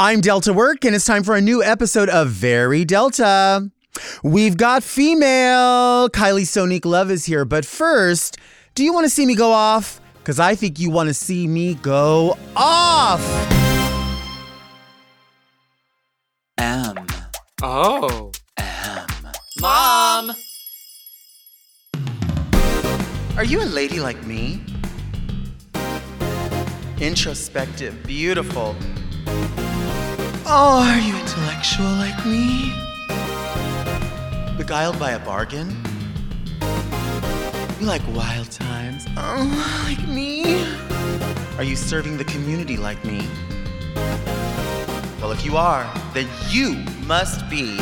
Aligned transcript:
I'm 0.00 0.20
Delta 0.20 0.52
Work, 0.52 0.84
and 0.84 0.94
it's 0.94 1.04
time 1.04 1.24
for 1.24 1.34
a 1.34 1.40
new 1.40 1.60
episode 1.60 2.08
of 2.08 2.28
Very 2.28 2.84
Delta. 2.84 3.68
We've 4.22 4.56
got 4.56 4.84
female 4.84 6.08
Kylie 6.10 6.46
Sonique 6.46 6.84
Love 6.84 7.10
is 7.10 7.24
here, 7.24 7.44
but 7.44 7.64
first, 7.64 8.36
do 8.76 8.84
you 8.84 8.92
want 8.92 9.06
to 9.06 9.10
see 9.10 9.26
me 9.26 9.34
go 9.34 9.50
off? 9.50 10.00
Because 10.18 10.38
I 10.38 10.54
think 10.54 10.78
you 10.78 10.88
want 10.88 11.08
to 11.08 11.14
see 11.14 11.48
me 11.48 11.74
go 11.74 12.38
off. 12.54 13.20
M. 16.58 17.04
Oh. 17.60 18.30
M. 18.56 19.06
Mom! 19.60 20.32
Are 23.36 23.44
you 23.44 23.60
a 23.60 23.66
lady 23.66 23.98
like 23.98 24.24
me? 24.24 24.62
Introspective, 27.00 28.00
beautiful. 28.04 28.76
Oh, 30.50 30.82
are 30.82 30.98
you 30.98 31.14
intellectual 31.14 31.84
like 31.84 32.24
me? 32.24 32.72
Beguiled 34.56 34.98
by 34.98 35.10
a 35.10 35.18
bargain? 35.18 35.76
You 37.78 37.84
like 37.86 38.00
wild 38.14 38.50
times? 38.50 39.04
Oh, 39.18 39.84
like 39.84 40.08
me? 40.08 40.64
Are 41.58 41.64
you 41.64 41.76
serving 41.76 42.16
the 42.16 42.24
community 42.24 42.78
like 42.78 43.04
me? 43.04 43.28
Well, 45.20 45.32
if 45.32 45.44
you 45.44 45.58
are, 45.58 45.86
then 46.14 46.26
you 46.48 46.76
must 47.06 47.46
be 47.50 47.78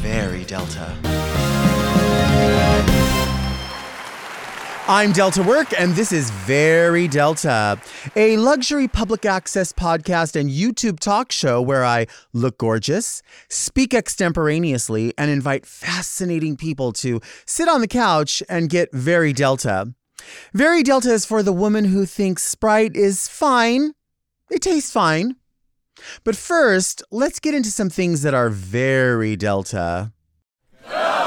very 0.00 0.44
Delta. 0.44 0.96
I'm 4.86 5.12
Delta 5.12 5.42
Work, 5.42 5.68
and 5.80 5.94
this 5.94 6.12
is 6.12 6.28
Very 6.30 7.08
Delta, 7.08 7.80
a 8.14 8.36
luxury 8.36 8.86
public 8.86 9.24
access 9.24 9.72
podcast 9.72 10.38
and 10.38 10.50
YouTube 10.50 11.00
talk 11.00 11.32
show 11.32 11.62
where 11.62 11.86
I 11.86 12.06
look 12.34 12.58
gorgeous, 12.58 13.22
speak 13.48 13.94
extemporaneously, 13.94 15.14
and 15.16 15.30
invite 15.30 15.64
fascinating 15.64 16.58
people 16.58 16.92
to 16.94 17.22
sit 17.46 17.66
on 17.66 17.80
the 17.80 17.88
couch 17.88 18.42
and 18.46 18.68
get 18.68 18.92
very 18.92 19.32
Delta. 19.32 19.94
Very 20.52 20.82
Delta 20.82 21.12
is 21.14 21.24
for 21.24 21.42
the 21.42 21.52
woman 21.52 21.86
who 21.86 22.04
thinks 22.04 22.42
Sprite 22.42 22.94
is 22.94 23.26
fine. 23.26 23.94
It 24.50 24.60
tastes 24.60 24.92
fine. 24.92 25.36
But 26.24 26.36
first, 26.36 27.02
let's 27.10 27.40
get 27.40 27.54
into 27.54 27.70
some 27.70 27.88
things 27.88 28.20
that 28.20 28.34
are 28.34 28.50
very 28.50 29.34
Delta. 29.34 30.12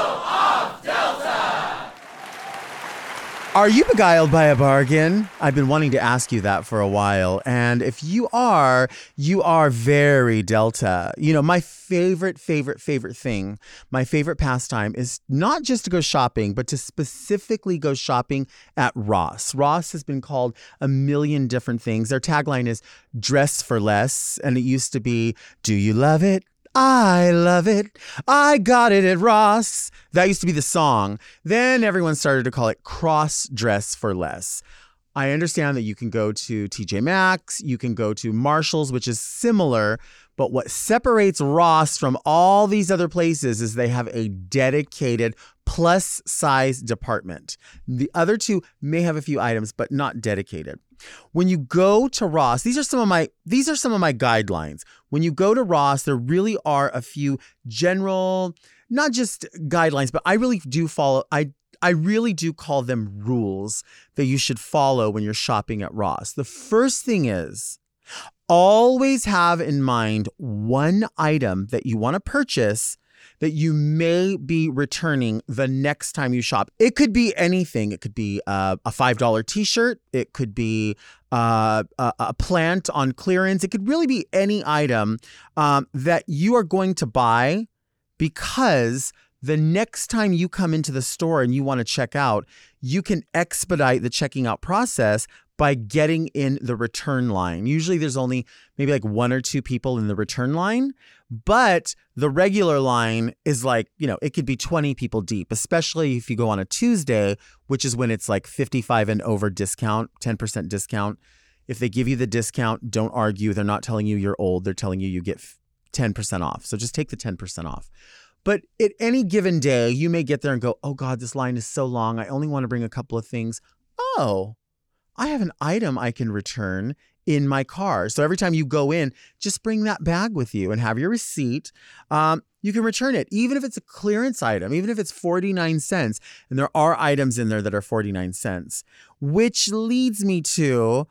Are 3.58 3.68
you 3.68 3.84
beguiled 3.86 4.30
by 4.30 4.44
a 4.44 4.54
bargain? 4.54 5.28
I've 5.40 5.56
been 5.56 5.66
wanting 5.66 5.90
to 5.90 5.98
ask 5.98 6.30
you 6.30 6.40
that 6.42 6.64
for 6.64 6.78
a 6.78 6.86
while. 6.86 7.42
And 7.44 7.82
if 7.82 8.04
you 8.04 8.28
are, 8.32 8.88
you 9.16 9.42
are 9.42 9.68
very 9.68 10.44
Delta. 10.44 11.12
You 11.18 11.32
know, 11.32 11.42
my 11.42 11.58
favorite, 11.58 12.38
favorite, 12.38 12.80
favorite 12.80 13.16
thing, 13.16 13.58
my 13.90 14.04
favorite 14.04 14.36
pastime 14.36 14.94
is 14.96 15.18
not 15.28 15.64
just 15.64 15.82
to 15.86 15.90
go 15.90 16.00
shopping, 16.00 16.54
but 16.54 16.68
to 16.68 16.78
specifically 16.78 17.78
go 17.78 17.94
shopping 17.94 18.46
at 18.76 18.92
Ross. 18.94 19.56
Ross 19.56 19.90
has 19.90 20.04
been 20.04 20.20
called 20.20 20.56
a 20.80 20.86
million 20.86 21.48
different 21.48 21.82
things. 21.82 22.10
Their 22.10 22.20
tagline 22.20 22.68
is 22.68 22.80
dress 23.18 23.60
for 23.60 23.80
less. 23.80 24.38
And 24.44 24.56
it 24.56 24.60
used 24.60 24.92
to 24.92 25.00
be, 25.00 25.34
do 25.64 25.74
you 25.74 25.94
love 25.94 26.22
it? 26.22 26.44
I 26.80 27.32
love 27.32 27.66
it. 27.66 27.98
I 28.28 28.58
got 28.58 28.92
it 28.92 29.02
at 29.02 29.18
Ross. 29.18 29.90
That 30.12 30.28
used 30.28 30.40
to 30.42 30.46
be 30.46 30.52
the 30.52 30.62
song. 30.62 31.18
Then 31.42 31.82
everyone 31.82 32.14
started 32.14 32.44
to 32.44 32.52
call 32.52 32.68
it 32.68 32.84
cross 32.84 33.48
dress 33.48 33.96
for 33.96 34.14
less. 34.14 34.62
I 35.14 35.30
understand 35.30 35.76
that 35.76 35.82
you 35.82 35.94
can 35.94 36.10
go 36.10 36.32
to 36.32 36.68
TJ 36.68 37.02
Maxx, 37.02 37.60
you 37.60 37.78
can 37.78 37.94
go 37.94 38.14
to 38.14 38.32
Marshalls, 38.32 38.92
which 38.92 39.08
is 39.08 39.18
similar, 39.18 39.98
but 40.36 40.52
what 40.52 40.70
separates 40.70 41.40
Ross 41.40 41.98
from 41.98 42.16
all 42.24 42.66
these 42.66 42.90
other 42.90 43.08
places 43.08 43.60
is 43.60 43.74
they 43.74 43.88
have 43.88 44.08
a 44.08 44.28
dedicated 44.28 45.34
plus 45.66 46.22
size 46.26 46.80
department. 46.80 47.56
The 47.86 48.10
other 48.14 48.36
two 48.36 48.62
may 48.80 49.02
have 49.02 49.16
a 49.16 49.22
few 49.22 49.40
items, 49.40 49.72
but 49.72 49.90
not 49.90 50.20
dedicated. 50.20 50.78
When 51.32 51.48
you 51.48 51.58
go 51.58 52.08
to 52.08 52.26
Ross, 52.26 52.62
these 52.62 52.78
are 52.78 52.82
some 52.82 53.00
of 53.00 53.08
my 53.08 53.28
these 53.44 53.68
are 53.68 53.76
some 53.76 53.92
of 53.92 54.00
my 54.00 54.12
guidelines. 54.12 54.82
When 55.10 55.22
you 55.22 55.32
go 55.32 55.54
to 55.54 55.62
Ross, 55.62 56.04
there 56.04 56.16
really 56.16 56.56
are 56.64 56.90
a 56.94 57.02
few 57.02 57.38
general, 57.66 58.54
not 58.90 59.12
just 59.12 59.46
guidelines, 59.68 60.10
but 60.10 60.22
I 60.24 60.34
really 60.34 60.58
do 60.60 60.88
follow 60.88 61.24
I 61.30 61.50
I 61.82 61.90
really 61.90 62.32
do 62.32 62.52
call 62.52 62.82
them 62.82 63.12
rules 63.16 63.84
that 64.16 64.24
you 64.24 64.38
should 64.38 64.58
follow 64.58 65.10
when 65.10 65.22
you're 65.22 65.34
shopping 65.34 65.82
at 65.82 65.94
Ross. 65.94 66.32
The 66.32 66.44
first 66.44 67.04
thing 67.04 67.26
is 67.26 67.78
always 68.48 69.26
have 69.26 69.60
in 69.60 69.82
mind 69.82 70.28
one 70.38 71.06
item 71.16 71.66
that 71.70 71.86
you 71.86 71.96
want 71.96 72.14
to 72.14 72.20
purchase 72.20 72.96
that 73.40 73.50
you 73.50 73.72
may 73.72 74.36
be 74.36 74.68
returning 74.68 75.42
the 75.46 75.68
next 75.68 76.12
time 76.12 76.34
you 76.34 76.42
shop. 76.42 76.70
It 76.78 76.96
could 76.96 77.12
be 77.12 77.34
anything. 77.36 77.92
It 77.92 78.00
could 78.00 78.14
be 78.14 78.40
uh, 78.46 78.76
a 78.84 78.90
$5 78.90 79.46
t 79.46 79.64
shirt, 79.64 80.00
it 80.12 80.32
could 80.32 80.54
be 80.54 80.96
uh, 81.30 81.84
a, 81.98 82.12
a, 82.18 82.34
plant 82.34 82.88
on 82.90 83.12
clearance, 83.12 83.62
it 83.62 83.70
could 83.70 83.88
really 83.88 84.06
be 84.06 84.26
any 84.32 84.62
item 84.64 85.18
um, 85.56 85.86
that 85.92 86.24
you 86.26 86.54
are 86.54 86.62
going 86.62 86.94
to 86.94 87.06
buy 87.06 87.66
because 88.16 89.12
the 89.40 89.56
next 89.56 90.08
time 90.08 90.32
you 90.32 90.48
come 90.48 90.74
into 90.74 90.92
the 90.92 91.02
store 91.02 91.42
and 91.42 91.54
you 91.54 91.62
want 91.62 91.78
to 91.78 91.84
check 91.84 92.16
out, 92.16 92.46
you 92.80 93.02
can 93.02 93.22
expedite 93.34 94.02
the 94.02 94.10
checking 94.10 94.46
out 94.46 94.60
process 94.60 95.26
by 95.56 95.74
getting 95.74 96.28
in 96.28 96.58
the 96.62 96.76
return 96.76 97.28
line. 97.28 97.66
Usually 97.66 97.98
there's 97.98 98.16
only 98.16 98.46
maybe 98.78 98.92
like 98.92 99.04
one 99.04 99.32
or 99.32 99.40
two 99.40 99.60
people 99.60 99.98
in 99.98 100.06
the 100.06 100.14
return 100.14 100.54
line, 100.54 100.92
but 101.44 101.94
the 102.14 102.30
regular 102.30 102.78
line 102.78 103.34
is 103.44 103.64
like, 103.64 103.88
you 103.98 104.06
know, 104.06 104.18
it 104.22 104.30
could 104.30 104.46
be 104.46 104.56
20 104.56 104.94
people 104.94 105.20
deep, 105.20 105.50
especially 105.50 106.16
if 106.16 106.30
you 106.30 106.36
go 106.36 106.48
on 106.48 106.60
a 106.60 106.64
Tuesday, 106.64 107.36
which 107.66 107.84
is 107.84 107.96
when 107.96 108.10
it's 108.10 108.28
like 108.28 108.46
55 108.46 109.08
and 109.08 109.20
over 109.22 109.50
discount, 109.50 110.10
10% 110.22 110.68
discount. 110.68 111.18
If 111.66 111.80
they 111.80 111.88
give 111.88 112.08
you 112.08 112.16
the 112.16 112.26
discount, 112.26 112.90
don't 112.90 113.10
argue. 113.10 113.52
They're 113.52 113.64
not 113.64 113.82
telling 113.82 114.06
you 114.06 114.16
you're 114.16 114.36
old, 114.38 114.64
they're 114.64 114.74
telling 114.74 115.00
you 115.00 115.08
you 115.08 115.22
get 115.22 115.44
10% 115.92 116.40
off. 116.40 116.64
So 116.64 116.76
just 116.76 116.94
take 116.94 117.10
the 117.10 117.16
10% 117.16 117.64
off. 117.64 117.90
But 118.44 118.62
at 118.80 118.92
any 118.98 119.24
given 119.24 119.60
day, 119.60 119.90
you 119.90 120.08
may 120.08 120.22
get 120.22 120.40
there 120.40 120.52
and 120.52 120.62
go, 120.62 120.78
oh 120.82 120.94
God, 120.94 121.20
this 121.20 121.34
line 121.34 121.56
is 121.56 121.66
so 121.66 121.84
long. 121.84 122.18
I 122.18 122.28
only 122.28 122.46
want 122.46 122.64
to 122.64 122.68
bring 122.68 122.84
a 122.84 122.88
couple 122.88 123.18
of 123.18 123.26
things. 123.26 123.60
Oh, 123.98 124.56
I 125.16 125.28
have 125.28 125.42
an 125.42 125.52
item 125.60 125.98
I 125.98 126.12
can 126.12 126.30
return 126.30 126.94
in 127.26 127.46
my 127.46 127.62
car. 127.62 128.08
So 128.08 128.22
every 128.22 128.38
time 128.38 128.54
you 128.54 128.64
go 128.64 128.90
in, 128.90 129.12
just 129.38 129.62
bring 129.62 129.84
that 129.84 130.02
bag 130.02 130.34
with 130.34 130.54
you 130.54 130.72
and 130.72 130.80
have 130.80 130.98
your 130.98 131.10
receipt. 131.10 131.72
Um, 132.10 132.42
you 132.62 132.72
can 132.72 132.82
return 132.82 133.14
it, 133.14 133.28
even 133.30 133.56
if 133.56 133.64
it's 133.64 133.76
a 133.76 133.82
clearance 133.82 134.42
item, 134.42 134.72
even 134.72 134.88
if 134.88 134.98
it's 134.98 135.12
49 135.12 135.80
cents. 135.80 136.20
And 136.48 136.58
there 136.58 136.74
are 136.74 136.96
items 136.98 137.38
in 137.38 137.50
there 137.50 137.60
that 137.60 137.74
are 137.74 137.82
49 137.82 138.32
cents, 138.32 138.82
which 139.20 139.68
leads 139.68 140.24
me 140.24 140.40
to 140.40 141.06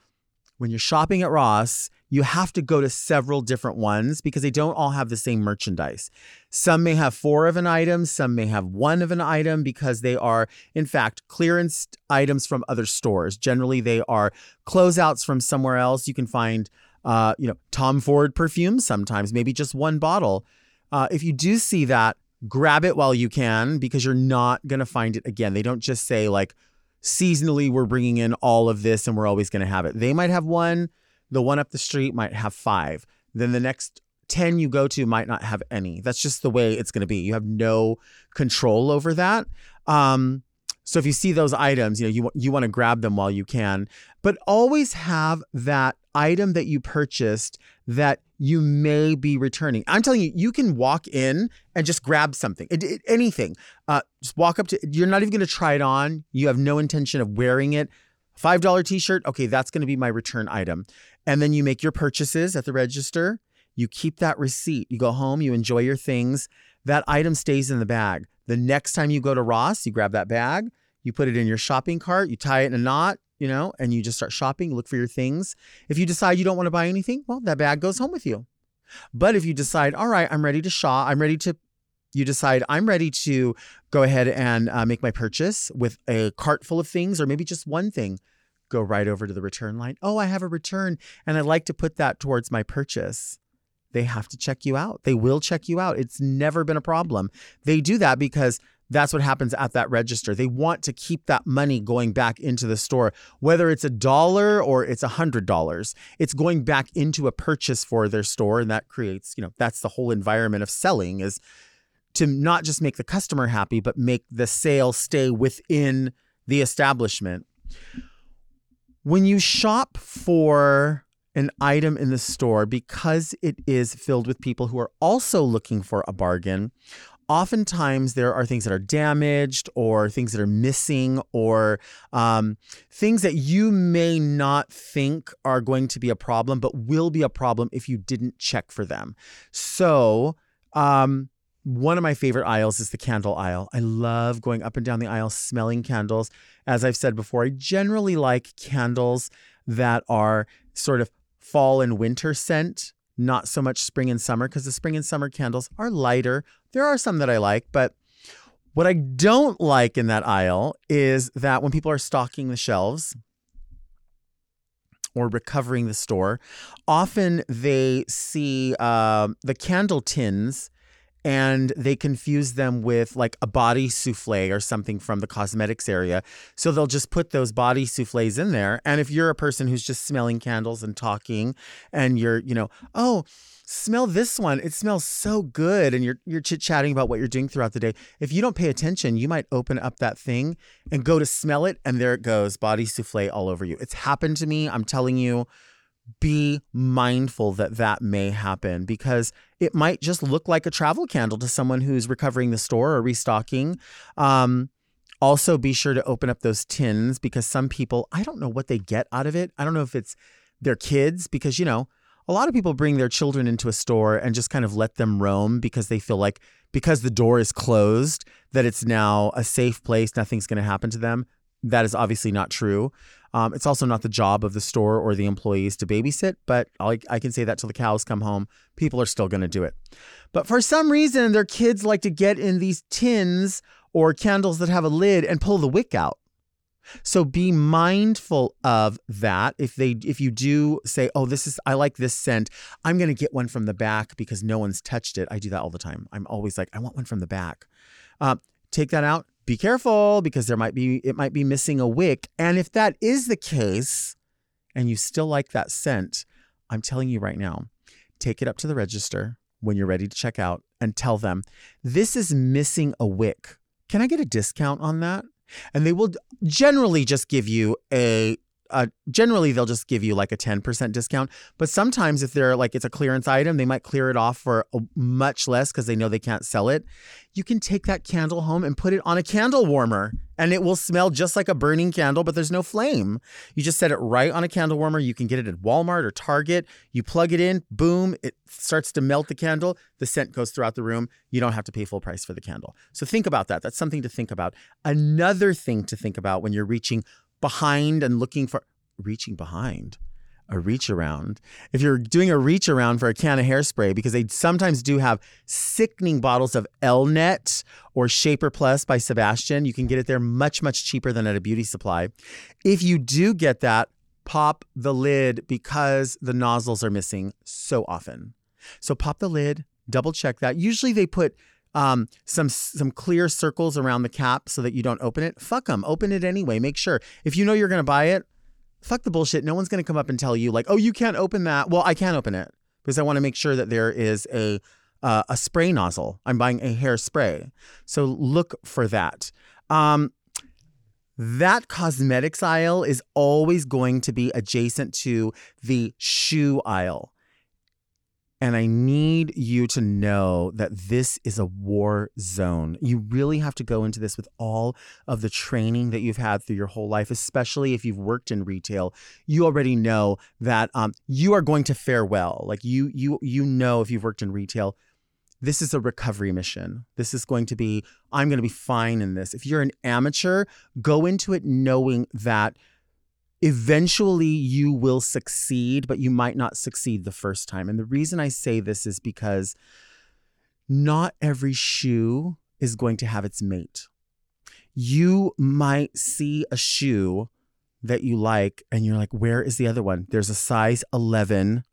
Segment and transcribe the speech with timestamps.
[0.58, 4.52] when you're shopping at Ross, you have to go to several different ones because they
[4.52, 6.10] don't all have the same merchandise.
[6.50, 10.02] Some may have four of an item, some may have one of an item because
[10.02, 13.38] they are, in fact, clearance items from other stores.
[13.38, 14.32] Generally, they are
[14.66, 16.08] closeouts from somewhere else.
[16.08, 16.70] You can find
[17.06, 20.44] Uh, you know, Tom Ford perfume sometimes, maybe just one bottle.
[20.92, 22.18] Uh, if you do see that,
[22.50, 25.54] grab it while you can because you're not going to find it again.
[25.54, 26.54] They don't just say, like,
[27.02, 29.98] seasonally, we're bringing in all of this and we're always going to have it.
[29.98, 30.90] They might have one,
[31.32, 33.06] the one up the street might have five.
[33.34, 36.02] Then the next 10 you go to might not have any.
[36.02, 37.18] That's just the way it's going to be.
[37.18, 37.98] You have no
[38.34, 39.48] control over that.
[39.86, 40.44] Um,
[40.88, 43.30] so if you see those items, you know, you you want to grab them while
[43.30, 43.90] you can,
[44.22, 49.84] but always have that item that you purchased that you may be returning.
[49.86, 53.58] I'm telling you, you can walk in and just grab something, it, it, anything.
[53.90, 54.80] Uh, just walk up to.
[54.90, 56.24] You're not even going to try it on.
[56.32, 57.90] You have no intention of wearing it.
[58.38, 59.26] Five dollar T-shirt.
[59.26, 60.86] Okay, that's going to be my return item,
[61.26, 63.42] and then you make your purchases at the register.
[63.76, 64.88] You keep that receipt.
[64.90, 65.42] You go home.
[65.42, 66.48] You enjoy your things.
[66.86, 68.26] That item stays in the bag.
[68.48, 70.70] The next time you go to Ross, you grab that bag,
[71.04, 73.74] you put it in your shopping cart, you tie it in a knot, you know,
[73.80, 75.56] and you just start shopping, look for your things.
[75.90, 78.26] If you decide you don't want to buy anything, well, that bag goes home with
[78.26, 78.46] you.
[79.14, 81.58] But if you decide, all right, I'm ready to shop, I'm ready to,
[82.14, 83.54] you decide, I'm ready to
[83.92, 87.44] go ahead and uh, make my purchase with a cart full of things or maybe
[87.44, 88.20] just one thing,
[88.70, 89.98] go right over to the return line.
[90.02, 93.40] Oh, I have a return and I'd like to put that towards my purchase
[93.98, 95.02] they have to check you out.
[95.06, 95.98] They will check you out.
[95.98, 97.32] It's never been a problem.
[97.66, 98.60] They do that because
[98.92, 100.36] that's what happens at that register.
[100.36, 104.64] They want to keep that money going back into the store, whether it's a dollar
[104.64, 105.96] or it's a hundred dollars.
[106.20, 109.82] It's going back into a purchase for their store, and that creates, you know, that's
[109.82, 111.40] the whole environment of selling is
[112.14, 116.14] to not just make the customer happy, but make the sale stay within
[116.46, 117.48] the establishment.
[119.04, 121.07] When you shop for
[121.38, 125.84] an item in the store because it is filled with people who are also looking
[125.84, 126.72] for a bargain.
[127.30, 131.80] Oftentimes, there are things that are damaged or things that are missing or
[132.12, 132.58] um,
[132.90, 137.22] things that you may not think are going to be a problem, but will be
[137.22, 139.16] a problem if you didn't check for them.
[139.52, 140.38] So,
[140.74, 141.30] um,
[141.64, 143.68] one of my favorite aisles is the candle aisle.
[143.74, 146.32] I love going up and down the aisle smelling candles.
[146.66, 149.30] As I've said before, I generally like candles
[149.68, 151.10] that are sort of
[151.52, 155.30] fall and winter scent, not so much spring and summer, because the spring and summer
[155.30, 156.44] candles are lighter.
[156.74, 157.94] There are some that I like, but
[158.74, 163.16] what I don't like in that aisle is that when people are stocking the shelves,
[165.16, 166.40] or recovering the store,
[166.88, 170.70] often they see uh, the candle tins
[171.28, 176.24] and they confuse them with like a body souffle or something from the cosmetics area.
[176.56, 178.80] So they'll just put those body souffles in there.
[178.86, 181.54] And if you're a person who's just smelling candles and talking
[181.92, 183.26] and you're, you know, oh,
[183.66, 184.62] smell this one.
[184.62, 185.94] It smells so good.
[185.94, 187.92] And you're you're chit-chatting about what you're doing throughout the day.
[188.22, 190.56] If you don't pay attention, you might open up that thing
[190.94, 193.76] and go to smell it and there it goes, body souffle all over you.
[193.82, 194.70] It's happened to me.
[194.70, 195.46] I'm telling you
[196.20, 201.38] be mindful that that may happen because it might just look like a travel candle
[201.40, 203.78] to someone who's recovering the store or restocking.
[204.16, 204.70] Um,
[205.22, 208.68] also, be sure to open up those tins because some people, I don't know what
[208.68, 209.52] they get out of it.
[209.58, 210.16] I don't know if it's
[210.62, 211.88] their kids, because, you know,
[212.28, 214.96] a lot of people bring their children into a store and just kind of let
[214.96, 216.40] them roam because they feel like
[216.72, 220.90] because the door is closed, that it's now a safe place, nothing's going to happen
[220.90, 221.26] to them.
[221.64, 222.92] That is obviously not true.
[223.34, 226.70] Um, it's also not the job of the store or the employees to babysit, but
[226.80, 228.48] I, I can say that till the cows come home.
[228.76, 229.76] People are still going to do it.
[230.32, 233.62] But for some reason, their kids like to get in these tins
[233.94, 236.20] or candles that have a lid and pull the wick out.
[237.04, 239.56] So be mindful of that.
[239.58, 242.50] If they if you do say, "Oh, this is I like this scent.
[242.86, 245.50] I'm going to get one from the back because no one's touched it." I do
[245.50, 246.08] that all the time.
[246.14, 247.66] I'm always like, "I want one from the back."
[248.22, 248.38] Uh,
[248.72, 252.30] take that out be careful because there might be it might be missing a wick.
[252.38, 254.16] And if that is the case
[254.76, 256.26] and you still like that scent,
[256.70, 257.64] I'm telling you right now,
[258.20, 261.42] take it up to the register when you're ready to check out and tell them,
[261.82, 263.58] "This is missing a wick.
[263.90, 265.26] Can I get a discount on that?"
[265.74, 266.12] And they will
[266.44, 268.38] generally just give you a
[268.72, 272.76] uh, generally they'll just give you like a 10% discount but sometimes if they're like
[272.76, 276.10] it's a clearance item they might clear it off for much less because they know
[276.10, 276.86] they can't sell it.
[277.34, 280.62] You can take that candle home and put it on a candle warmer and it
[280.62, 283.20] will smell just like a burning candle but there's no flame.
[283.56, 285.00] You just set it right on a candle warmer.
[285.00, 286.66] You can get it at walmart or target.
[286.92, 289.78] You plug it in boom it starts to melt the candle.
[290.00, 291.10] The scent goes throughout the room.
[291.32, 292.76] You don't have to pay full price for the candle.
[292.92, 293.62] So think about that.
[293.62, 294.54] That's something to think about.
[294.86, 297.04] Another thing to think about when you're reaching
[297.42, 298.64] behind and looking for
[298.98, 299.98] reaching behind
[300.50, 301.42] a reach around.
[301.74, 304.98] If you're doing a reach around for a can of hairspray, because they sometimes do
[304.98, 307.64] have sickening bottles of Elnett
[307.94, 311.36] or Shaper Plus by Sebastian, you can get it there much, much cheaper than at
[311.36, 312.10] a beauty supply.
[312.64, 313.90] If you do get that,
[314.26, 318.34] pop the lid because the nozzles are missing so often.
[318.80, 320.58] So pop the lid, double check that.
[320.58, 321.36] Usually they put
[321.78, 325.40] um, some some clear circles around the cap so that you don't open it.
[325.40, 325.84] Fuck them.
[325.86, 326.58] Open it anyway.
[326.58, 327.00] Make sure.
[327.24, 328.24] If you know you're gonna buy it,
[328.82, 329.44] fuck the bullshit.
[329.44, 331.70] No one's gonna come up and tell you like, oh, you can't open that.
[331.70, 334.60] Well, I can't open it because I want to make sure that there is a
[335.04, 336.20] uh, a spray nozzle.
[336.26, 337.52] I'm buying a hairspray,
[337.86, 339.32] so look for that.
[339.70, 340.12] Um,
[341.20, 345.32] that cosmetics aisle is always going to be adjacent to
[345.62, 347.14] the shoe aisle.
[348.40, 352.78] And I need you to know that this is a war zone.
[352.82, 354.76] You really have to go into this with all
[355.08, 358.44] of the training that you've had through your whole life, especially if you've worked in
[358.44, 358.94] retail.
[359.26, 362.44] You already know that um, you are going to fare well.
[362.48, 364.78] Like you, you, you know, if you've worked in retail,
[365.42, 366.86] this is a recovery mission.
[366.96, 369.34] This is going to be, I'm going to be fine in this.
[369.34, 370.46] If you're an amateur,
[370.80, 372.56] go into it knowing that
[373.42, 377.70] eventually you will succeed, but you might not succeed the first time.
[377.70, 379.56] And the reason I say this is because
[380.68, 383.88] not every shoe is going to have its mate.
[384.74, 387.30] You might see a shoe
[387.84, 390.08] that you like, and you're like, where is the other one?
[390.10, 391.64] There's a size 11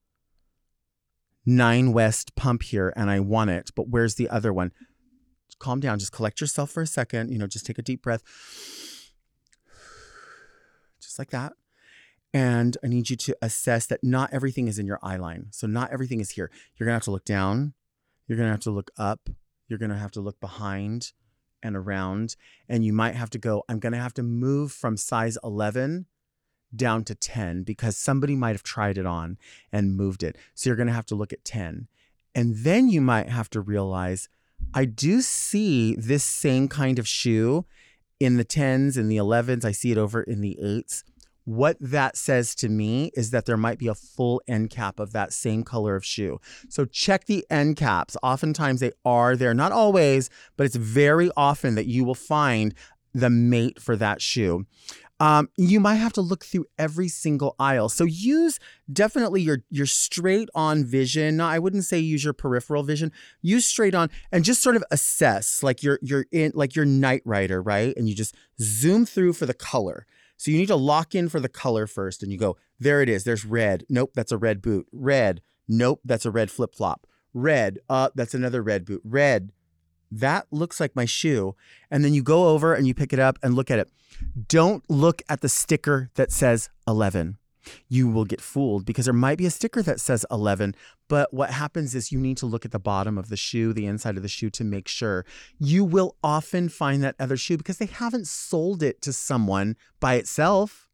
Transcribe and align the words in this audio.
Nine 1.46 1.92
West 1.92 2.34
pump 2.36 2.62
here, 2.62 2.90
and 2.96 3.10
I 3.10 3.20
want 3.20 3.50
it, 3.50 3.70
but 3.76 3.88
where's 3.88 4.14
the 4.14 4.30
other 4.30 4.50
one? 4.50 4.72
Calm 5.58 5.78
down, 5.78 5.98
just 5.98 6.12
collect 6.12 6.40
yourself 6.40 6.70
for 6.70 6.82
a 6.82 6.86
second, 6.86 7.30
you 7.30 7.38
know, 7.38 7.46
just 7.46 7.66
take 7.66 7.78
a 7.78 7.82
deep 7.82 8.02
breath 8.02 8.22
just 11.14 11.18
like 11.20 11.30
that. 11.30 11.52
And 12.32 12.76
I 12.82 12.88
need 12.88 13.08
you 13.10 13.16
to 13.16 13.36
assess 13.40 13.86
that 13.86 14.02
not 14.02 14.30
everything 14.32 14.66
is 14.66 14.80
in 14.80 14.86
your 14.86 14.98
eye 15.02 15.16
line. 15.16 15.46
So, 15.52 15.68
not 15.68 15.92
everything 15.92 16.20
is 16.20 16.30
here. 16.30 16.50
You're 16.76 16.88
to 16.88 16.92
have 16.92 17.04
to 17.04 17.12
look 17.12 17.24
down. 17.24 17.74
You're 18.26 18.36
to 18.48 18.52
have 18.52 18.60
to 18.60 18.72
look 18.72 18.90
up. 18.98 19.30
You're 19.68 19.78
to 19.90 19.96
have 19.96 20.10
to 20.12 20.20
look 20.20 20.40
behind 20.40 21.12
and 21.62 21.76
around. 21.76 22.34
And 22.68 22.84
you 22.84 22.92
might 22.92 23.14
have 23.14 23.30
to 23.30 23.38
go, 23.38 23.62
I'm 23.68 23.78
to 23.92 24.00
have 24.00 24.14
to 24.14 24.24
move 24.24 24.72
from 24.72 24.96
size 24.96 25.38
11 25.44 26.06
down 26.74 27.04
to 27.04 27.14
10 27.14 27.62
because 27.62 27.96
somebody 27.96 28.34
might 28.34 28.56
have 28.56 28.64
tried 28.64 28.98
it 28.98 29.06
on 29.06 29.38
and 29.72 29.96
moved 29.96 30.24
it. 30.24 30.36
So, 30.54 30.68
you're 30.68 30.76
to 30.88 30.92
have 30.92 31.06
to 31.06 31.14
look 31.14 31.32
at 31.32 31.44
10. 31.44 31.86
And 32.34 32.56
then 32.56 32.88
you 32.88 33.00
might 33.00 33.28
have 33.28 33.48
to 33.50 33.60
realize, 33.60 34.28
I 34.74 34.86
do 34.86 35.20
see 35.20 35.94
this 35.94 36.24
same 36.24 36.66
kind 36.66 36.98
of 36.98 37.06
shoe 37.06 37.64
in 38.24 38.36
the 38.36 38.44
10s 38.44 38.96
and 38.96 39.10
the 39.10 39.16
11s. 39.16 39.64
I 39.64 39.72
see 39.72 39.92
it 39.92 39.98
over 39.98 40.22
in 40.22 40.40
the 40.40 40.58
8s. 40.62 41.04
What 41.44 41.76
that 41.78 42.16
says 42.16 42.54
to 42.56 42.70
me 42.70 43.10
is 43.14 43.30
that 43.30 43.44
there 43.44 43.58
might 43.58 43.78
be 43.78 43.88
a 43.88 43.94
full 43.94 44.40
end 44.48 44.70
cap 44.70 44.98
of 44.98 45.12
that 45.12 45.32
same 45.32 45.62
color 45.62 45.94
of 45.94 46.04
shoe. 46.04 46.40
So 46.70 46.86
check 46.86 47.26
the 47.26 47.44
end 47.50 47.76
caps. 47.76 48.16
Oftentimes 48.22 48.80
they 48.80 48.92
are 49.04 49.36
there, 49.36 49.52
not 49.52 49.70
always, 49.70 50.30
but 50.56 50.64
it's 50.64 50.76
very 50.76 51.30
often 51.36 51.74
that 51.74 51.86
you 51.86 52.02
will 52.02 52.14
find 52.14 52.74
the 53.12 53.30
mate 53.30 53.80
for 53.80 53.94
that 53.96 54.22
shoe. 54.22 54.66
Um, 55.20 55.48
you 55.56 55.78
might 55.78 55.96
have 55.96 56.12
to 56.14 56.20
look 56.20 56.44
through 56.44 56.66
every 56.76 57.08
single 57.08 57.54
aisle. 57.58 57.88
So 57.88 58.04
use 58.04 58.58
definitely 58.92 59.42
your 59.42 59.58
your 59.70 59.86
straight 59.86 60.48
on 60.54 60.84
vision. 60.84 61.40
I 61.40 61.58
wouldn't 61.58 61.84
say 61.84 61.98
use 61.98 62.24
your 62.24 62.32
peripheral 62.32 62.82
vision. 62.82 63.12
Use 63.40 63.64
straight 63.64 63.94
on 63.94 64.10
and 64.32 64.44
just 64.44 64.62
sort 64.62 64.76
of 64.76 64.84
assess 64.90 65.62
like 65.62 65.82
you're 65.82 66.00
you're 66.02 66.26
in 66.32 66.52
like 66.54 66.74
your 66.74 66.84
Knight 66.84 67.22
Rider, 67.24 67.62
right? 67.62 67.94
And 67.96 68.08
you 68.08 68.14
just 68.14 68.34
zoom 68.60 69.06
through 69.06 69.34
for 69.34 69.46
the 69.46 69.54
color. 69.54 70.06
So 70.36 70.50
you 70.50 70.58
need 70.58 70.66
to 70.66 70.76
lock 70.76 71.14
in 71.14 71.28
for 71.28 71.38
the 71.38 71.48
color 71.48 71.86
first 71.86 72.22
and 72.22 72.32
you 72.32 72.38
go, 72.38 72.56
there 72.80 73.00
it 73.00 73.08
is. 73.08 73.22
There's 73.24 73.44
red. 73.44 73.84
Nope, 73.88 74.12
that's 74.14 74.32
a 74.32 74.38
red 74.38 74.60
boot. 74.60 74.88
Red. 74.92 75.42
Nope, 75.68 76.00
that's 76.04 76.26
a 76.26 76.30
red 76.30 76.50
flip 76.50 76.74
flop. 76.74 77.06
Red. 77.32 77.78
Uh, 77.88 78.10
that's 78.14 78.34
another 78.34 78.62
red 78.62 78.84
boot. 78.84 79.00
Red 79.04 79.52
that 80.10 80.46
looks 80.50 80.80
like 80.80 80.94
my 80.96 81.04
shoe. 81.04 81.54
And 81.90 82.04
then 82.04 82.14
you 82.14 82.22
go 82.22 82.48
over 82.48 82.74
and 82.74 82.86
you 82.86 82.94
pick 82.94 83.12
it 83.12 83.18
up 83.18 83.38
and 83.42 83.54
look 83.54 83.70
at 83.70 83.78
it. 83.78 83.90
Don't 84.48 84.88
look 84.88 85.22
at 85.28 85.40
the 85.40 85.48
sticker 85.48 86.10
that 86.14 86.32
says 86.32 86.68
11. 86.86 87.38
You 87.88 88.08
will 88.08 88.24
get 88.24 88.40
fooled 88.40 88.84
because 88.84 89.06
there 89.06 89.14
might 89.14 89.38
be 89.38 89.46
a 89.46 89.50
sticker 89.50 89.82
that 89.82 90.00
says 90.00 90.26
11, 90.30 90.74
but 91.08 91.32
what 91.32 91.50
happens 91.50 91.94
is 91.94 92.12
you 92.12 92.18
need 92.18 92.36
to 92.38 92.46
look 92.46 92.64
at 92.64 92.72
the 92.72 92.78
bottom 92.78 93.16
of 93.16 93.28
the 93.28 93.36
shoe, 93.36 93.72
the 93.72 93.86
inside 93.86 94.16
of 94.16 94.22
the 94.22 94.28
shoe 94.28 94.50
to 94.50 94.64
make 94.64 94.88
sure. 94.88 95.24
You 95.58 95.84
will 95.84 96.16
often 96.22 96.68
find 96.68 97.02
that 97.02 97.16
other 97.18 97.36
shoe 97.36 97.56
because 97.56 97.78
they 97.78 97.86
haven't 97.86 98.26
sold 98.26 98.82
it 98.82 99.00
to 99.02 99.12
someone 99.12 99.76
by 100.00 100.14
itself. 100.14 100.88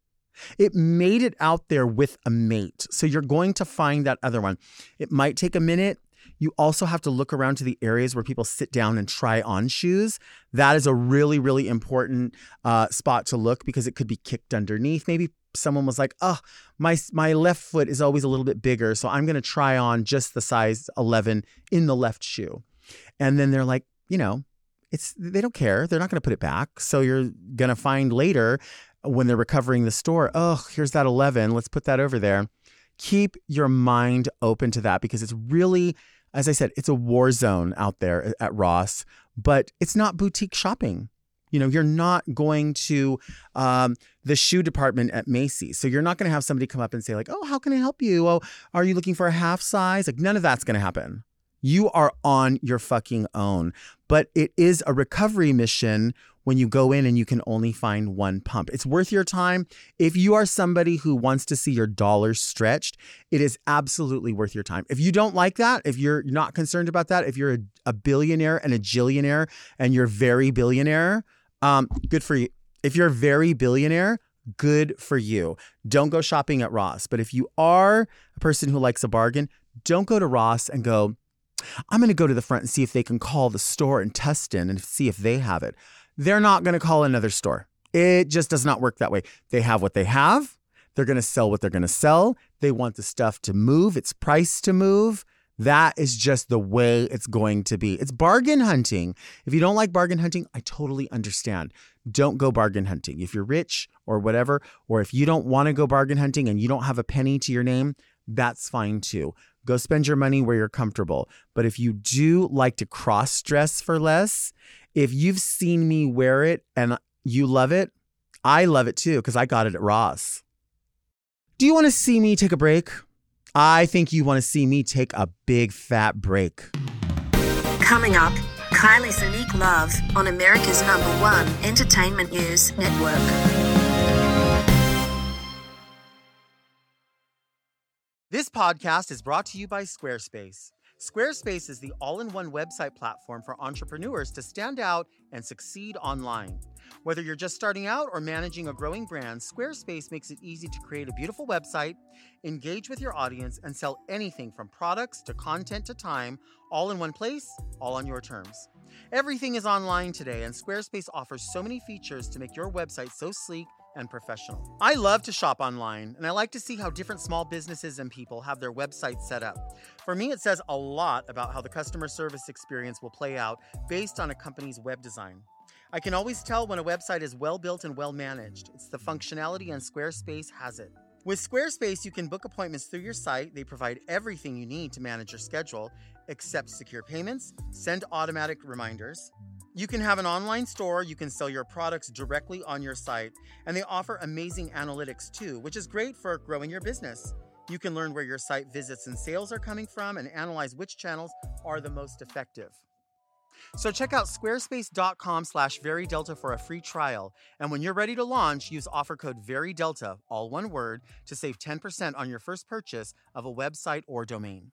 It 0.58 0.74
made 0.74 1.22
it 1.22 1.34
out 1.40 1.68
there 1.68 1.86
with 1.86 2.18
a 2.24 2.30
mate. 2.30 2.86
So 2.90 3.06
you're 3.06 3.22
going 3.22 3.52
to 3.54 3.64
find 3.64 4.06
that 4.06 4.18
other 4.22 4.40
one. 4.40 4.58
It 4.98 5.12
might 5.12 5.36
take 5.36 5.54
a 5.54 5.60
minute. 5.60 5.98
You 6.38 6.52
also 6.56 6.86
have 6.86 7.00
to 7.02 7.10
look 7.10 7.32
around 7.32 7.56
to 7.56 7.64
the 7.64 7.78
areas 7.82 8.14
where 8.14 8.24
people 8.24 8.44
sit 8.44 8.72
down 8.72 8.98
and 8.98 9.08
try 9.08 9.40
on 9.42 9.68
shoes. 9.68 10.18
That 10.52 10.76
is 10.76 10.86
a 10.86 10.94
really, 10.94 11.38
really 11.38 11.68
important 11.68 12.34
uh, 12.64 12.88
spot 12.88 13.26
to 13.26 13.36
look 13.36 13.64
because 13.64 13.86
it 13.86 13.94
could 13.94 14.06
be 14.06 14.16
kicked 14.16 14.54
underneath. 14.54 15.06
Maybe 15.06 15.30
someone 15.54 15.86
was 15.86 15.98
like, 15.98 16.14
"Oh, 16.20 16.38
my 16.78 16.96
my 17.12 17.32
left 17.32 17.62
foot 17.62 17.88
is 17.88 18.00
always 18.00 18.24
a 18.24 18.28
little 18.28 18.44
bit 18.44 18.62
bigger, 18.62 18.94
so 18.94 19.08
I'm 19.08 19.26
going 19.26 19.34
to 19.34 19.40
try 19.40 19.76
on 19.76 20.04
just 20.04 20.34
the 20.34 20.40
size 20.40 20.88
11 20.96 21.44
in 21.70 21.86
the 21.86 21.96
left 21.96 22.22
shoe." 22.24 22.62
And 23.18 23.38
then 23.38 23.50
they're 23.50 23.64
like, 23.64 23.84
you 24.08 24.18
know, 24.18 24.44
it's 24.90 25.14
they 25.18 25.40
don't 25.40 25.54
care. 25.54 25.86
They're 25.86 26.00
not 26.00 26.10
going 26.10 26.16
to 26.16 26.22
put 26.22 26.32
it 26.32 26.40
back. 26.40 26.80
So 26.80 27.00
you're 27.00 27.30
going 27.56 27.68
to 27.68 27.76
find 27.76 28.12
later 28.12 28.58
when 29.02 29.26
they're 29.26 29.36
recovering 29.36 29.84
the 29.84 29.90
store, 29.90 30.30
"Oh, 30.34 30.64
here's 30.70 30.92
that 30.92 31.06
11. 31.06 31.52
Let's 31.52 31.68
put 31.68 31.84
that 31.84 32.00
over 32.00 32.18
there." 32.18 32.48
Keep 33.00 33.36
your 33.48 33.66
mind 33.68 34.28
open 34.42 34.70
to 34.72 34.82
that 34.82 35.00
because 35.00 35.22
it's 35.22 35.32
really 35.32 35.96
as 36.32 36.48
I 36.48 36.52
said, 36.52 36.70
it's 36.76 36.88
a 36.88 36.94
war 36.94 37.32
zone 37.32 37.74
out 37.76 37.98
there 37.98 38.34
at 38.40 38.54
Ross, 38.54 39.04
but 39.36 39.72
it's 39.80 39.96
not 39.96 40.16
boutique 40.16 40.54
shopping. 40.54 41.08
You 41.50 41.58
know, 41.58 41.66
you're 41.66 41.82
not 41.82 42.22
going 42.32 42.74
to 42.74 43.18
um, 43.56 43.96
the 44.22 44.36
shoe 44.36 44.62
department 44.62 45.10
at 45.10 45.26
Macy's. 45.26 45.78
So 45.78 45.88
you're 45.88 46.02
not 46.02 46.16
going 46.16 46.28
to 46.28 46.32
have 46.32 46.44
somebody 46.44 46.68
come 46.68 46.80
up 46.80 46.94
and 46.94 47.02
say, 47.02 47.16
like, 47.16 47.28
oh, 47.28 47.44
how 47.46 47.58
can 47.58 47.72
I 47.72 47.76
help 47.76 48.00
you? 48.00 48.28
Oh, 48.28 48.40
are 48.72 48.84
you 48.84 48.94
looking 48.94 49.14
for 49.14 49.26
a 49.26 49.32
half 49.32 49.60
size? 49.60 50.06
Like, 50.06 50.20
none 50.20 50.36
of 50.36 50.42
that's 50.42 50.62
going 50.62 50.74
to 50.74 50.80
happen. 50.80 51.24
You 51.60 51.90
are 51.90 52.12
on 52.22 52.60
your 52.62 52.78
fucking 52.78 53.26
own. 53.34 53.72
But 54.06 54.30
it 54.36 54.52
is 54.56 54.84
a 54.86 54.92
recovery 54.92 55.52
mission 55.52 56.14
when 56.50 56.58
you 56.58 56.66
go 56.66 56.90
in 56.90 57.06
and 57.06 57.16
you 57.16 57.24
can 57.24 57.40
only 57.46 57.70
find 57.70 58.16
one 58.16 58.40
pump. 58.40 58.70
It's 58.72 58.84
worth 58.84 59.12
your 59.12 59.22
time. 59.22 59.68
If 60.00 60.16
you 60.16 60.34
are 60.34 60.44
somebody 60.44 60.96
who 60.96 61.14
wants 61.14 61.44
to 61.44 61.54
see 61.54 61.70
your 61.70 61.86
dollars 61.86 62.40
stretched, 62.40 62.96
it 63.30 63.40
is 63.40 63.56
absolutely 63.68 64.32
worth 64.32 64.52
your 64.52 64.64
time. 64.64 64.84
If 64.90 64.98
you 64.98 65.12
don't 65.12 65.32
like 65.32 65.58
that, 65.58 65.82
if 65.84 65.96
you're 65.96 66.24
not 66.24 66.54
concerned 66.54 66.88
about 66.88 67.06
that, 67.06 67.24
if 67.24 67.36
you're 67.36 67.52
a, 67.52 67.58
a 67.86 67.92
billionaire 67.92 68.56
and 68.64 68.74
a 68.74 68.80
jillionaire 68.80 69.46
and 69.78 69.94
you're 69.94 70.08
very 70.08 70.50
billionaire, 70.50 71.22
um, 71.62 71.86
good 72.08 72.24
for 72.24 72.34
you. 72.34 72.48
If 72.82 72.96
you're 72.96 73.10
very 73.10 73.52
billionaire, 73.52 74.18
good 74.56 74.98
for 74.98 75.18
you. 75.18 75.56
Don't 75.86 76.08
go 76.08 76.20
shopping 76.20 76.62
at 76.62 76.72
Ross. 76.72 77.06
But 77.06 77.20
if 77.20 77.32
you 77.32 77.48
are 77.56 78.08
a 78.34 78.40
person 78.40 78.70
who 78.70 78.80
likes 78.80 79.04
a 79.04 79.08
bargain, 79.08 79.48
don't 79.84 80.08
go 80.08 80.18
to 80.18 80.26
Ross 80.26 80.68
and 80.68 80.82
go, 80.82 81.14
I'm 81.90 82.00
going 82.00 82.08
to 82.08 82.14
go 82.14 82.26
to 82.26 82.34
the 82.34 82.42
front 82.42 82.62
and 82.62 82.70
see 82.70 82.82
if 82.82 82.92
they 82.92 83.02
can 83.02 83.20
call 83.20 83.50
the 83.50 83.58
store 83.60 84.02
in 84.02 84.10
and 84.52 84.82
see 84.82 85.06
if 85.08 85.16
they 85.16 85.38
have 85.38 85.62
it. 85.62 85.76
They're 86.16 86.40
not 86.40 86.64
going 86.64 86.74
to 86.74 86.80
call 86.80 87.04
another 87.04 87.30
store. 87.30 87.66
It 87.92 88.28
just 88.28 88.50
does 88.50 88.64
not 88.64 88.80
work 88.80 88.98
that 88.98 89.10
way. 89.10 89.22
They 89.50 89.62
have 89.62 89.82
what 89.82 89.94
they 89.94 90.04
have. 90.04 90.56
They're 90.94 91.04
going 91.04 91.16
to 91.16 91.22
sell 91.22 91.50
what 91.50 91.60
they're 91.60 91.70
going 91.70 91.82
to 91.82 91.88
sell. 91.88 92.36
They 92.60 92.72
want 92.72 92.96
the 92.96 93.02
stuff 93.02 93.40
to 93.42 93.54
move, 93.54 93.96
it's 93.96 94.12
priced 94.12 94.64
to 94.64 94.72
move. 94.72 95.24
That 95.58 95.98
is 95.98 96.16
just 96.16 96.48
the 96.48 96.58
way 96.58 97.02
it's 97.04 97.26
going 97.26 97.64
to 97.64 97.76
be. 97.76 97.94
It's 97.96 98.10
bargain 98.10 98.60
hunting. 98.60 99.14
If 99.44 99.52
you 99.52 99.60
don't 99.60 99.74
like 99.74 99.92
bargain 99.92 100.18
hunting, 100.18 100.46
I 100.54 100.60
totally 100.60 101.10
understand. 101.10 101.74
Don't 102.10 102.38
go 102.38 102.50
bargain 102.50 102.86
hunting. 102.86 103.20
If 103.20 103.34
you're 103.34 103.44
rich 103.44 103.86
or 104.06 104.18
whatever, 104.18 104.62
or 104.88 105.02
if 105.02 105.12
you 105.12 105.26
don't 105.26 105.44
want 105.44 105.66
to 105.66 105.74
go 105.74 105.86
bargain 105.86 106.16
hunting 106.16 106.48
and 106.48 106.58
you 106.58 106.66
don't 106.66 106.84
have 106.84 106.98
a 106.98 107.04
penny 107.04 107.38
to 107.40 107.52
your 107.52 107.62
name, 107.62 107.94
that's 108.26 108.70
fine 108.70 109.02
too. 109.02 109.34
Go 109.66 109.76
spend 109.76 110.06
your 110.06 110.16
money 110.16 110.40
where 110.40 110.56
you're 110.56 110.70
comfortable. 110.70 111.28
But 111.54 111.66
if 111.66 111.78
you 111.78 111.92
do 111.92 112.48
like 112.50 112.76
to 112.76 112.86
cross 112.86 113.42
dress 113.42 113.82
for 113.82 113.98
less, 113.98 114.54
if 114.94 115.12
you've 115.12 115.38
seen 115.38 115.86
me 115.86 116.06
wear 116.06 116.44
it 116.44 116.64
and 116.76 116.98
you 117.24 117.46
love 117.46 117.72
it, 117.72 117.90
I 118.44 118.64
love 118.64 118.88
it 118.88 118.96
too 118.96 119.16
because 119.16 119.36
I 119.36 119.46
got 119.46 119.66
it 119.66 119.74
at 119.74 119.80
Ross. 119.80 120.42
Do 121.58 121.66
you 121.66 121.74
want 121.74 121.86
to 121.86 121.92
see 121.92 122.20
me 122.20 122.36
take 122.36 122.52
a 122.52 122.56
break? 122.56 122.90
I 123.54 123.86
think 123.86 124.12
you 124.12 124.24
want 124.24 124.38
to 124.38 124.42
see 124.42 124.66
me 124.66 124.82
take 124.82 125.12
a 125.12 125.28
big 125.46 125.72
fat 125.72 126.20
break. 126.20 126.62
Coming 127.80 128.16
up, 128.16 128.32
Kylie 128.70 129.12
Sonique 129.12 129.58
Love 129.58 129.92
on 130.16 130.28
America's 130.28 130.82
number 130.82 131.10
one 131.20 131.46
entertainment 131.64 132.32
news 132.32 132.76
network. 132.78 133.18
This 138.30 138.48
podcast 138.48 139.10
is 139.10 139.22
brought 139.22 139.46
to 139.46 139.58
you 139.58 139.66
by 139.66 139.82
Squarespace. 139.82 140.70
Squarespace 141.00 141.70
is 141.70 141.78
the 141.78 141.94
all 141.98 142.20
in 142.20 142.28
one 142.28 142.52
website 142.52 142.94
platform 142.94 143.40
for 143.40 143.58
entrepreneurs 143.58 144.30
to 144.32 144.42
stand 144.42 144.78
out 144.78 145.06
and 145.32 145.42
succeed 145.42 145.96
online. 145.96 146.60
Whether 147.04 147.22
you're 147.22 147.36
just 147.36 147.54
starting 147.54 147.86
out 147.86 148.10
or 148.12 148.20
managing 148.20 148.68
a 148.68 148.74
growing 148.74 149.06
brand, 149.06 149.40
Squarespace 149.40 150.10
makes 150.10 150.30
it 150.30 150.38
easy 150.42 150.68
to 150.68 150.78
create 150.80 151.08
a 151.08 151.14
beautiful 151.14 151.46
website, 151.46 151.94
engage 152.44 152.90
with 152.90 153.00
your 153.00 153.16
audience, 153.16 153.58
and 153.64 153.74
sell 153.74 154.04
anything 154.10 154.52
from 154.52 154.68
products 154.68 155.22
to 155.22 155.32
content 155.32 155.86
to 155.86 155.94
time, 155.94 156.38
all 156.70 156.90
in 156.90 156.98
one 156.98 157.14
place, 157.14 157.48
all 157.80 157.94
on 157.94 158.06
your 158.06 158.20
terms. 158.20 158.68
Everything 159.10 159.54
is 159.54 159.64
online 159.64 160.12
today, 160.12 160.42
and 160.42 160.54
Squarespace 160.54 161.08
offers 161.14 161.50
so 161.50 161.62
many 161.62 161.80
features 161.86 162.28
to 162.28 162.38
make 162.38 162.54
your 162.54 162.70
website 162.70 163.10
so 163.10 163.30
sleek 163.32 163.66
and 163.96 164.08
professional. 164.08 164.76
I 164.80 164.94
love 164.94 165.22
to 165.22 165.32
shop 165.32 165.60
online, 165.60 166.14
and 166.16 166.26
I 166.26 166.30
like 166.30 166.50
to 166.52 166.60
see 166.60 166.76
how 166.76 166.90
different 166.90 167.20
small 167.20 167.44
businesses 167.44 167.98
and 167.98 168.10
people 168.10 168.40
have 168.40 168.60
their 168.60 168.72
websites 168.72 169.22
set 169.22 169.42
up. 169.42 169.78
For 170.04 170.14
me, 170.14 170.30
it 170.30 170.40
says 170.40 170.60
a 170.68 170.76
lot 170.76 171.24
about 171.28 171.52
how 171.52 171.60
the 171.60 171.68
customer 171.68 172.08
service 172.08 172.48
experience 172.48 173.02
will 173.02 173.10
play 173.10 173.36
out 173.36 173.58
based 173.88 174.20
on 174.20 174.30
a 174.30 174.34
company's 174.34 174.80
web 174.80 175.02
design. 175.02 175.42
I 175.92 176.00
can 176.00 176.14
always 176.14 176.42
tell 176.42 176.66
when 176.66 176.78
a 176.78 176.84
website 176.84 177.22
is 177.22 177.34
well 177.34 177.58
built 177.58 177.84
and 177.84 177.96
well 177.96 178.12
managed. 178.12 178.70
It's 178.74 178.88
the 178.88 178.98
functionality, 178.98 179.72
and 179.72 179.82
Squarespace 179.82 180.46
has 180.58 180.78
it. 180.78 180.92
With 181.24 181.38
Squarespace, 181.38 182.04
you 182.04 182.10
can 182.10 182.28
book 182.28 182.46
appointments 182.46 182.86
through 182.86 183.00
your 183.00 183.12
site. 183.12 183.54
They 183.54 183.64
provide 183.64 184.00
everything 184.08 184.56
you 184.56 184.64
need 184.64 184.92
to 184.92 185.02
manage 185.02 185.32
your 185.32 185.38
schedule, 185.38 185.90
accept 186.28 186.70
secure 186.70 187.02
payments, 187.02 187.52
send 187.72 188.04
automatic 188.10 188.58
reminders. 188.64 189.30
You 189.72 189.86
can 189.86 190.00
have 190.00 190.18
an 190.18 190.26
online 190.26 190.66
store, 190.66 191.04
you 191.04 191.14
can 191.14 191.30
sell 191.30 191.48
your 191.48 191.62
products 191.62 192.08
directly 192.08 192.60
on 192.64 192.82
your 192.82 192.96
site, 192.96 193.30
and 193.66 193.76
they 193.76 193.82
offer 193.82 194.18
amazing 194.20 194.70
analytics 194.70 195.30
too, 195.30 195.60
which 195.60 195.76
is 195.76 195.86
great 195.86 196.16
for 196.16 196.36
growing 196.38 196.70
your 196.70 196.80
business. 196.80 197.34
You 197.68 197.78
can 197.78 197.94
learn 197.94 198.12
where 198.12 198.24
your 198.24 198.36
site 198.36 198.72
visits 198.72 199.06
and 199.06 199.16
sales 199.16 199.52
are 199.52 199.60
coming 199.60 199.86
from 199.86 200.16
and 200.16 200.28
analyze 200.32 200.74
which 200.74 200.96
channels 200.96 201.30
are 201.64 201.80
the 201.80 201.88
most 201.88 202.20
effective. 202.20 202.70
So 203.76 203.92
check 203.92 204.12
out 204.12 204.26
squarespace.com 204.26 205.44
slash 205.44 205.78
verydelta 205.80 206.36
for 206.36 206.52
a 206.52 206.58
free 206.58 206.80
trial. 206.80 207.32
And 207.60 207.70
when 207.70 207.80
you're 207.80 207.94
ready 207.94 208.16
to 208.16 208.24
launch, 208.24 208.72
use 208.72 208.88
offer 208.92 209.16
code 209.16 209.40
VERYDELTA, 209.46 210.18
all 210.28 210.50
one 210.50 210.70
word, 210.70 211.02
to 211.26 211.36
save 211.36 211.60
10% 211.60 212.14
on 212.16 212.28
your 212.28 212.40
first 212.40 212.66
purchase 212.66 213.14
of 213.36 213.46
a 213.46 213.54
website 213.54 214.02
or 214.08 214.24
domain. 214.24 214.72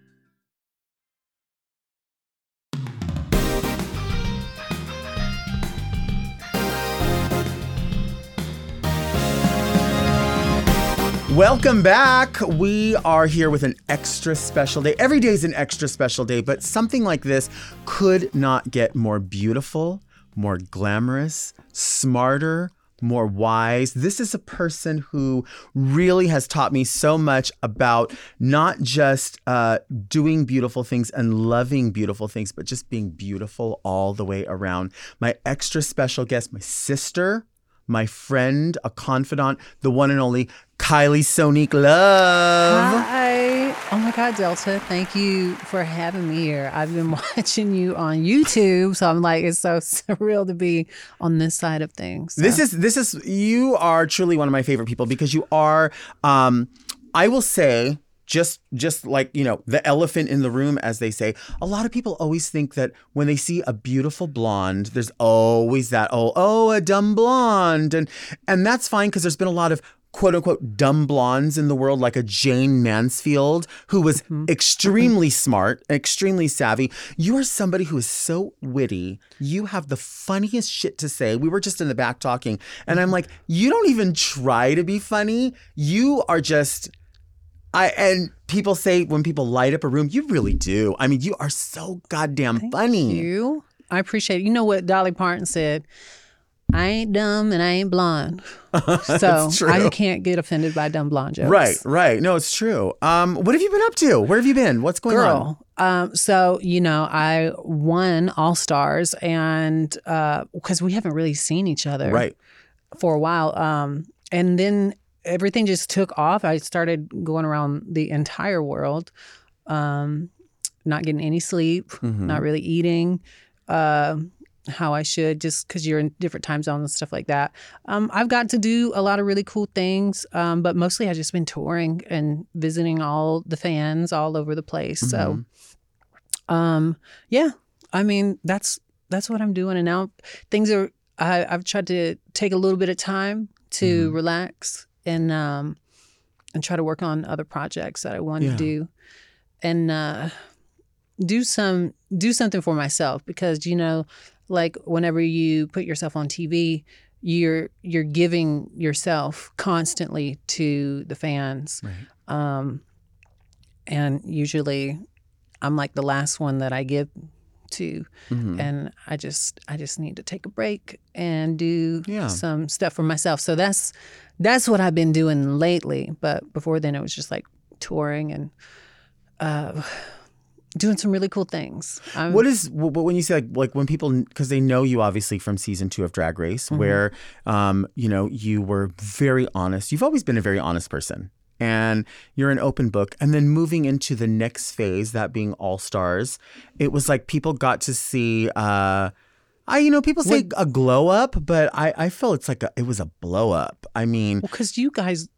Welcome 11.35 11.81
back. 11.81 12.41
We 12.41 12.97
are 12.97 13.25
here 13.25 13.49
with 13.49 13.63
an 13.63 13.75
extra 13.87 14.35
special 14.35 14.81
day. 14.81 14.95
Every 14.99 15.21
day 15.21 15.29
is 15.29 15.45
an 15.45 15.53
extra 15.53 15.87
special 15.87 16.25
day, 16.25 16.41
but 16.41 16.61
something 16.61 17.05
like 17.05 17.23
this 17.23 17.49
could 17.85 18.35
not 18.35 18.69
get 18.69 18.95
more 18.95 19.17
beautiful, 19.17 20.03
more 20.35 20.57
glamorous, 20.57 21.53
smarter, 21.71 22.69
more 23.01 23.25
wise. 23.25 23.93
This 23.93 24.19
is 24.19 24.33
a 24.33 24.39
person 24.39 25.05
who 25.11 25.45
really 25.73 26.27
has 26.27 26.49
taught 26.49 26.73
me 26.73 26.83
so 26.83 27.17
much 27.17 27.49
about 27.63 28.13
not 28.37 28.81
just 28.81 29.39
uh, 29.47 29.79
doing 30.09 30.43
beautiful 30.43 30.83
things 30.83 31.11
and 31.11 31.33
loving 31.33 31.91
beautiful 31.91 32.27
things, 32.27 32.51
but 32.51 32.65
just 32.65 32.89
being 32.89 33.09
beautiful 33.09 33.79
all 33.85 34.13
the 34.13 34.25
way 34.25 34.45
around. 34.47 34.91
My 35.21 35.35
extra 35.45 35.81
special 35.81 36.25
guest, 36.25 36.51
my 36.51 36.59
sister, 36.59 37.45
my 37.87 38.05
friend, 38.05 38.77
a 38.83 38.89
confidant, 38.89 39.59
the 39.81 39.91
one 39.91 40.11
and 40.11 40.19
only 40.19 40.49
Kylie 40.77 41.19
Sonique 41.19 41.73
Love. 41.73 43.03
Hi. 43.03 43.75
Oh 43.91 43.99
my 43.99 44.11
God, 44.11 44.35
Delta. 44.35 44.79
Thank 44.87 45.15
you 45.15 45.55
for 45.55 45.83
having 45.83 46.27
me 46.29 46.41
here. 46.41 46.71
I've 46.73 46.93
been 46.93 47.11
watching 47.37 47.73
you 47.75 47.95
on 47.95 48.23
YouTube, 48.23 48.95
so 48.95 49.09
I'm 49.09 49.21
like, 49.21 49.43
it's 49.43 49.59
so 49.59 49.77
surreal 49.79 50.47
to 50.47 50.53
be 50.53 50.87
on 51.19 51.37
this 51.37 51.55
side 51.55 51.81
of 51.81 51.91
things. 51.93 52.35
So. 52.35 52.41
This 52.41 52.59
is 52.59 52.71
this 52.71 52.97
is 52.97 53.13
you 53.25 53.75
are 53.75 54.07
truly 54.07 54.37
one 54.37 54.47
of 54.47 54.51
my 54.51 54.63
favorite 54.63 54.87
people 54.87 55.05
because 55.05 55.33
you 55.33 55.47
are 55.51 55.91
um 56.23 56.67
I 57.13 57.27
will 57.27 57.41
say 57.41 57.97
just 58.31 58.61
just 58.73 59.05
like 59.15 59.29
you 59.33 59.43
know 59.47 59.57
the 59.67 59.85
elephant 59.85 60.29
in 60.29 60.39
the 60.41 60.49
room 60.59 60.77
as 60.89 60.99
they 60.99 61.11
say 61.11 61.29
a 61.61 61.65
lot 61.65 61.85
of 61.85 61.91
people 61.91 62.13
always 62.23 62.49
think 62.49 62.75
that 62.75 62.91
when 63.11 63.27
they 63.27 63.35
see 63.35 63.61
a 63.67 63.73
beautiful 63.73 64.25
blonde 64.25 64.85
there's 64.95 65.11
always 65.19 65.89
that 65.89 66.09
oh 66.13 66.31
oh 66.35 66.71
a 66.71 66.79
dumb 66.79 67.13
blonde 67.13 67.93
and 67.93 68.09
and 68.47 68.65
that's 68.65 68.87
fine 68.87 69.09
because 69.09 69.23
there's 69.23 69.35
been 69.43 69.49
a 69.55 69.59
lot 69.63 69.71
of 69.73 69.81
quote 70.13 70.35
unquote 70.35 70.75
dumb 70.75 71.07
blondes 71.07 71.57
in 71.57 71.69
the 71.69 71.75
world, 71.75 71.99
like 72.01 72.17
a 72.17 72.23
Jayne 72.23 72.83
Mansfield, 72.83 73.65
who 73.87 74.01
was 74.01 74.21
Mm-hmm. 74.23 74.45
extremely 74.57 75.29
smart, 75.29 75.81
extremely 75.89 76.49
savvy. 76.49 76.91
You 77.15 77.37
are 77.37 77.43
somebody 77.45 77.85
who 77.85 77.97
is 77.97 78.09
so 78.09 78.53
witty. 78.61 79.19
You 79.39 79.67
have 79.67 79.87
the 79.87 79.95
funniest 79.97 80.69
shit 80.69 80.97
to 80.97 81.07
say. 81.07 81.37
We 81.37 81.47
were 81.47 81.61
just 81.61 81.79
in 81.79 81.87
the 81.87 81.95
back 81.95 82.19
talking, 82.19 82.59
and 82.87 82.97
Mm-hmm. 82.97 83.03
I'm 83.03 83.11
like, 83.11 83.27
you 83.47 83.69
don't 83.69 83.89
even 83.89 84.13
try 84.13 84.75
to 84.75 84.83
be 84.83 84.99
funny. 84.99 85.53
You 85.75 86.23
are 86.27 86.41
just. 86.41 86.89
I 87.73 87.87
and 87.89 88.29
people 88.47 88.75
say 88.75 89.03
when 89.03 89.23
people 89.23 89.47
light 89.47 89.73
up 89.73 89.83
a 89.83 89.87
room, 89.87 90.07
you 90.11 90.27
really 90.27 90.53
do. 90.53 90.95
I 90.99 91.07
mean, 91.07 91.21
you 91.21 91.35
are 91.39 91.49
so 91.49 92.01
goddamn 92.09 92.69
funny. 92.71 93.13
you. 93.15 93.63
I 93.89 93.99
appreciate 93.99 94.41
it. 94.41 94.43
You 94.43 94.49
know 94.51 94.63
what 94.65 94.85
Dolly 94.85 95.11
Parton 95.11 95.45
said? 95.45 95.85
I 96.73 96.87
ain't 96.87 97.11
dumb 97.11 97.51
and 97.51 97.61
I 97.61 97.71
ain't 97.71 97.91
blonde. 97.91 98.41
So. 99.19 99.49
I 99.67 99.89
can't 99.89 100.23
get 100.23 100.39
offended 100.39 100.73
by 100.73 100.87
dumb 100.87 101.09
blonde 101.09 101.35
jokes. 101.35 101.49
Right, 101.49 101.75
right. 101.83 102.21
No, 102.21 102.37
it's 102.37 102.55
true. 102.55 102.93
Um, 103.01 103.35
what 103.35 103.53
have 103.53 103.61
you 103.61 103.69
been 103.69 103.81
up 103.81 103.95
to? 103.95 104.21
Where 104.21 104.37
have 104.37 104.45
you 104.47 104.53
been? 104.53 104.81
What's 104.81 105.01
going 105.01 105.17
on? 105.17 105.23
girl. 105.23 105.65
Um, 105.77 106.15
so 106.15 106.57
you 106.61 106.79
know, 106.79 107.03
I 107.11 107.51
won 107.57 108.29
All 108.37 108.55
Stars, 108.55 109.13
and 109.15 109.89
because 110.53 110.81
we 110.81 110.93
haven't 110.93 111.11
really 111.13 111.33
seen 111.33 111.67
each 111.67 111.85
other 111.85 112.11
Right. 112.11 112.33
for 112.97 113.13
a 113.13 113.19
while, 113.19 113.57
um, 113.57 114.05
and 114.31 114.57
then 114.57 114.95
everything 115.25 115.65
just 115.65 115.89
took 115.89 116.17
off. 116.17 116.43
I 116.43 116.57
started 116.57 117.23
going 117.23 117.45
around 117.45 117.83
the 117.89 118.09
entire 118.09 118.61
world, 118.63 119.11
um, 119.67 120.29
not 120.85 121.03
getting 121.03 121.21
any 121.21 121.39
sleep, 121.39 121.89
Mhm. 121.91 122.19
not 122.21 122.41
really 122.41 122.59
eating. 122.61 123.19
Uh, 123.67 124.17
how 124.67 124.93
I 124.93 125.01
should, 125.01 125.41
just 125.41 125.67
because 125.67 125.87
you're 125.87 125.97
in 125.97 126.13
different 126.19 126.43
time 126.43 126.61
zones 126.61 126.81
and 126.81 126.91
stuff 126.91 127.11
like 127.11 127.25
that. 127.27 127.51
Um, 127.85 128.11
I've 128.13 128.27
got 128.27 128.47
to 128.49 128.59
do 128.59 128.91
a 128.93 129.01
lot 129.01 129.19
of 129.19 129.25
really 129.25 129.43
cool 129.43 129.67
things, 129.73 130.23
um, 130.33 130.61
but 130.61 130.75
mostly 130.75 131.09
I've 131.09 131.15
just 131.15 131.33
been 131.33 131.45
touring 131.45 132.01
and 132.11 132.45
visiting 132.53 133.01
all 133.01 133.41
the 133.47 133.57
fans 133.57 134.13
all 134.13 134.37
over 134.37 134.53
the 134.53 134.61
place. 134.61 134.99
So, 134.99 135.43
um, 136.47 136.95
yeah, 137.29 137.49
I 137.91 138.03
mean 138.03 138.37
that's 138.43 138.79
that's 139.09 139.29
what 139.29 139.41
I'm 139.41 139.53
doing, 139.53 139.77
and 139.77 139.85
now 139.85 140.11
things 140.49 140.69
are. 140.71 140.91
I, 141.17 141.45
I've 141.45 141.63
tried 141.63 141.87
to 141.87 142.15
take 142.33 142.51
a 142.53 142.57
little 142.57 142.77
bit 142.77 142.89
of 142.89 142.97
time 142.97 143.49
to 143.71 144.11
relax 144.11 144.87
and 145.05 145.31
um, 145.31 145.77
and 146.53 146.63
try 146.63 146.75
to 146.75 146.83
work 146.83 147.01
on 147.01 147.25
other 147.25 147.43
projects 147.45 148.03
that 148.03 148.13
I 148.15 148.19
want 148.19 148.43
Yeah. 148.43 148.51
to 148.51 148.55
do, 148.57 148.87
and 149.63 149.89
uh, 149.91 150.29
do 151.19 151.43
some 151.43 151.93
do 152.15 152.33
something 152.33 152.61
for 152.61 152.73
myself 152.75 153.25
because 153.25 153.65
you 153.65 153.75
know, 153.75 154.05
like 154.49 154.75
whenever 154.85 155.21
you 155.21 155.67
put 155.67 155.85
yourself 155.85 156.15
on 156.15 156.27
TV, 156.27 156.83
you're 157.21 157.69
you're 157.81 158.03
giving 158.03 158.69
yourself 158.75 159.51
constantly 159.57 160.39
to 160.47 161.03
the 161.05 161.15
fans, 161.15 161.81
um, 162.27 162.81
and 163.87 164.21
usually 164.25 164.99
I'm 165.61 165.75
like 165.75 165.93
the 165.93 166.01
last 166.03 166.39
one 166.39 166.59
that 166.59 166.73
I 166.73 166.83
give 166.83 167.09
too. 167.71 168.05
Mhm. 168.29 168.59
And 168.59 168.91
I 169.07 169.17
just 169.17 169.59
I 169.67 169.77
just 169.77 169.99
need 169.99 170.15
to 170.17 170.23
take 170.23 170.45
a 170.45 170.49
break 170.49 170.99
and 171.15 171.57
do 171.57 172.03
Yeah. 172.07 172.27
some 172.27 172.69
stuff 172.69 172.93
for 172.93 173.03
myself. 173.03 173.39
So 173.39 173.55
that's 173.55 173.93
that's 174.39 174.67
what 174.69 174.79
I've 174.79 174.95
been 174.95 175.11
doing 175.11 175.57
lately. 175.59 176.11
But 176.21 176.51
before 176.53 176.79
then 176.79 176.93
it 176.95 177.01
was 177.01 177.13
just 177.15 177.31
like 177.31 177.45
touring 177.79 178.31
and 178.31 178.49
uh 179.39 179.81
doing 180.77 180.95
some 180.97 181.11
really 181.11 181.27
cool 181.27 181.43
things. 181.45 181.99
I'm, 182.15 182.31
What 182.33 182.45
is 182.45 182.69
but 182.69 183.01
when 183.03 183.15
you 183.15 183.21
say 183.21 183.35
like 183.35 183.47
like 183.53 183.75
when 183.75 183.85
people 183.87 184.09
because 184.23 184.49
they 184.49 184.61
know 184.61 184.83
you 184.83 185.01
obviously 185.01 185.37
from 185.39 185.57
season 185.57 185.89
two 185.89 186.03
of 186.03 186.11
Drag 186.11 186.39
Race 186.39 186.65
Mm-hmm. 186.69 186.77
where 186.77 187.11
um 187.45 187.87
you 187.95 188.07
know 188.07 188.27
you 188.27 188.61
were 188.61 188.91
very 189.01 189.47
honest. 189.53 189.91
You've 189.91 190.03
always 190.03 190.23
been 190.23 190.37
a 190.37 190.41
very 190.41 190.59
honest 190.59 190.89
person. 190.89 191.29
And 191.61 192.05
you're 192.35 192.49
an 192.51 192.59
open 192.59 192.89
book. 192.89 193.15
And 193.21 193.33
then 193.33 193.47
moving 193.49 193.85
into 193.85 194.15
the 194.15 194.27
next 194.27 194.71
phase, 194.71 195.11
that 195.13 195.31
being 195.31 195.53
All 195.53 195.77
Stars, 195.77 196.39
it 196.79 196.91
was 196.91 197.07
like 197.07 197.27
people 197.27 197.53
got 197.53 197.79
to 197.81 197.93
see 197.93 198.49
uh 198.55 199.11
I 199.67 199.77
you 199.79 199.91
know, 199.91 200.01
people 200.01 200.23
say 200.23 200.43
a 200.57 200.65
glow 200.65 201.07
up, 201.07 201.35
but 201.45 201.69
I, 201.73 201.93
I 201.95 202.09
feel 202.09 202.33
it's 202.33 202.49
like 202.49 202.63
a, 202.63 202.71
it 202.75 202.85
was 202.87 202.99
a 202.99 203.05
blow 203.05 203.51
up. 203.51 203.85
I 203.95 204.05
mean, 204.05 204.41
because 204.41 204.77
you 204.77 204.91
guys 204.91 205.29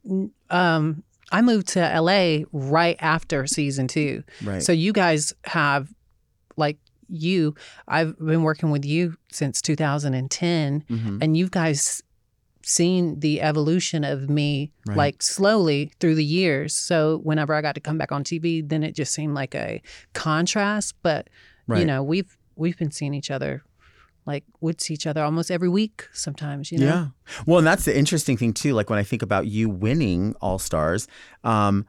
um 0.49 1.03
I 1.31 1.41
moved 1.41 1.67
to 1.69 1.79
LA 1.99 2.45
right 2.51 2.95
after 2.99 3.45
season 3.47 3.87
2. 3.87 4.23
right. 4.45 4.63
So 4.63 4.71
you 4.71 4.93
guys 4.93 5.33
have 5.45 5.93
like 6.57 6.77
you 7.09 7.53
I've 7.87 8.17
been 8.17 8.43
working 8.43 8.71
with 8.71 8.85
you 8.85 9.17
since 9.31 9.61
2010 9.61 10.83
Mhm. 10.89 11.17
and 11.21 11.35
you 11.37 11.49
guys 11.49 12.01
seen 12.65 13.19
the 13.19 13.41
evolution 13.41 14.03
of 14.03 14.29
me 14.29 14.71
Right. 14.87 14.97
like 14.97 15.23
slowly 15.23 15.91
through 15.99 16.15
the 16.15 16.25
years. 16.25 16.73
So 16.75 17.19
whenever 17.23 17.53
I 17.53 17.61
got 17.61 17.75
to 17.75 17.81
come 17.81 17.97
back 17.97 18.11
on 18.11 18.23
TV, 18.23 18.67
then 18.67 18.83
it 18.83 18.95
just 18.95 19.13
seemed 19.13 19.33
like 19.35 19.53
a 19.55 19.81
contrast, 20.13 20.95
but 21.03 21.29
you 21.69 21.85
know, 21.85 22.03
we've 22.03 22.37
we've 22.55 22.77
been 22.77 22.91
seeing 22.91 23.13
each 23.13 23.31
other 23.31 23.63
like 24.25 24.43
would 24.61 24.79
see 24.79 24.93
each 24.93 25.05
other 25.07 25.21
almost 25.23 25.51
every 25.51 25.67
week 25.67 26.07
sometimes, 26.13 26.71
you 26.71 26.77
know. 26.79 26.85
Yeah. 26.85 27.07
Well, 27.45 27.57
and 27.57 27.67
that's 27.67 27.83
the 27.85 27.97
interesting 27.97 28.37
thing 28.37 28.53
too. 28.53 28.73
Like 28.73 28.89
when 28.89 28.97
I 28.99 29.03
think 29.03 29.21
about 29.21 29.47
you 29.47 29.69
winning 29.69 30.33
All 30.39 30.59
Stars, 30.59 31.07
um, 31.43 31.85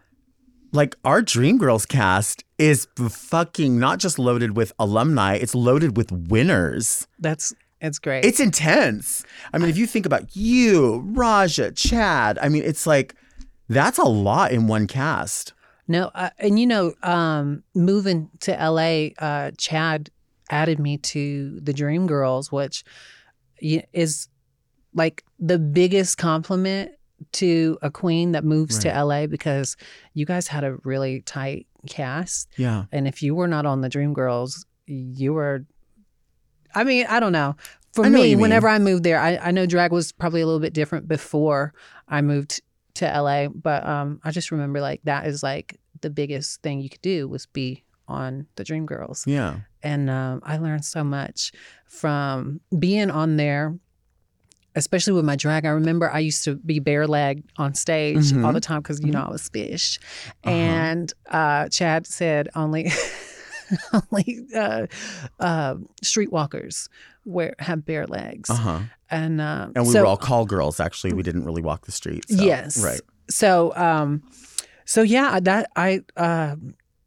like 0.73 0.97
our 1.05 1.23
Dreamgirls 1.23 1.87
cast 1.87 2.43
is 2.59 2.89
fucking 2.97 3.79
not 3.79 4.01
just 4.01 4.19
loaded 4.19 4.57
with 4.57 4.73
alumni; 4.81 5.35
it's 5.35 5.55
loaded 5.55 5.97
with 5.97 6.11
winners. 6.11 7.07
That's 7.21 7.55
it's 7.85 7.99
great. 7.99 8.25
It's 8.25 8.41
intense. 8.41 9.25
I 9.53 9.59
mean, 9.59 9.69
if 9.71 9.77
you 9.77 9.87
think 9.87 10.07
about 10.07 10.35
you, 10.37 11.03
Raja, 11.15 11.71
Chad, 11.73 12.39
I 12.41 12.49
mean, 12.49 12.63
it's 12.65 12.87
like 12.87 13.15
that's 13.69 13.99
a 13.99 14.05
lot 14.05 14.53
in 14.53 14.67
one 14.67 14.87
cast. 14.87 15.53
No, 15.87 16.11
uh, 16.15 16.31
and 16.39 16.59
you 16.59 16.67
know, 16.67 16.95
um, 17.03 17.63
moving 17.75 18.31
to 18.41 18.53
LA, 18.53 19.09
uh, 19.19 19.51
Chad 19.59 20.11
added 20.51 20.79
me 20.79 20.97
to 20.99 21.61
the 21.61 21.73
Dream 21.73 22.07
Girls, 22.07 22.51
which 22.51 22.85
is 23.61 24.29
like 24.95 25.25
the 25.39 25.59
biggest 25.59 26.17
compliment 26.19 26.93
to 27.33 27.79
a 27.83 27.91
queen 27.91 28.33
that 28.33 28.45
moves 28.45 28.79
to 28.81 28.89
LA 29.05 29.27
because 29.27 29.77
you 30.15 30.27
guys 30.27 30.47
had 30.49 30.65
a 30.65 30.77
really 30.85 31.21
tight 31.23 31.67
cast, 31.89 32.49
Yeah. 32.57 32.85
and 32.93 33.07
if 33.09 33.23
you 33.23 33.35
were 33.35 33.49
not 33.49 33.67
on 33.67 33.81
the 33.81 33.89
Dream 33.89 34.13
Girls, 34.15 34.67
you 34.87 35.33
were. 35.35 35.65
I 36.75 36.85
mean, 36.85 37.07
I 37.09 37.21
don't 37.21 37.33
know. 37.33 37.57
For 37.93 38.05
know 38.11 38.21
me, 38.23 38.35
whenever 38.35 38.69
I 38.69 38.79
moved 38.81 39.05
there, 39.05 39.21
I, 39.21 39.37
I 39.37 39.51
know 39.53 39.67
drag 39.67 39.93
was 39.93 40.11
probably 40.13 40.41
a 40.41 40.47
little 40.47 40.61
bit 40.61 40.73
different 40.73 41.07
before 41.07 41.73
I 42.09 42.21
moved 42.23 42.61
to 42.95 43.07
LA, 43.07 43.49
but 43.49 43.87
um, 43.87 44.21
I 44.25 44.31
just 44.33 44.51
remember 44.51 44.81
like 44.81 45.01
that 45.05 45.27
is 45.27 45.43
like 45.43 45.79
the 46.01 46.11
biggest 46.11 46.61
thing 46.63 46.81
you 46.81 46.89
could 46.91 47.03
do 47.03 47.29
was 47.29 47.47
be 47.47 47.85
on 48.09 48.47
the 48.57 48.65
Dream 48.65 48.85
Girls, 48.85 49.25
Yeah. 49.27 49.61
and 49.83 50.11
um, 50.11 50.41
I 50.45 50.59
learned 50.59 50.85
so 50.85 51.03
much 51.05 51.53
from 51.87 52.61
being 52.79 53.11
on 53.11 53.37
there. 53.37 53.79
Especially 54.77 55.13
with 55.13 55.25
my 55.25 55.37
drag, 55.37 55.65
I 55.65 55.69
remember 55.69 56.11
I 56.11 56.19
used 56.19 56.43
to 56.45 56.57
be 56.57 56.81
bare 56.81 57.07
legged 57.07 57.45
on 57.59 57.75
stage 57.75 58.33
Mhm. 58.33 58.45
all 58.45 58.53
the 58.53 58.61
time 58.61 58.83
because 58.83 58.99
you 59.01 59.13
know 59.13 59.23
I 59.23 59.31
was 59.31 59.49
fish, 59.49 60.01
Uh-huh. 60.43 60.51
and 60.51 61.13
uh, 61.31 61.69
Chad 61.69 62.09
said 62.09 62.49
only 62.57 62.91
only 63.93 64.47
uh, 64.55 64.87
uh, 65.41 65.75
streetwalkers 66.03 66.89
wear 67.25 67.55
have 67.59 67.85
bare 67.87 68.07
legs, 68.07 68.51
Uh 68.51 68.55
huh. 68.55 68.81
and 69.11 69.41
uh, 69.41 69.69
And 69.75 69.87
we 69.87 69.93
so, 69.93 70.01
were 70.01 70.07
all 70.07 70.17
call 70.17 70.45
girls. 70.47 70.81
Actually, 70.81 71.15
we 71.15 71.23
didn't 71.23 71.45
really 71.45 71.63
walk 71.63 71.87
the 71.87 71.93
streets. 71.93 72.37
so- 72.37 72.43
Yes. 72.45 72.83
Right. 72.83 73.01
So, 73.31 73.75
um, 73.77 74.23
so 74.85 75.01
yeah, 75.03 75.41
that 75.41 75.71
I 75.77 76.03
uh, 76.17 76.57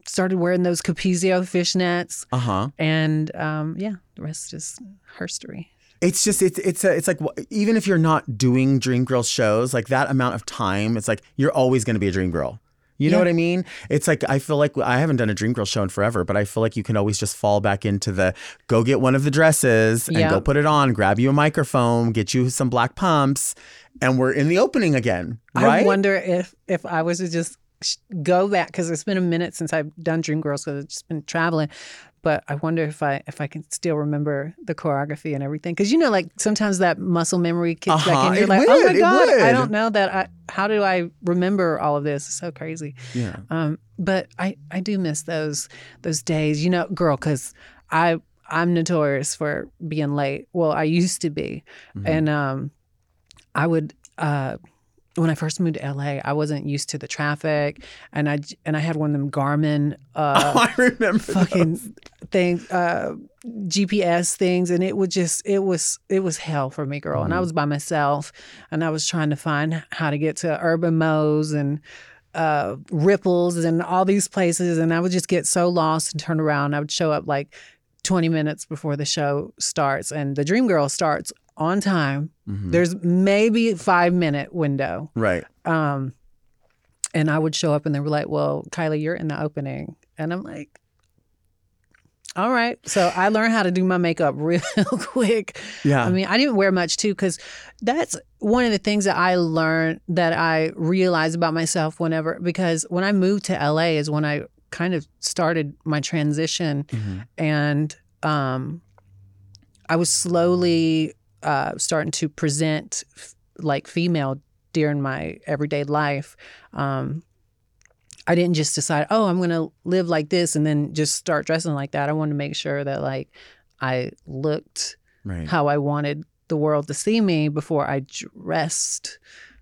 started 0.07 0.37
wearing 0.39 0.63
those 0.63 0.81
Capezio 0.81 1.41
fishnets, 1.41 2.25
Uh 2.31 2.37
huh. 2.37 2.67
and 2.79 3.33
um, 3.35 3.75
yeah, 3.77 3.95
the 4.15 4.23
rest 4.23 4.53
is 4.53 4.79
herstory. 5.19 5.67
It's 6.01 6.23
just 6.23 6.41
it's 6.41 6.59
it's 6.59 6.83
a, 6.83 6.95
it's 6.95 7.07
like 7.07 7.19
even 7.49 7.75
if 7.75 7.87
you're 7.87 7.97
not 7.97 8.37
doing 8.37 8.77
Dream 8.79 9.03
Girl 9.05 9.23
shows, 9.23 9.73
like 9.73 9.87
that 9.87 10.09
amount 10.11 10.35
of 10.35 10.45
time, 10.45 10.95
it's 10.97 11.07
like 11.07 11.21
you're 11.37 11.51
always 11.51 11.83
going 11.83 11.95
to 11.95 11.99
be 11.99 12.07
a 12.07 12.11
Dream 12.11 12.29
Girl. 12.31 12.59
You 12.97 13.11
know 13.11 13.19
what 13.19 13.27
I 13.27 13.33
mean? 13.33 13.63
It's 13.89 14.07
like 14.07 14.23
I 14.29 14.39
feel 14.39 14.57
like 14.57 14.77
I 14.77 14.97
haven't 14.99 15.17
done 15.17 15.29
a 15.29 15.33
Dream 15.33 15.53
Girl 15.53 15.65
show 15.65 15.83
in 15.83 15.89
forever, 15.89 16.23
but 16.23 16.35
I 16.35 16.45
feel 16.45 16.61
like 16.61 16.75
you 16.75 16.83
can 16.83 16.97
always 16.97 17.17
just 17.17 17.35
fall 17.37 17.61
back 17.61 17.85
into 17.85 18.11
the 18.11 18.33
go 18.67 18.83
get 18.83 19.01
one 19.01 19.15
of 19.15 19.23
the 19.23 19.31
dresses 19.31 20.07
and 20.07 20.17
Yeah. 20.17 20.29
go 20.29 20.41
put 20.41 20.57
it 20.57 20.65
on, 20.65 20.93
grab 20.93 21.19
you 21.19 21.29
a 21.29 21.33
microphone, 21.33 22.11
get 22.11 22.33
you 22.33 22.49
some 22.49 22.69
black 22.69 22.95
pumps, 22.95 23.55
and 24.01 24.17
we're 24.17 24.31
in 24.31 24.47
the 24.47 24.57
opening 24.59 24.95
again, 24.95 25.39
right? 25.55 25.83
I 25.83 25.85
wonder 25.85 26.15
if 26.15 26.55
if 26.67 26.85
I 26.85 27.01
was 27.03 27.19
to 27.19 27.29
just 27.29 27.57
go 28.23 28.47
back 28.47 28.67
because 28.67 28.89
it's 28.89 29.03
been 29.03 29.17
a 29.17 29.21
minute 29.21 29.53
since 29.53 29.71
I've 29.71 29.95
done 29.97 30.21
Dream 30.21 30.41
Girls 30.41 30.65
because 30.65 30.83
I've 30.83 30.89
just 30.89 31.07
been 31.07 31.21
traveling. 31.23 31.69
But 32.23 32.43
I 32.47 32.55
wonder 32.55 32.83
if 32.83 33.01
I 33.03 33.21
if 33.27 33.39
I 33.39 33.47
can 33.47 33.63
still 33.71 33.95
remember 33.95 34.53
the 34.65 34.73
choreography 34.75 35.33
and 35.33 35.43
everything 35.43 35.73
because 35.75 35.91
you 35.91 35.97
know 35.97 36.09
like 36.09 36.27
sometimes 36.37 36.79
that 36.79 36.97
muscle 36.99 37.39
memory 37.39 37.75
kicks 37.75 38.03
back 38.05 38.07
Uh-huh, 38.15 38.27
in. 38.29 38.33
You're 38.35 38.43
it 38.43 38.49
like, 38.49 38.67
oh 38.67 38.83
my 38.85 38.91
it 38.93 38.99
god, 38.99 39.29
I 39.41 39.51
don't 39.51 39.71
know 39.71 39.89
that. 39.89 40.13
I 40.13 40.27
how 40.49 40.67
do 40.67 40.83
I 40.83 41.09
remember 41.23 41.79
all 41.79 41.95
of 41.95 42.03
this? 42.03 42.25
It's 42.27 42.37
so 42.39 42.51
crazy. 42.51 42.95
yeah. 43.13 43.37
Um, 43.49 43.79
but 43.99 44.27
I, 44.39 44.57
I 44.71 44.79
do 44.79 44.97
miss 44.99 45.23
those 45.23 45.69
those 46.01 46.21
days, 46.23 46.63
you 46.63 46.69
know, 46.69 46.87
girl, 46.87 47.15
because 47.17 47.53
I 47.91 48.17
I'm 48.49 48.73
notorious 48.73 49.35
for 49.35 49.69
being 49.87 50.15
late. 50.15 50.47
Well, 50.53 50.71
I 50.71 50.83
used 50.83 51.21
to 51.21 51.29
be, 51.29 51.63
Mhm. 51.95 52.07
and 52.09 52.29
um, 52.29 52.71
I 53.55 53.67
would 53.67 53.93
uh, 54.17 54.57
when 55.17 55.29
I 55.29 55.35
first 55.35 55.59
moved 55.59 55.77
to 55.79 55.91
LA, 55.93 56.19
I 56.23 56.33
wasn't 56.33 56.65
used 56.67 56.89
to 56.89 56.97
the 56.97 57.07
traffic, 57.07 57.83
and 58.13 58.29
I 58.29 58.39
and 58.65 58.77
I 58.77 58.79
had 58.79 58.95
one 58.95 59.13
of 59.15 59.19
them 59.19 59.29
Garmin 59.31 59.95
uh, 60.15 60.53
oh, 60.55 60.59
I 60.69 60.73
remember. 60.77 61.19
fucking 61.19 61.73
those. 61.73 61.89
thing 62.31 62.61
uh 62.71 63.11
GPS 63.45 64.35
things 64.35 64.69
and 64.69 64.83
it 64.83 64.97
would 64.97 65.11
just 65.11 65.41
it 65.45 65.59
was 65.59 65.99
it 66.09 66.19
was 66.19 66.37
hell 66.37 66.69
for 66.69 66.85
me 66.85 66.99
girl 66.99 67.23
and 67.23 67.33
I 67.33 67.37
Mhm. 67.37 67.41
was 67.41 67.53
by 67.53 67.65
myself 67.65 68.31
and 68.71 68.83
I 68.83 68.89
was 68.89 69.07
trying 69.07 69.29
to 69.29 69.35
find 69.37 69.83
how 69.91 70.09
to 70.09 70.17
get 70.17 70.35
to 70.37 70.59
Urban 70.61 70.97
Mo's 70.97 71.53
and 71.53 71.79
uh 72.33 72.75
Ripples 72.91 73.63
and 73.63 73.81
all 73.81 74.03
these 74.05 74.27
places 74.27 74.77
and 74.77 74.93
I 74.93 74.99
would 74.99 75.11
just 75.13 75.27
get 75.29 75.45
so 75.45 75.69
lost 75.69 76.13
and 76.13 76.21
turn 76.21 76.39
around 76.41 76.73
I 76.73 76.79
would 76.79 76.91
show 76.91 77.11
up 77.11 77.25
like 77.27 77.55
20 78.03 78.27
minutes 78.29 78.65
before 78.65 78.95
the 78.97 79.05
show 79.05 79.53
starts 79.59 80.11
and 80.11 80.35
the 80.35 80.43
Dream 80.45 80.67
Girl 80.67 80.89
starts 80.89 81.31
on 81.57 81.81
time 81.81 82.29
Mhm. 82.47 82.71
there's 82.71 82.95
maybe 83.03 83.73
5 83.73 84.13
minute 84.13 84.53
window 84.53 85.11
right. 85.15 85.43
um, 85.65 86.13
and 87.13 87.29
I 87.31 87.39
would 87.39 87.55
show 87.55 87.73
up 87.73 87.85
and 87.85 87.93
they 87.95 87.99
were 87.99 88.09
like, 88.09 88.29
Well, 88.29 88.65
Kylie, 88.71 89.01
you're 89.01 89.15
in 89.15 89.27
the 89.27 89.41
opening. 89.41 89.95
And 90.19 90.31
I'm 90.31 90.43
like, 90.43 90.79
All 92.35 92.51
right. 92.51 92.77
So 92.87 93.11
I 93.15 93.29
learned 93.29 93.53
how 93.53 93.63
to 93.63 93.71
do 93.71 93.83
my 93.83 93.97
makeup 93.97 94.35
real 94.37 94.61
quick. 94.85 95.59
Yeah. 95.83 96.05
I 96.05 96.09
mean, 96.11 96.27
I 96.27 96.37
didn't 96.37 96.55
wear 96.55 96.71
much 96.71 96.97
too, 96.97 97.13
because 97.13 97.39
that's 97.81 98.15
one 98.39 98.65
of 98.65 98.71
the 98.71 98.77
things 98.77 99.05
that 99.05 99.17
I 99.17 99.35
learned 99.35 100.01
that 100.09 100.33
I 100.33 100.71
realized 100.75 101.35
about 101.35 101.53
myself 101.55 101.99
whenever, 101.99 102.39
because 102.41 102.85
when 102.89 103.03
I 103.03 103.11
moved 103.11 103.45
to 103.45 103.53
LA 103.53 103.97
is 103.97 104.09
when 104.11 104.23
I 104.23 104.43
kind 104.69 104.93
of 104.93 105.07
started 105.19 105.73
my 105.85 105.99
transition 106.01 106.83
Mhm. 106.89 107.25
and 107.37 107.95
um, 108.21 108.81
I 109.89 109.95
was 109.95 110.09
slowly 110.09 111.13
uh, 111.43 111.77
starting 111.77 112.11
to 112.11 112.29
present 112.29 113.03
f- 113.15 113.35
like 113.59 113.87
female 113.87 114.39
during 114.73 115.01
my 115.01 115.37
everyday 115.47 115.83
life. 115.83 116.35
Um, 116.73 117.23
I 118.27 118.35
didn't 118.35 118.55
just 118.55 118.75
decide, 118.75 119.07
oh, 119.09 119.25
I'm 119.25 119.37
going 119.37 119.49
to 119.51 119.71
live 119.85 120.09
like 120.09 120.29
this 120.29 120.55
and 120.55 120.65
then 120.65 120.93
just 120.93 121.15
start 121.15 121.45
dressing 121.45 121.73
like 121.73 121.91
that. 121.91 122.09
I 122.09 122.13
wanted 122.13 122.31
to 122.31 122.37
make 122.37 122.55
sure 122.55 122.83
that 122.83 123.01
like 123.01 123.29
I 123.79 124.11
looked 124.25 124.97
Right. 125.23 125.47
how 125.47 125.67
I 125.67 125.77
wanted 125.77 126.23
the 126.47 126.55
world 126.57 126.87
to 126.87 126.93
see 126.93 127.19
me 127.19 127.49
before 127.49 127.85
I 127.89 127.99
dressed 127.99 129.19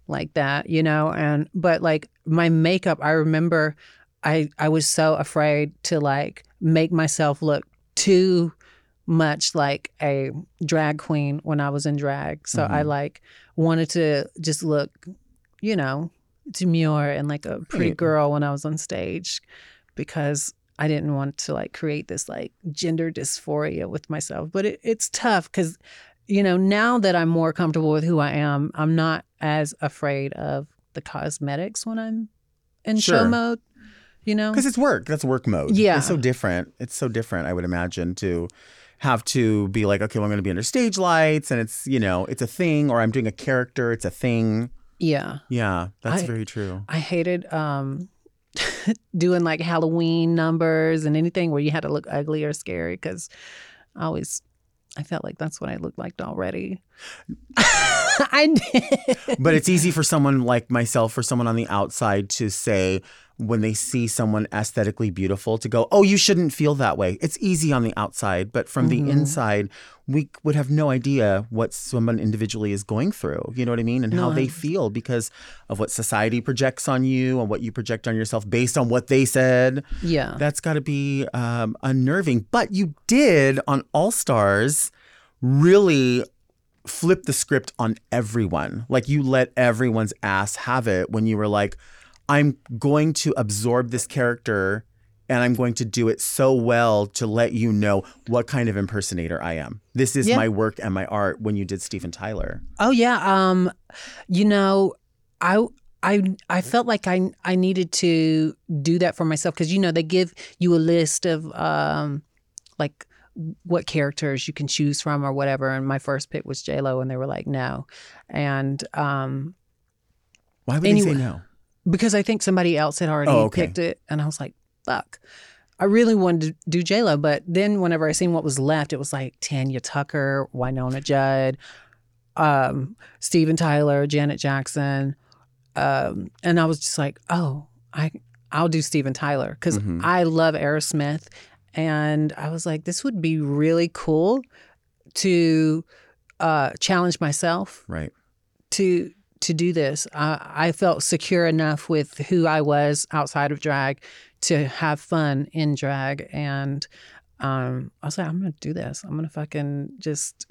like 0.07 0.33
that, 0.35 0.69
you 0.69 0.83
know. 0.83 1.11
And 1.11 1.49
but 1.55 1.81
like 1.81 2.09
my 2.25 2.49
makeup, 2.49 2.99
I 3.01 3.11
remember 3.11 3.75
I 4.23 4.49
I 4.59 4.69
was 4.69 4.87
so 4.87 5.15
afraid 5.15 5.73
to 5.85 5.99
like 5.99 6.43
make 6.61 6.91
myself 6.91 7.41
look 7.41 7.65
too 7.95 8.53
much 9.07 9.53
like 9.55 9.91
a 10.01 10.31
drag 10.65 10.97
queen 10.97 11.39
when 11.43 11.59
I 11.59 11.69
was 11.69 11.85
in 11.85 11.95
drag. 11.95 12.47
So 12.47 12.63
I 12.63 12.81
Mhm. 12.81 12.87
like 12.87 13.21
wanted 13.55 13.89
to 13.91 14.25
just 14.41 14.63
look, 14.63 15.05
you 15.61 15.75
know, 15.75 16.09
demure 16.51 17.09
and 17.09 17.27
like 17.27 17.45
a 17.45 17.59
pretty 17.69 17.91
girl 17.93 18.31
when 18.31 18.43
I 18.43 18.51
was 18.51 18.65
on 18.65 18.77
stage 18.77 19.41
because 19.95 20.53
I 20.77 20.87
didn't 20.87 21.13
want 21.15 21.37
to 21.39 21.53
like 21.53 21.73
create 21.73 22.07
this 22.07 22.27
like 22.27 22.51
gender 22.71 23.11
dysphoria 23.11 23.87
with 23.87 24.09
myself. 24.09 24.49
But 24.51 24.65
it, 24.65 24.79
it's 24.83 25.09
tough 25.09 25.51
because, 25.51 25.77
you 26.27 26.43
know, 26.43 26.57
now 26.57 26.99
that 26.99 27.15
I'm 27.15 27.29
more 27.29 27.53
comfortable 27.53 27.91
with 27.91 28.03
who 28.03 28.19
I 28.19 28.31
am, 28.31 28.71
I'm 28.75 28.95
not 28.95 29.23
as 29.39 29.73
afraid 29.81 30.33
of 30.33 30.67
the 30.93 31.01
cosmetics 31.01 31.85
when 31.85 31.97
I'm 31.99 32.29
in 32.83 32.97
show 32.97 33.27
mode. 33.27 33.59
You 34.25 34.33
know, 34.33 34.51
Because 34.51 34.65
it's 34.65 34.77
work. 34.77 35.05
That's 35.05 35.23
work 35.23 35.45
mode. 35.45 35.77
Yeah. 35.77 35.97
It's 35.97 36.07
so 36.07 36.17
different. 36.17 36.73
It's 36.79 36.95
so 36.95 37.07
different, 37.07 37.45
I 37.47 37.53
would 37.53 37.63
imagine, 37.63 38.15
to 38.15 38.47
have 38.99 39.23
to 39.25 39.67
be 39.69 39.85
like, 39.85 40.01
okay, 40.01 40.19
well, 40.19 40.25
I'm 40.25 40.29
going 40.29 40.37
to 40.37 40.43
be 40.43 40.49
under 40.49 40.63
stage 40.63 40.97
lights 40.97 41.51
and 41.51 41.59
it's, 41.61 41.85
you 41.87 41.99
know, 41.99 42.25
it's 42.25 42.41
a 42.41 42.47
thing, 42.47 42.89
or 42.89 43.01
I'm 43.01 43.11
doing 43.11 43.27
a 43.27 43.31
character, 43.31 43.91
it's 43.91 44.05
a 44.05 44.09
thing. 44.11 44.69
yeah. 44.99 45.39
Yeah, 45.49 45.89
that's 46.01 46.23
I- 46.23 46.25
very 46.25 46.45
true. 46.45 46.83
I 46.89 46.99
hated 46.99 47.51
um 47.53 48.09
doing 49.17 49.43
like 49.43 49.59
Halloween 49.59 50.33
numbers 50.35 51.03
and 51.05 51.17
anything 51.17 51.51
where 51.51 51.59
you 51.59 51.71
had 51.71 51.81
to 51.81 51.89
look 51.89 52.05
ugly 52.09 52.43
or 52.45 52.53
scary 52.53 52.95
because 52.95 53.29
I 53.95 54.05
always 54.05 54.41
I 54.97 55.03
felt 55.03 55.25
like 55.25 55.37
that's 55.37 55.59
what 55.59 55.69
I 55.69 55.75
looked 55.75 55.97
like 55.97 56.13
already. 56.21 56.81
I 57.57 58.47
did. 59.27 59.37
But 59.39 59.53
it's 59.53 59.67
easy 59.67 59.91
for 59.91 60.03
someone 60.03 60.41
like 60.43 60.71
myself, 60.71 61.11
for 61.11 61.21
someone 61.21 61.47
on 61.47 61.57
the 61.57 61.67
outside 61.67 62.29
to 62.31 62.49
say, 62.49 63.01
when 63.37 63.59
they 63.61 63.73
see 63.73 64.07
someone 64.07 64.47
aesthetically 64.53 65.09
beautiful, 65.09 65.57
to 65.57 65.67
go, 65.67 65.87
oh, 65.91 66.03
you 66.03 66.15
shouldn't 66.17 66.53
feel 66.53 66.73
that 66.75 66.97
way. 66.97 67.17
It's 67.21 67.37
easy 67.41 67.73
on 67.73 67.83
the 67.83 67.93
outside, 67.97 68.51
but 68.51 68.69
from 68.69 68.89
Mm-hmm. 68.89 69.05
the 69.07 69.11
inside, 69.11 69.69
we 70.07 70.29
would 70.43 70.55
have 70.55 70.69
no 70.69 70.89
idea 70.89 71.45
what 71.49 71.73
someone 71.73 72.19
individually 72.19 72.71
is 72.71 72.83
going 72.83 73.11
through. 73.11 73.53
You 73.55 73.65
know 73.65 73.71
what 73.71 73.79
I 73.79 73.83
mean? 73.83 74.03
And 74.03 74.13
how 74.13 74.29
No, 74.29 74.35
they 74.35 74.47
feel 74.47 74.89
because 74.89 75.31
of 75.67 75.79
what 75.79 75.91
society 75.91 76.39
projects 76.41 76.87
on 76.87 77.03
you 77.03 77.39
and 77.41 77.49
what 77.49 77.61
you 77.61 77.71
project 77.71 78.07
on 78.07 78.15
yourself 78.15 78.49
based 78.49 78.77
on 78.77 78.87
what 78.87 79.07
they 79.07 79.25
said. 79.25 79.83
Yeah. 80.01 80.35
That's 80.37 80.59
got 80.61 80.73
to 80.73 80.81
be 80.81 81.25
um, 81.33 81.75
unnerving. 81.83 82.45
But 82.51 82.71
you 82.71 82.93
did 83.07 83.59
on 83.67 83.83
All 83.93 84.11
Stars 84.11 84.91
really 85.41 86.23
flip 86.87 87.23
the 87.23 87.33
script 87.33 87.73
on 87.79 87.95
everyone. 88.11 88.85
Like 88.89 89.09
you 89.09 89.23
let 89.23 89.51
everyone's 89.57 90.13
ass 90.21 90.55
have 90.55 90.87
it 90.87 91.09
when 91.09 91.25
you 91.25 91.35
were 91.35 91.47
like, 91.47 91.75
I'm 92.27 92.57
going 92.79 93.13
to 93.13 93.33
absorb 93.37 93.91
this 93.91 94.07
character 94.07 94.85
and 95.27 95.39
I'm 95.39 95.55
going 95.55 95.73
to 95.75 95.85
do 95.85 96.07
it 96.07 96.21
so 96.21 96.53
well 96.53 97.07
to 97.07 97.25
let 97.25 97.51
you 97.53 97.71
know 97.73 98.03
what 98.27 98.45
kind 98.47 98.69
of 98.69 98.77
impersonator 98.77 99.41
I 99.41 99.53
am. 99.53 99.81
This 99.93 100.15
is 100.15 100.27
Yeah. 100.27 100.35
my 100.35 100.49
work 100.49 100.79
and 100.81 100.93
my 100.93 101.05
art 101.05 101.41
when 101.41 101.55
you 101.55 101.65
did 101.65 101.81
Steven 101.81 102.11
Tyler. 102.11 102.61
Oh 102.79 102.91
yeah. 102.91 103.17
Um, 103.49 103.71
you 104.27 104.45
know, 104.45 104.93
I 105.41 105.65
I 106.03 106.21
I 106.49 106.61
felt 106.61 106.85
like 106.85 107.07
I 107.07 107.31
I 107.43 107.55
needed 107.55 107.91
to 107.93 108.55
do 108.81 108.99
that 108.99 109.15
for 109.15 109.25
myself 109.25 109.55
because 109.55 109.73
you 109.73 109.79
know 109.79 109.91
they 109.91 110.03
give 110.03 110.33
you 110.59 110.75
a 110.75 110.77
list 110.77 111.25
of 111.25 111.51
um 111.55 112.21
like 112.77 113.07
what 113.63 113.85
characters 113.87 114.47
you 114.47 114.53
can 114.53 114.67
choose 114.67 115.01
from 115.01 115.25
or 115.25 115.33
whatever. 115.33 115.69
And 115.69 115.87
my 115.87 115.97
first 115.99 116.29
pick 116.29 116.45
was 116.45 116.61
J 116.61 116.81
Lo, 116.81 117.01
and 117.01 117.09
they 117.09 117.17
were 117.17 117.25
like 117.27 117.47
no, 117.47 117.87
and 118.29 118.83
um 118.93 119.55
Why 120.65 120.75
would 120.75 120.83
they 120.83 120.89
Anyway. 120.91 121.13
say 121.13 121.17
no? 121.19 121.41
Because 121.89 122.15
I 122.15 122.21
think 122.23 122.41
somebody 122.41 122.77
else 122.77 122.99
had 122.99 123.09
already 123.09 123.31
Oh, 123.31 123.43
okay. 123.45 123.63
picked 123.63 123.77
it, 123.77 124.01
and 124.09 124.21
I 124.21 124.25
was 124.25 124.39
like, 124.39 124.53
fuck. 124.85 125.19
I 125.79 125.85
really 125.85 126.15
wanted 126.15 126.41
to 126.63 126.69
do 126.69 126.81
J 126.83 127.03
Lo, 127.03 127.17
but 127.17 127.43
then 127.47 127.81
whenever 127.81 128.07
I 128.07 128.13
seen 128.13 128.31
what 128.33 128.43
was 128.43 128.57
left, 128.57 128.93
it 128.93 128.97
was 128.97 129.11
like 129.11 129.35
Tanya 129.41 129.79
Tucker, 129.81 130.47
Wynonna 130.53 131.03
Judd, 131.03 131.57
um, 132.37 132.95
Steven 133.19 133.55
Tyler, 133.55 134.07
Janet 134.07 134.39
Jackson, 134.39 135.15
um, 135.75 136.31
and 136.43 136.59
I 136.59 136.65
was 136.65 136.79
just 136.79 136.97
like, 136.97 137.19
oh, 137.29 137.67
I 137.93 138.11
I'll 138.51 138.69
do 138.69 138.81
Steven 138.81 139.11
Tyler 139.13 139.57
because 139.59 139.77
Mhm. 139.79 140.01
I 140.03 140.23
love 140.23 140.55
Aerosmith, 140.55 141.27
and 141.73 142.31
I 142.37 142.49
was 142.51 142.65
like, 142.65 142.85
this 142.85 143.03
would 143.03 143.21
be 143.21 143.39
really 143.39 143.89
cool 143.93 144.41
to 145.15 145.83
uh, 146.39 146.71
challenge 146.79 147.19
myself 147.21 147.83
Right. 147.87 148.11
to 148.71 149.11
to 149.45 149.53
do 149.53 149.73
this. 149.73 150.07
I, 150.13 150.53
I 150.67 150.71
felt 150.71 151.03
secure 151.03 151.45
enough 151.45 151.89
with 151.89 152.17
who 152.29 152.45
I 152.47 152.61
was 152.61 153.05
outside 153.11 153.51
of 153.51 153.59
drag 153.59 154.03
to 154.41 154.67
have 154.67 154.99
fun 154.99 155.47
in 155.53 155.75
drag, 155.75 156.27
and 156.31 156.85
um, 157.39 157.91
I 158.01 158.07
was 158.07 158.17
like, 158.17 158.27
I'm 158.27 158.39
gonna 158.39 158.53
do 158.59 158.73
this. 158.73 159.03
I'm 159.03 159.15
gonna 159.15 159.29
fucking 159.29 159.91
just 159.99 160.47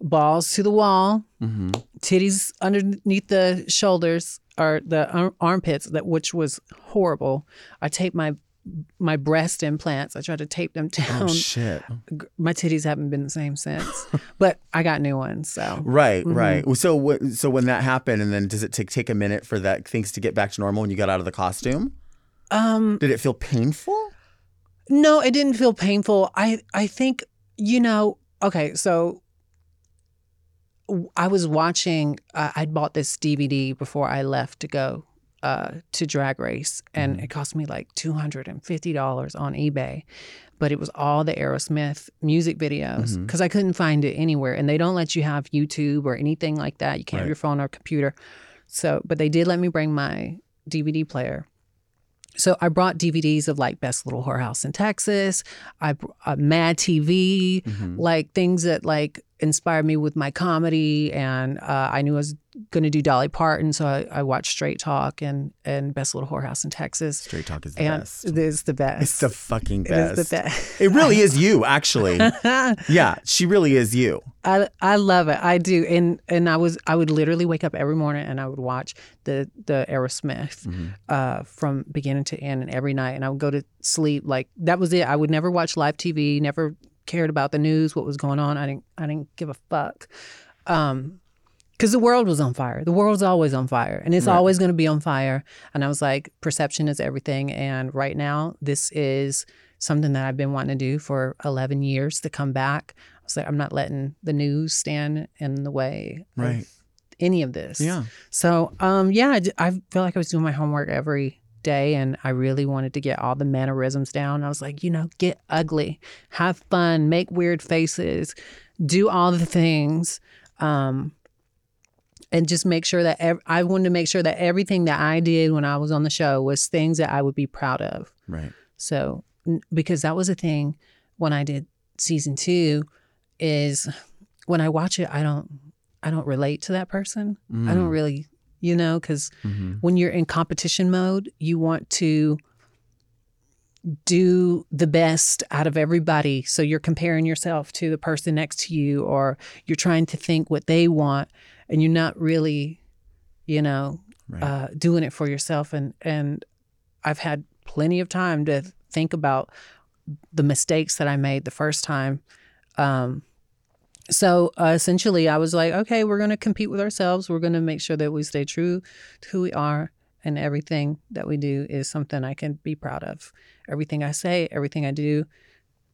balls 0.00 0.52
to 0.54 0.62
the 0.62 0.70
wall, 0.70 1.24
hmm 1.40 1.70
titties 2.00 2.50
underneath 2.62 3.28
the 3.28 3.64
shoulders 3.68 4.40
or 4.56 4.80
the 4.84 5.10
ar- 5.12 5.34
armpits, 5.40 5.86
that 5.90 6.06
which 6.06 6.32
was 6.32 6.58
horrible. 6.74 7.46
I 7.82 7.88
taped 7.88 8.16
my 8.16 8.34
my 8.98 9.16
breast 9.16 9.62
implants. 9.62 10.16
I 10.16 10.20
tried 10.20 10.38
to 10.38 10.46
tape 10.46 10.72
them 10.74 10.88
down. 10.88 11.22
Oh, 11.22 11.28
shit. 11.28 11.82
My 12.38 12.52
titties 12.52 12.84
haven't 12.84 13.10
been 13.10 13.24
the 13.24 13.30
same 13.30 13.56
since, 13.56 14.06
but 14.38 14.58
I 14.72 14.82
got 14.82 15.00
new 15.00 15.16
ones. 15.16 15.50
So 15.50 15.80
Right, 15.84 16.24
Mhm. 16.24 16.34
right. 16.34 16.76
So, 16.76 17.18
so 17.32 17.50
when 17.50 17.66
that 17.66 17.82
happened, 17.82 18.22
and 18.22 18.32
then 18.32 18.48
does 18.48 18.62
it 18.62 18.72
take 18.72 18.90
take 18.90 19.08
a 19.10 19.14
minute 19.14 19.46
for 19.46 19.58
that 19.60 19.86
things 19.88 20.12
to 20.12 20.20
get 20.20 20.34
back 20.34 20.52
to 20.52 20.60
normal 20.60 20.80
when 20.82 20.90
you 20.90 20.96
got 20.96 21.08
out 21.08 21.18
of 21.20 21.24
the 21.24 21.32
costume? 21.32 21.92
um, 22.50 22.98
Did 22.98 23.10
it 23.10 23.20
feel 23.20 23.34
painful? 23.34 24.10
No, 24.88 25.20
it 25.20 25.30
didn't 25.32 25.54
feel 25.54 25.72
painful. 25.72 26.30
I 26.34 26.60
I 26.74 26.86
think 26.86 27.22
you 27.56 27.78
know. 27.80 28.18
Okay, 28.42 28.74
so 28.74 29.22
I 31.16 31.28
was 31.28 31.46
watching. 31.46 32.18
Uh, 32.34 32.50
I'd 32.56 32.74
bought 32.74 32.94
this 32.94 33.16
DVD 33.16 33.76
before 33.78 34.08
I 34.08 34.22
left 34.22 34.58
to 34.60 34.68
go 34.68 35.04
uh, 35.42 35.72
to 35.92 36.06
Drag 36.06 36.38
Race, 36.38 36.82
and 36.94 37.14
Mm-hmm. 37.16 37.24
it 37.24 37.30
cost 37.30 37.54
me 37.56 37.64
like 37.66 37.88
two 37.94 38.12
hundred 38.12 38.48
and 38.48 38.62
fifty 38.64 38.92
dollars 38.92 39.34
on 39.34 39.54
eBay. 39.54 40.02
But 40.58 40.72
it 40.72 40.78
was 40.78 40.90
all 40.94 41.24
the 41.24 41.32
Aerosmith 41.34 42.10
music 42.20 42.58
videos 42.58 43.18
because 43.18 43.40
I 43.40 43.48
couldn't 43.48 43.72
find 43.72 44.04
it 44.04 44.12
anywhere, 44.14 44.52
and 44.52 44.68
they 44.68 44.76
don't 44.76 44.94
let 44.94 45.16
you 45.16 45.22
have 45.22 45.44
YouTube 45.52 46.04
or 46.04 46.14
anything 46.16 46.56
like 46.56 46.78
that. 46.78 46.98
You 46.98 47.04
can't 47.04 47.20
have 47.20 47.24
Right. 47.24 47.28
your 47.28 47.36
phone 47.36 47.60
or 47.60 47.68
computer. 47.68 48.14
So, 48.66 49.00
but 49.04 49.16
they 49.18 49.28
did 49.30 49.46
let 49.46 49.58
me 49.58 49.68
bring 49.68 49.92
my 49.94 50.36
DVD 50.68 51.08
player. 51.08 51.46
So 52.36 52.56
I 52.60 52.68
brought 52.68 52.96
DVDs 52.98 53.48
of 53.48 53.58
like 53.58 53.80
Best 53.80 54.06
Little 54.06 54.22
Whorehouse 54.22 54.64
in 54.64 54.72
Texas, 54.72 55.42
I 55.80 55.96
uh, 56.26 56.36
Mad 56.36 56.76
TV, 56.76 57.62
Mhm. 57.62 57.98
like 57.98 58.32
things 58.32 58.62
that 58.62 58.84
like 58.84 59.20
inspired 59.40 59.84
me 59.84 59.96
with 59.96 60.16
my 60.16 60.30
comedy, 60.30 61.12
and 61.12 61.58
uh, 61.60 61.90
I 61.92 62.02
knew 62.02 62.14
I 62.14 62.16
was 62.18 62.34
going 62.72 62.82
to 62.82 62.90
do 62.90 63.00
Dolly 63.00 63.28
Parton, 63.28 63.72
so 63.72 63.86
I, 63.86 64.06
I 64.10 64.22
watched 64.24 64.50
Straight 64.50 64.78
Talk 64.80 65.22
and 65.22 65.52
and 65.64 65.94
Best 65.94 66.14
Little 66.14 66.28
Whorehouse 66.28 66.64
in 66.64 66.70
Texas, 66.70 67.18
Straight 67.20 67.46
talk 67.46 67.64
is 67.66 67.74
the 67.74 67.82
and 67.82 68.00
best. 68.02 68.24
it 68.24 68.36
is 68.38 68.62
the 68.64 68.74
best. 68.74 69.02
It's 69.02 69.20
the 69.20 69.28
fucking 69.28 69.84
best. 69.84 70.18
is 70.18 70.28
the 70.28 70.36
best. 70.36 70.80
It 70.80 70.88
really 70.88 71.20
is 71.20 71.38
you, 71.38 71.64
actually. 71.64 72.16
yeah, 72.88 73.16
she 73.24 73.46
really 73.46 73.76
is 73.76 73.94
you. 73.94 74.20
I 74.44 74.68
I 74.80 74.96
love 74.96 75.28
it. 75.28 75.38
I 75.40 75.58
do. 75.58 75.84
And 75.86 76.20
and 76.28 76.48
I 76.48 76.56
was 76.56 76.76
I 76.86 76.96
would 76.96 77.10
literally 77.10 77.44
wake 77.46 77.62
up 77.62 77.74
every 77.74 77.94
morning 77.96 78.26
and 78.26 78.40
I 78.40 78.48
would 78.48 78.58
watch 78.58 78.94
the 79.24 79.48
the 79.66 79.86
Aerosmith 79.88 80.66
Mm-hmm. 80.66 80.86
uh, 81.08 81.42
from 81.44 81.84
beginning 81.90 82.24
to 82.24 82.36
end 82.38 82.62
and 82.62 82.70
every 82.74 82.94
night 82.94 83.12
and 83.12 83.24
I 83.24 83.28
would 83.30 83.38
go 83.38 83.50
to 83.50 83.62
sleep 83.82 84.22
like 84.26 84.48
that 84.58 84.78
was 84.78 84.92
it. 84.92 85.02
I 85.06 85.14
would 85.14 85.30
never 85.30 85.50
watch 85.50 85.76
live 85.76 85.96
TV, 85.96 86.40
never 86.40 86.74
cared 87.06 87.30
about 87.30 87.52
the 87.52 87.58
news, 87.58 87.94
what 87.96 88.04
was 88.04 88.16
going 88.16 88.38
on. 88.38 88.56
I 88.56 88.66
didn't 88.66 88.84
I 88.98 89.06
didn't 89.06 89.34
give 89.36 89.48
a 89.48 89.54
fuck. 89.68 90.08
Um 90.66 91.20
because 91.72 91.92
the 91.92 91.98
world 91.98 92.28
was 92.28 92.40
on 92.40 92.52
fire. 92.52 92.84
The 92.84 92.92
world's 92.92 93.22
always 93.22 93.54
on 93.54 93.66
fire, 93.66 94.02
and 94.04 94.12
it's 94.14 94.26
Right. 94.26 94.36
always 94.36 94.58
going 94.58 94.68
to 94.68 94.74
be 94.74 94.86
on 94.86 95.00
fire. 95.00 95.42
And 95.72 95.82
I 95.82 95.88
was 95.88 96.02
like, 96.02 96.30
perception 96.42 96.88
is 96.88 97.00
everything. 97.00 97.50
And 97.50 97.94
right 97.94 98.14
now, 98.14 98.54
this 98.60 98.92
is 98.92 99.46
something 99.78 100.12
that 100.12 100.26
I've 100.26 100.36
been 100.36 100.52
wanting 100.52 100.76
to 100.76 100.84
do 100.84 100.98
for 100.98 101.36
11 101.42 101.80
years 101.82 102.20
to 102.20 102.28
come 102.28 102.52
back. 102.52 102.94
I 102.98 103.20
was 103.24 103.34
like, 103.34 103.48
I'm 103.48 103.56
not 103.56 103.72
letting 103.72 104.14
the 104.22 104.34
news 104.34 104.74
stand 104.74 105.26
in 105.38 105.64
the 105.64 105.70
way 105.70 106.26
Right. 106.36 106.60
of 106.60 106.68
any 107.18 107.40
of 107.42 107.54
this. 107.54 107.80
Yeah. 107.80 108.04
So, 108.28 108.74
um, 108.78 109.10
yeah, 109.10 109.30
I, 109.30 109.38
d- 109.38 109.52
I 109.56 109.70
feel 109.70 110.02
like 110.02 110.18
I 110.18 110.20
was 110.20 110.28
doing 110.28 110.44
my 110.44 110.52
homework 110.52 110.90
every 110.90 111.39
day, 111.62 111.94
and 111.94 112.16
I 112.24 112.30
really 112.30 112.66
wanted 112.66 112.94
to 112.94 113.00
get 113.00 113.18
all 113.18 113.34
the 113.34 113.44
mannerisms 113.44 114.12
down. 114.12 114.42
I 114.44 114.48
was 114.48 114.60
like, 114.62 114.82
you 114.82 114.90
know, 114.90 115.08
get 115.18 115.38
ugly, 115.48 116.00
have 116.30 116.58
fun, 116.70 117.08
make 117.08 117.30
weird 117.30 117.62
faces, 117.62 118.34
do 118.84 119.08
all 119.08 119.32
the 119.32 119.46
things. 119.46 120.20
Um, 120.58 121.12
and 122.32 122.46
just 122.48 122.64
make 122.64 122.84
sure 122.84 123.02
that 123.02 123.16
ev- 123.20 123.40
I 123.46 123.64
wanted 123.64 123.84
to 123.84 123.90
make 123.90 124.06
sure 124.06 124.22
that 124.22 124.38
everything 124.38 124.84
that 124.84 125.00
I 125.00 125.18
did 125.20 125.50
when 125.52 125.64
I 125.64 125.76
was 125.78 125.90
on 125.90 126.04
the 126.04 126.10
show 126.10 126.40
was 126.42 126.66
things 126.68 126.98
that 126.98 127.10
I 127.10 127.22
would 127.22 127.34
be 127.34 127.46
proud 127.46 127.82
of. 127.82 128.12
Right. 128.28 128.52
So, 128.76 129.24
n- 129.46 129.60
because 129.74 130.02
that 130.02 130.14
was 130.14 130.28
a 130.28 130.34
thing 130.36 130.76
when 131.16 131.32
I 131.32 131.42
did 131.42 131.66
season 131.98 132.36
two, 132.36 132.84
is 133.40 133.88
when 134.46 134.60
I 134.60 134.68
watch 134.68 134.98
it, 135.00 135.08
I 135.10 135.22
don't, 135.24 135.48
I 136.02 136.10
don't 136.10 136.26
relate 136.26 136.62
to 136.62 136.72
that 136.72 136.88
person. 136.88 137.36
I 137.52 137.74
don't 137.74 137.88
Mm. 137.88 137.90
really, 137.90 138.26
you 138.60 138.76
know, 138.76 139.00
because 139.00 139.30
Mhm. 139.44 139.78
when 139.80 139.96
you're 139.96 140.10
in 140.10 140.24
competition 140.26 140.90
mode, 140.90 141.30
you 141.38 141.58
want 141.58 141.88
to 141.90 142.38
do 144.04 144.66
the 144.70 144.86
best 144.86 145.42
out 145.50 145.66
of 145.66 145.76
everybody. 145.76 146.42
So 146.42 146.60
you're 146.60 146.78
comparing 146.80 147.24
yourself 147.24 147.72
to 147.74 147.88
the 147.88 147.96
person 147.98 148.34
next 148.34 148.60
to 148.66 148.74
you, 148.74 149.02
or 149.04 149.38
you're 149.64 149.76
trying 149.76 150.04
to 150.06 150.16
think 150.18 150.50
what 150.50 150.66
they 150.66 150.86
want, 150.86 151.28
and 151.68 151.82
you're 151.82 151.90
not 151.90 152.18
really, 152.20 152.80
you 153.46 153.62
know, 153.62 154.00
Right. 154.28 154.42
uh, 154.42 154.68
doing 154.76 155.02
it 155.02 155.12
for 155.12 155.28
yourself. 155.28 155.72
And 155.72 155.94
and 156.02 156.44
I've 157.04 157.20
had 157.20 157.44
plenty 157.64 158.00
of 158.00 158.08
time 158.08 158.44
to 158.44 158.62
think 158.90 159.12
about 159.14 159.50
the 160.32 160.42
mistakes 160.42 160.96
that 160.96 161.08
I 161.08 161.16
made 161.16 161.44
the 161.44 161.50
first 161.50 161.82
time. 161.82 162.20
Um, 162.76 163.22
so 164.10 164.50
uh, 164.58 164.72
essentially, 164.74 165.28
I 165.28 165.38
was 165.38 165.54
like, 165.54 165.72
okay, 165.72 166.04
we're 166.04 166.18
going 166.18 166.30
to 166.30 166.36
compete 166.36 166.70
with 166.70 166.80
ourselves. 166.80 167.28
We're 167.28 167.38
going 167.38 167.52
to 167.52 167.60
make 167.60 167.80
sure 167.80 167.96
that 167.96 168.12
we 168.12 168.22
stay 168.22 168.44
true 168.44 168.82
to 169.22 169.28
who 169.30 169.42
we 169.42 169.52
are, 169.52 169.92
and 170.24 170.38
everything 170.38 170.98
that 171.10 171.26
we 171.26 171.36
do 171.36 171.66
is 171.70 171.88
something 171.88 172.24
I 172.24 172.34
can 172.34 172.54
be 172.62 172.74
proud 172.74 173.04
of. 173.04 173.32
Everything 173.68 174.02
I 174.02 174.12
say, 174.12 174.48
everything 174.50 174.84
I 174.84 174.90
do, 174.90 175.24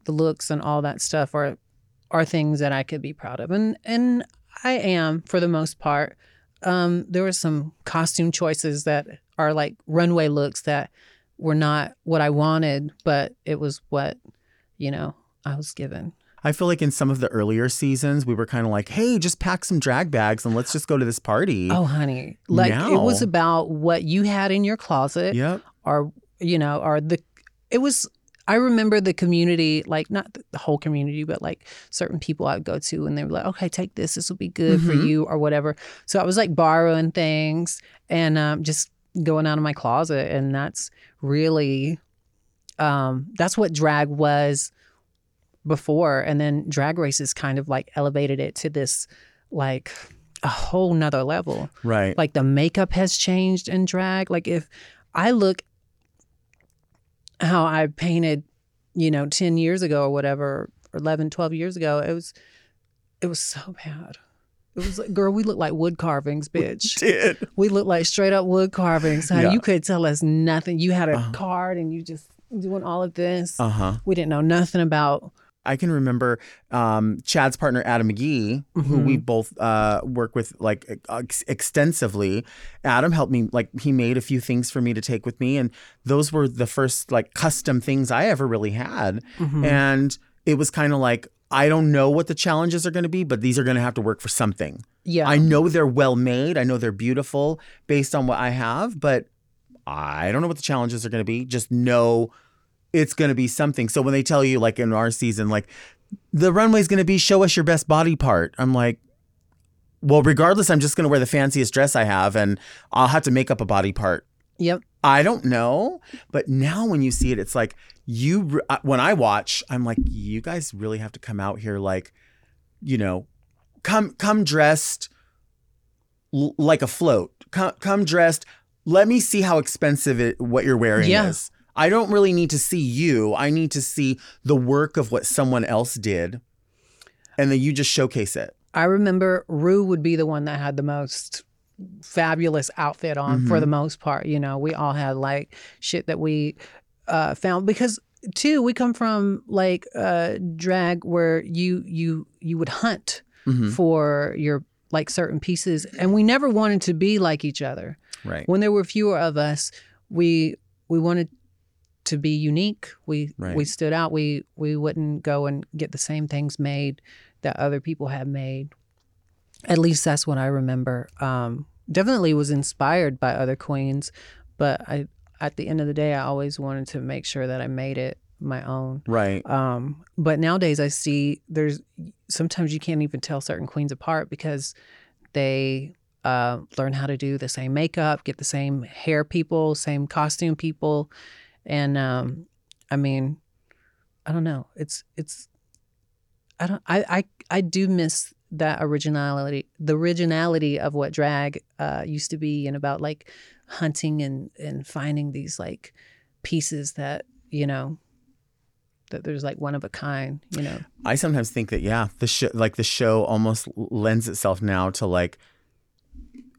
the 0.05 0.13
looks 0.13 0.51
and 0.51 0.63
all 0.63 0.83
that 0.83 1.01
stuff 1.01 1.35
are 1.35 1.59
are 2.11 2.25
things 2.25 2.61
that 2.61 2.73
I 2.73 2.85
could 2.85 3.03
be 3.03 3.13
proud 3.13 3.41
of, 3.41 3.51
and 3.51 3.77
and 3.85 4.25
I 4.65 4.73
am 4.73 5.23
for 5.23 5.41
the 5.41 5.49
most 5.49 5.79
part. 5.79 6.17
Um, 6.63 7.05
there 7.09 7.23
were 7.23 7.33
some 7.33 7.73
costume 7.85 8.33
choices 8.33 8.85
that 8.85 9.07
are 9.37 9.53
like 9.53 9.77
runway 9.87 10.29
looks 10.29 10.63
that 10.63 10.91
were 11.39 11.55
not 11.55 11.93
what 12.05 12.23
I 12.23 12.31
wanted, 12.31 12.93
but 13.05 13.35
it 13.45 13.61
was 13.61 13.83
what 13.91 14.17
you 14.79 14.91
know 14.91 15.15
I 15.45 15.57
was 15.57 15.73
given. 15.73 16.13
I 16.47 16.53
feel 16.53 16.69
like 16.69 16.81
in 16.81 16.93
some 16.93 17.11
of 17.11 17.19
the 17.21 17.27
earlier 17.29 17.69
seasons, 17.69 18.25
we 18.25 18.33
were 18.35 18.47
kind 18.47 18.65
of 18.65 18.71
like, 18.71 18.89
hey, 18.89 19.19
just 19.19 19.41
pack 19.41 19.65
some 19.65 19.81
drag 19.81 20.11
bags 20.13 20.45
and 20.47 20.55
let's 20.55 20.71
just 20.73 20.87
go 20.87 20.97
to 20.97 21.05
this 21.05 21.19
party. 21.19 21.71
Oh, 21.73 21.85
honey. 21.85 22.39
Like 22.49 22.71
Now- 22.71 22.93
it 22.95 23.03
was 23.03 23.21
about 23.21 23.71
what 23.71 24.05
you 24.05 24.23
had 24.23 24.53
in 24.53 24.63
your 24.63 24.77
closet 24.77 25.35
Yep. 25.35 25.61
or, 25.85 26.13
you 26.39 26.59
know, 26.59 26.79
or 26.81 27.01
the, 27.01 27.19
it 27.71 27.79
was, 27.79 28.09
I 28.47 28.55
remember 28.55 29.01
the 29.01 29.13
community, 29.13 29.83
like 29.89 30.09
not 30.09 30.39
the 30.53 30.59
whole 30.59 30.79
community, 30.79 31.25
but 31.25 31.43
like 31.43 31.67
certain 31.91 32.21
people 32.21 32.47
I'd 32.47 32.63
go 32.63 32.79
to 32.79 33.07
and 33.09 33.19
they 33.19 33.25
were 33.25 33.31
like, 33.31 33.47
okay, 33.47 33.69
take 33.69 33.97
this. 33.97 34.15
This 34.15 34.29
will 34.31 34.37
be 34.37 34.49
good 34.51 34.81
for 34.81 34.93
Mhm. 34.95 35.09
you 35.09 35.25
or 35.25 35.39
whatever. 35.39 35.75
So 36.07 36.21
I 36.21 36.25
was 36.25 36.37
like 36.37 36.55
borrowing 36.55 37.11
things 37.11 37.83
and 38.09 38.39
um, 38.39 38.63
just 38.63 38.89
going 39.21 39.49
out 39.49 39.59
of 39.59 39.65
my 39.65 39.73
closet. 39.73 40.31
And 40.31 40.55
that's 40.55 40.93
really, 41.23 41.99
um, 42.79 43.27
that's 43.37 43.59
what 43.59 43.73
drag 43.73 44.07
was 44.09 44.71
before. 45.67 46.21
And 46.21 46.41
then 46.41 46.65
drag 46.69 46.99
races 46.99 47.35
kind 47.35 47.59
of 47.59 47.69
like 47.69 47.91
elevated 47.97 48.41
it 48.41 48.55
to 48.57 48.71
this 48.71 49.07
like 49.51 49.93
a 50.43 50.49
whole 50.49 50.93
nother 50.95 51.25
level 51.25 51.71
Right. 51.83 52.17
like 52.19 52.35
the 52.35 52.43
makeup 52.45 52.93
has 52.93 53.17
changed 53.17 53.69
in 53.69 53.87
drag 53.87 54.31
like 54.31 54.47
if 54.47 54.69
i 55.15 55.31
look 55.31 55.63
how 57.41 57.65
i 57.65 57.87
painted 57.87 58.43
you 58.95 59.11
know 59.11 59.27
10 59.27 59.57
years 59.59 59.83
ago 59.83 60.03
or 60.05 60.11
whatever 60.11 60.71
or 60.93 60.99
11 61.01 61.31
12 61.31 61.55
years 61.55 61.77
ago 61.77 61.99
it 62.01 62.13
was 62.13 62.33
it 63.23 63.27
was 63.27 63.41
so 63.41 63.75
bad 63.85 64.19
it 64.75 64.81
was 64.85 64.99
like 64.99 65.13
girl 65.15 65.33
we 65.33 65.43
look 65.43 65.57
like 65.59 65.73
wood 65.73 65.97
carvings 65.99 66.49
bitch 66.49 66.99
did. 66.99 67.49
we 67.57 67.69
look 67.71 67.87
like 67.87 68.05
straight 68.07 68.33
up 68.35 68.45
wood 68.47 68.73
carvings 68.73 69.29
honey. 69.31 69.45
Yeah. 69.45 69.53
you 69.53 69.61
could 69.61 69.83
tell 69.85 70.05
us 70.05 70.23
nothing 70.23 70.79
you 70.79 70.93
had 70.93 71.09
a 71.09 71.15
Uh-huh. 71.17 71.33
card 71.33 71.79
and 71.79 71.93
you 71.93 72.03
just 72.03 72.27
doing 72.61 72.83
all 72.85 73.03
of 73.03 73.15
this 73.15 73.59
Uh 73.59 73.69
huh. 73.71 73.95
we 74.05 74.15
didn't 74.15 74.29
know 74.31 74.43
nothing 74.43 74.81
about 74.83 75.33
I 75.67 75.77
can 75.77 75.91
remember 75.91 76.39
um, 76.71 77.19
Chad's 77.25 77.57
partner 77.57 77.83
Adam 77.85 78.09
McGee, 78.11 78.65
who 78.75 78.83
Mhm. 78.83 79.05
we 79.05 79.17
both 79.17 79.53
uh, 79.59 80.01
work 80.05 80.35
with 80.35 80.55
like 80.61 80.87
ex- 81.09 81.43
extensively. 81.49 82.45
Adam 82.85 83.13
helped 83.13 83.33
me 83.33 83.49
like 83.53 83.69
he 83.81 83.93
made 83.93 84.17
a 84.17 84.21
few 84.21 84.41
things 84.41 84.71
for 84.71 84.81
me 84.81 84.95
to 84.95 85.01
take 85.01 85.27
with 85.27 85.39
me, 85.41 85.57
and 85.59 85.71
those 86.05 86.33
were 86.33 86.49
the 86.49 86.67
first 86.67 87.11
like 87.13 87.35
custom 87.35 87.81
things 87.81 88.11
I 88.11 88.27
ever 88.27 88.47
really 88.47 88.71
had. 88.71 89.23
Mhm. 89.39 89.65
And 89.67 90.19
it 90.47 90.55
was 90.55 90.71
kind 90.71 90.93
of 90.93 90.99
like 91.01 91.29
I 91.51 91.69
don't 91.69 91.93
know 91.93 92.11
what 92.11 92.27
the 92.27 92.35
challenges 92.35 92.87
are 92.87 92.91
going 92.91 93.05
to 93.05 93.09
be, 93.09 93.23
but 93.23 93.41
these 93.41 93.57
are 93.59 93.63
going 93.65 93.77
to 93.77 93.81
have 93.83 93.95
to 93.95 94.01
work 94.01 94.21
for 94.21 94.29
something. 94.29 94.85
yeah 95.05 95.29
I 95.29 95.39
know 95.39 95.69
they're 95.69 95.87
well 95.87 96.17
made. 96.17 96.59
I 96.59 96.65
know 96.65 96.79
they're 96.79 96.91
beautiful 96.91 97.61
based 97.87 98.13
on 98.17 98.27
what 98.27 98.39
I 98.41 98.49
have, 98.51 98.99
but 98.99 99.27
I 99.87 100.33
don't 100.33 100.43
know 100.43 100.49
what 100.49 100.57
the 100.57 100.63
challenges 100.65 101.07
are 101.07 101.09
going 101.11 101.21
to 101.21 101.25
be. 101.25 101.45
Just 101.45 101.71
know 101.71 102.31
it's 102.97 103.15
going 103.15 103.29
to 103.29 103.35
be 103.35 103.47
something. 103.49 103.89
So 103.89 104.03
when 104.03 104.13
they 104.13 104.23
tell 104.23 104.43
you, 104.45 104.59
like 104.59 104.79
in 104.79 104.93
our 104.93 105.11
season, 105.11 105.49
like 105.49 105.69
the 106.33 106.53
runway's 106.53 106.89
going 106.89 106.99
to 106.99 107.05
be 107.05 107.19
show 107.19 107.43
us 107.43 107.57
your 107.57 107.65
best 107.65 107.87
body 107.89 108.17
part, 108.17 108.55
I'm 108.59 108.73
like, 108.73 108.99
well, 110.03 110.23
regardless, 110.23 110.71
I'm 110.71 110.81
just 110.81 110.97
going 110.97 111.05
to 111.05 111.09
wear 111.09 111.19
the 111.21 111.27
fanciest 111.27 111.75
dress 111.75 111.97
I 111.97 112.05
have 112.05 112.37
and 112.37 112.59
I'll 112.93 113.09
have 113.09 113.23
to 113.25 113.31
make 113.31 113.51
up 113.51 113.61
a 113.61 113.65
body 113.67 113.93
part. 113.93 114.27
yep 114.59 114.81
I 115.05 115.23
don't 115.23 115.45
know. 115.45 116.01
But 116.33 116.49
now 116.49 116.85
when 116.87 117.01
you 117.03 117.11
see 117.13 117.31
it, 117.33 117.39
it's 117.39 117.55
like 117.55 117.77
you, 118.07 118.61
when 118.83 118.99
I 119.01 119.15
watch, 119.15 119.63
I'm 119.71 119.85
like, 119.85 119.99
you 120.05 120.41
guys 120.41 120.73
really 120.75 120.99
have 120.99 121.13
to 121.13 121.21
come 121.21 121.39
out 121.39 121.61
here, 121.61 121.79
like, 121.79 122.13
you 122.83 122.99
know, 122.99 123.27
come, 123.83 124.11
come 124.15 124.43
dressed 124.45 125.09
l- 126.35 126.55
like 126.59 126.83
a 126.83 126.87
float. 126.89 127.33
Come, 127.53 127.73
come 127.81 128.05
dressed. 128.05 128.45
Let 128.85 129.07
me 129.09 129.21
see 129.21 129.43
how 129.43 129.59
expensive 129.59 130.21
it, 130.21 130.41
what 130.41 130.65
you're 130.65 130.77
wearing 130.77 131.11
Yeah. 131.11 131.29
is. 131.29 131.51
I 131.77 131.89
don't 131.89 132.11
really 132.11 132.33
need 132.33 132.51
to 132.51 132.59
see 132.59 132.81
you. 132.81 133.35
I 133.35 133.51
need 133.51 133.71
to 133.73 133.83
see 133.83 134.19
the 134.45 134.57
work 134.57 134.97
of 134.97 135.13
what 135.13 135.27
someone 135.27 135.65
else 135.65 135.95
did. 135.95 136.41
And 137.39 137.51
then 137.51 137.61
you 137.61 137.73
just 137.73 137.91
showcase 137.91 138.35
it. 138.35 138.57
I 138.75 138.85
remember 138.85 139.45
Rue 139.49 139.85
would 139.85 140.03
be 140.03 140.17
the 140.17 140.27
one 140.27 140.47
that 140.47 140.59
had 140.59 140.77
the 140.77 140.83
most 140.83 141.45
fabulous 142.03 142.71
outfit 142.79 143.17
on 143.19 143.47
for 143.47 143.57
Mhm. 143.59 143.61
the 143.61 143.67
most 143.67 144.01
part. 144.01 144.27
You 144.27 144.41
know, 144.41 144.59
we 144.59 144.73
all 144.75 144.93
had 144.95 145.17
like 145.17 145.55
shit 145.81 146.07
that 146.07 146.19
we 146.19 146.57
uh, 147.09 147.35
found 147.37 147.67
because 147.67 148.01
too 148.35 148.61
we 148.63 148.73
come 148.73 148.93
from 148.93 149.43
like 149.47 149.87
uh, 149.95 150.35
drag 150.57 151.05
where 151.05 151.43
you 151.45 151.85
you 151.87 152.27
you 152.41 152.59
would 152.59 152.69
hunt 152.69 153.23
Mhm. 153.47 153.71
for 153.73 154.35
your 154.39 154.65
like 154.93 155.11
certain 155.11 155.39
pieces, 155.39 155.85
and 155.99 156.13
we 156.13 156.23
never 156.25 156.49
wanted 156.49 156.81
to 156.83 156.95
be 156.95 157.19
like 157.19 157.45
each 157.45 157.61
other. 157.63 157.97
Right. 158.25 158.49
When 158.49 158.61
there 158.61 158.73
were 158.73 158.83
fewer 158.85 159.19
of 159.19 159.37
us, 159.37 159.71
we 160.11 160.57
we 160.89 160.99
wanted 160.99 161.29
to 162.07 162.17
be 162.19 162.31
unique. 162.31 162.89
We 163.07 163.33
we 163.39 163.65
stood 163.65 163.93
out. 163.93 164.13
We 164.13 164.45
we 164.57 164.77
wouldn't 164.77 165.23
go 165.23 165.47
and 165.47 165.65
get 165.77 165.93
the 165.93 165.99
same 165.99 166.27
things 166.29 166.59
made 166.59 167.03
that 167.43 167.59
other 167.59 167.81
people 167.81 168.09
had 168.09 168.27
made. 168.27 168.71
At 169.65 169.79
least 169.79 170.05
that's 170.05 170.27
what 170.27 170.39
I 170.39 170.47
remember. 170.47 171.09
Um, 171.21 171.67
definitely 171.91 172.35
was 172.35 172.51
inspired 172.51 173.19
by 173.19 173.33
other 173.35 173.57
queens, 173.57 174.13
but 174.57 174.81
I 174.89 175.09
at 175.41 175.57
the 175.57 175.69
end 175.69 175.81
of 175.81 175.87
the 175.87 175.95
day, 175.95 176.15
I 176.15 176.23
always 176.23 176.59
wanted 176.59 176.89
to 176.89 177.01
make 177.01 177.27
sure 177.27 177.47
that 177.47 177.61
I 177.61 177.67
made 177.67 177.99
it 177.99 178.19
my 178.41 178.63
own. 178.65 179.03
Right. 179.07 179.45
Um, 179.49 180.05
but 180.17 180.39
nowadays, 180.39 180.81
I 180.81 180.89
see 180.89 181.41
there's 181.49 181.81
sometimes 182.29 182.73
you 182.73 182.81
can't 182.81 183.03
even 183.03 183.21
tell 183.21 183.41
certain 183.41 183.67
queens 183.67 183.93
apart 183.93 184.31
because 184.31 184.75
they 185.33 185.95
uh, 186.25 186.61
learn 186.77 186.93
how 186.93 187.07
to 187.07 187.17
do 187.17 187.39
the 187.39 187.49
same 187.49 187.75
makeup, 187.75 188.25
get 188.25 188.39
the 188.39 188.45
same 188.45 188.83
hair 188.83 189.25
people, 189.25 189.75
same 189.75 190.07
costume 190.07 190.57
people, 190.57 191.11
and 191.67 191.99
um, 191.99 192.47
I 192.91 192.97
mean, 192.97 193.39
I 194.25 194.33
don't 194.33 194.45
know. 194.45 194.67
It's 194.77 195.05
it's 195.17 195.49
I 196.59 196.67
don't 196.67 196.83
I 196.87 197.05
I 197.09 197.25
I 197.51 197.61
do 197.61 197.89
miss 197.89 198.33
that 198.53 198.79
originality, 198.81 199.67
the 199.79 199.97
originality 199.97 200.79
of 200.79 200.95
what 200.95 201.13
drag 201.13 201.63
uh, 201.79 202.05
used 202.07 202.31
to 202.31 202.37
be, 202.37 202.67
and 202.67 202.77
about 202.77 203.01
like 203.01 203.31
hunting 203.67 204.23
and 204.23 204.51
and 204.59 204.87
finding 204.87 205.33
these 205.33 205.59
like 205.59 205.93
pieces 206.43 206.93
that 206.93 207.27
you 207.51 207.67
know 207.67 207.99
that 209.11 209.25
there's 209.25 209.45
like 209.45 209.59
one 209.59 209.75
of 209.75 209.85
a 209.85 209.89
kind, 209.89 210.45
you 210.51 210.63
know. 210.63 210.79
I 211.05 211.15
sometimes 211.15 211.51
think 211.51 211.71
that 211.71 211.83
yeah, 211.83 212.09
the 212.19 212.27
show 212.27 212.51
like 212.55 212.77
the 212.77 212.85
show 212.85 213.25
almost 213.25 213.69
lends 213.77 214.29
itself 214.29 214.63
now 214.63 214.91
to 214.91 215.07
like 215.07 215.39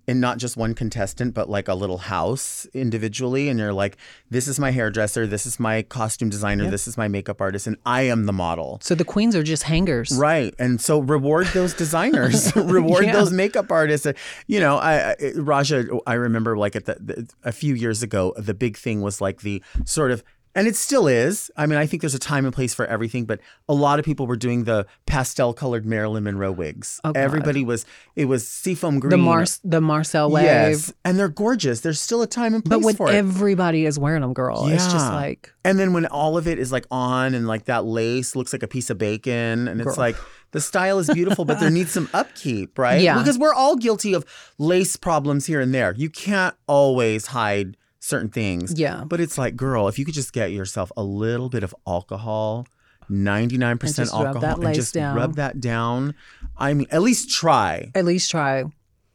and 0.07 0.21
not 0.21 0.37
just 0.37 0.55
one 0.55 0.73
contestant, 0.73 1.33
but 1.33 1.49
like 1.49 1.67
a 1.67 1.73
little 1.73 1.97
house 1.97 2.65
individually. 2.73 3.49
And 3.49 3.59
you're 3.59 3.73
like, 3.73 3.97
this 4.29 4.47
is 4.47 4.57
my 4.59 4.71
hairdresser, 4.71 5.27
this 5.27 5.45
is 5.45 5.59
my 5.59 5.81
costume 5.81 6.29
designer, 6.29 6.63
Yep. 6.63 6.71
this 6.71 6.87
is 6.87 6.97
my 6.97 7.07
makeup 7.09 7.41
artist, 7.41 7.67
and 7.67 7.75
I 7.85 8.03
am 8.03 8.25
the 8.25 8.31
model. 8.33 8.79
So 8.81 8.95
the 8.95 9.03
queens 9.03 9.35
are 9.35 9.43
just 9.43 9.63
hangers. 9.63 10.11
Right. 10.17 10.55
And 10.57 10.79
so 10.79 10.99
reward 10.99 11.47
those 11.47 11.73
designers, 11.73 12.55
reward 12.55 13.05
Yeah. 13.05 13.13
those 13.13 13.31
makeup 13.33 13.71
artists. 13.71 14.05
Uh, 14.05 14.13
you 14.47 14.59
know, 14.61 14.77
I, 14.77 15.11
I 15.11 15.15
Raja, 15.35 15.85
I 16.07 16.13
remember 16.13 16.57
like 16.57 16.75
at 16.77 16.85
the, 16.85 16.95
the 16.99 17.29
a 17.43 17.51
few 17.51 17.75
years 17.75 18.01
ago, 18.01 18.33
the 18.37 18.53
big 18.53 18.77
thing 18.77 19.01
was 19.01 19.19
like 19.19 19.41
the 19.41 19.61
sort 19.83 20.11
of 20.11 20.23
and 20.57 20.67
it 20.67 20.75
still 20.75 21.07
is. 21.07 21.51
I 21.55 21.67
mean, 21.67 21.77
I 21.77 21.85
think 21.85 22.01
there's 22.01 22.15
a 22.15 22.19
time 22.19 22.43
and 22.43 22.53
place 22.53 22.73
for 22.73 22.85
everything, 22.87 23.25
but 23.25 23.39
a 23.69 23.75
lot 23.75 23.99
of 23.99 24.05
people 24.05 24.25
were 24.25 24.35
doing 24.35 24.63
the 24.63 24.87
pastel 25.05 25.53
colored 25.53 25.85
Marilyn 25.85 26.23
Monroe 26.23 26.51
wigs. 26.51 26.99
Oh. 27.03 27.11
Everybody 27.15 27.63
was 27.63 27.85
it 28.15 28.25
was 28.25 28.47
seafoam 28.47 28.99
green. 28.99 29.11
The 29.11 29.17
Mars, 29.17 29.61
the 29.63 29.79
Marcel 29.81 30.31
wave. 30.31 30.45
Yes. 30.45 30.91
And 31.05 31.19
they're 31.19 31.29
gorgeous. 31.29 31.81
There's 31.81 32.01
still 32.01 32.23
a 32.23 32.27
time 32.27 32.55
and 32.55 32.65
place 32.65 32.79
But 32.79 32.83
when 32.83 32.95
for 32.95 33.07
it. 33.07 33.13
everybody 33.13 33.85
is 33.85 33.99
wearing 33.99 34.21
them, 34.21 34.33
girl, 34.33 34.65
yeah. 34.67 34.73
it's 34.73 34.91
just 34.91 35.11
like 35.13 35.53
And 35.63 35.77
then 35.77 35.93
when 35.93 36.07
all 36.07 36.37
of 36.37 36.47
it 36.47 36.57
is 36.57 36.71
like 36.71 36.87
on 36.89 37.35
and 37.35 37.47
like 37.47 37.65
that 37.65 37.85
lace 37.85 38.35
looks 38.35 38.51
like 38.51 38.63
a 38.63 38.67
piece 38.67 38.89
of 38.89 38.97
bacon 38.97 39.67
and 39.67 39.79
it's 39.79 39.97
like 39.97 40.15
the 40.53 40.61
style 40.61 40.97
is 40.97 41.07
beautiful, 41.13 41.45
but 41.45 41.59
there 41.59 41.69
needs 41.69 41.91
some 41.91 42.09
upkeep, 42.15 42.79
right? 42.79 43.01
Yeah. 43.01 43.19
Because 43.19 43.37
we're 43.37 43.53
all 43.53 43.75
guilty 43.75 44.13
of 44.13 44.25
lace 44.57 44.95
problems 44.95 45.45
here 45.45 45.61
and 45.61 45.71
there. 45.71 45.93
You 45.95 46.09
can't 46.09 46.55
always 46.65 47.27
hide 47.27 47.77
certain 48.07 48.29
things. 48.29 48.79
yeah. 48.79 49.03
But 49.05 49.19
it's 49.19 49.37
like, 49.37 49.55
girl, 49.55 49.87
if 49.87 49.99
you 49.99 50.05
could 50.05 50.13
just 50.13 50.33
get 50.33 50.51
yourself 50.51 50.91
a 50.95 51.03
little 51.03 51.49
bit 51.49 51.63
of 51.63 51.75
alcohol, 51.85 52.65
99% 53.09 53.95
just 53.95 54.13
alcohol, 54.13 54.41
that 54.41 54.55
and 54.55 54.63
lace 54.63 54.75
just 54.75 54.93
down. 54.93 55.15
rub 55.15 55.35
that 55.35 55.59
down. 55.59 56.15
I 56.57 56.73
mean, 56.73 56.87
at 56.91 57.01
least 57.01 57.29
try. 57.29 57.91
At 57.95 58.05
least 58.05 58.31
try. 58.31 58.65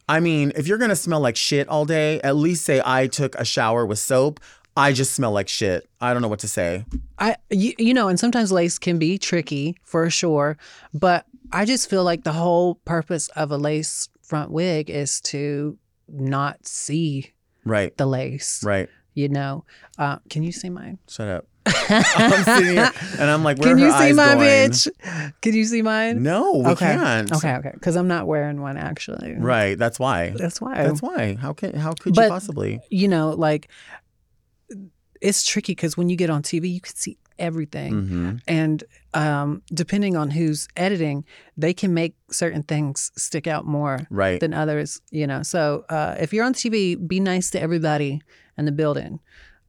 I 0.09 0.21
mean, 0.21 0.53
if 0.57 0.67
you're 0.67 0.79
gonna 0.79 0.97
smell 0.97 1.21
like 1.21 1.37
shit 1.37 1.69
all 1.69 1.85
day, 1.85 2.21
at 2.21 2.37
least 2.37 2.65
say 2.65 2.83
I 2.85 3.07
took 3.07 3.35
a 3.37 3.45
shower 3.45 3.87
with 3.87 3.99
soap. 3.99 4.41
I 4.77 4.93
just 4.93 5.13
smell 5.13 5.33
like 5.33 5.49
shit. 5.49 5.89
I 6.01 6.13
don't 6.13 6.23
know 6.23 6.29
what 6.29 6.41
to 6.41 6.49
say. 6.49 6.85
I 7.19 7.37
you, 7.51 7.75
you 7.79 7.95
know, 7.95 8.09
and 8.09 8.19
sometimes 8.19 8.51
lace 8.53 8.79
can 8.79 8.99
be 8.99 9.19
tricky 9.19 9.77
for 9.83 10.09
sure, 10.11 10.57
but 10.93 11.27
I 11.53 11.65
just 11.65 11.89
feel 11.89 12.05
like 12.05 12.25
the 12.25 12.33
whole 12.33 12.77
purpose 12.85 13.29
of 13.29 13.51
a 13.51 13.59
lace 13.59 14.09
front 14.23 14.51
wig 14.51 14.91
is 14.91 15.21
to 15.23 15.79
not 16.09 16.67
see 16.67 17.33
Right. 17.65 17.97
the 17.97 18.07
lace. 18.07 18.63
Right. 18.65 18.89
You 19.15 19.29
know, 19.29 19.65
uh, 19.99 20.19
can 20.31 20.43
you 20.43 20.53
see 20.53 20.71
mine? 20.71 20.99
Shut 21.09 21.29
up. 21.29 21.47
I'm 21.67 22.43
sitting 22.45 22.73
here 22.77 22.91
and 23.21 23.31
I'm 23.31 23.45
like, 23.45 23.59
where 23.59 23.75
Can 23.77 23.85
are 23.85 23.87
you 23.87 23.93
see 23.93 24.13
my 24.15 24.35
going? 24.35 24.41
bitch? 24.71 25.33
Can 25.43 25.55
you 25.55 25.65
see 25.65 25.83
mine? 25.83 26.23
No, 26.23 26.55
we 26.55 26.67
okay. 26.73 26.95
can't. 26.97 27.31
Okay, 27.31 27.55
okay. 27.57 27.71
Because 27.75 27.95
I'm 27.97 28.09
not 28.09 28.27
wearing 28.27 28.61
one 28.63 28.77
actually. 28.77 29.35
Right. 29.39 29.79
That's 29.79 30.01
why. 30.01 30.31
That's 30.37 30.61
why. 30.61 30.83
That's 30.83 31.03
why. 31.03 31.37
How 31.41 31.53
can 31.53 31.75
how 31.75 31.93
could 31.93 32.15
But- 32.15 32.23
you 32.25 32.29
possibly? 32.31 32.81
You 32.91 33.07
know, 33.09 33.31
like 33.31 33.69
it's 35.21 35.45
tricky 35.47 35.73
because 35.73 35.97
when 35.97 36.09
you 36.09 36.17
get 36.17 36.31
on 36.31 36.43
TV, 36.43 36.73
you 36.73 36.81
can 36.81 36.95
see 36.97 37.17
everything. 37.43 37.93
hmm 37.93 38.31
and 38.49 38.85
um, 39.15 39.63
depending 39.83 40.17
on 40.17 40.31
who's 40.31 40.67
editing, 40.77 41.25
they 41.57 41.75
can 41.75 41.93
make 41.95 42.15
certain 42.31 42.63
things 42.63 43.11
stick 43.17 43.47
out 43.47 43.65
more 43.67 44.07
Right. 44.11 44.41
than 44.41 44.53
others. 44.55 45.01
You 45.11 45.27
know, 45.27 45.43
so 45.43 45.85
uh, 45.91 46.17
if 46.19 46.33
you're 46.33 46.45
on 46.47 46.55
TV, 46.55 46.97
be 46.97 47.21
nice 47.21 47.51
to 47.51 47.61
everybody 47.61 48.21
in 48.59 48.65
the 48.65 48.73
building, 48.73 49.21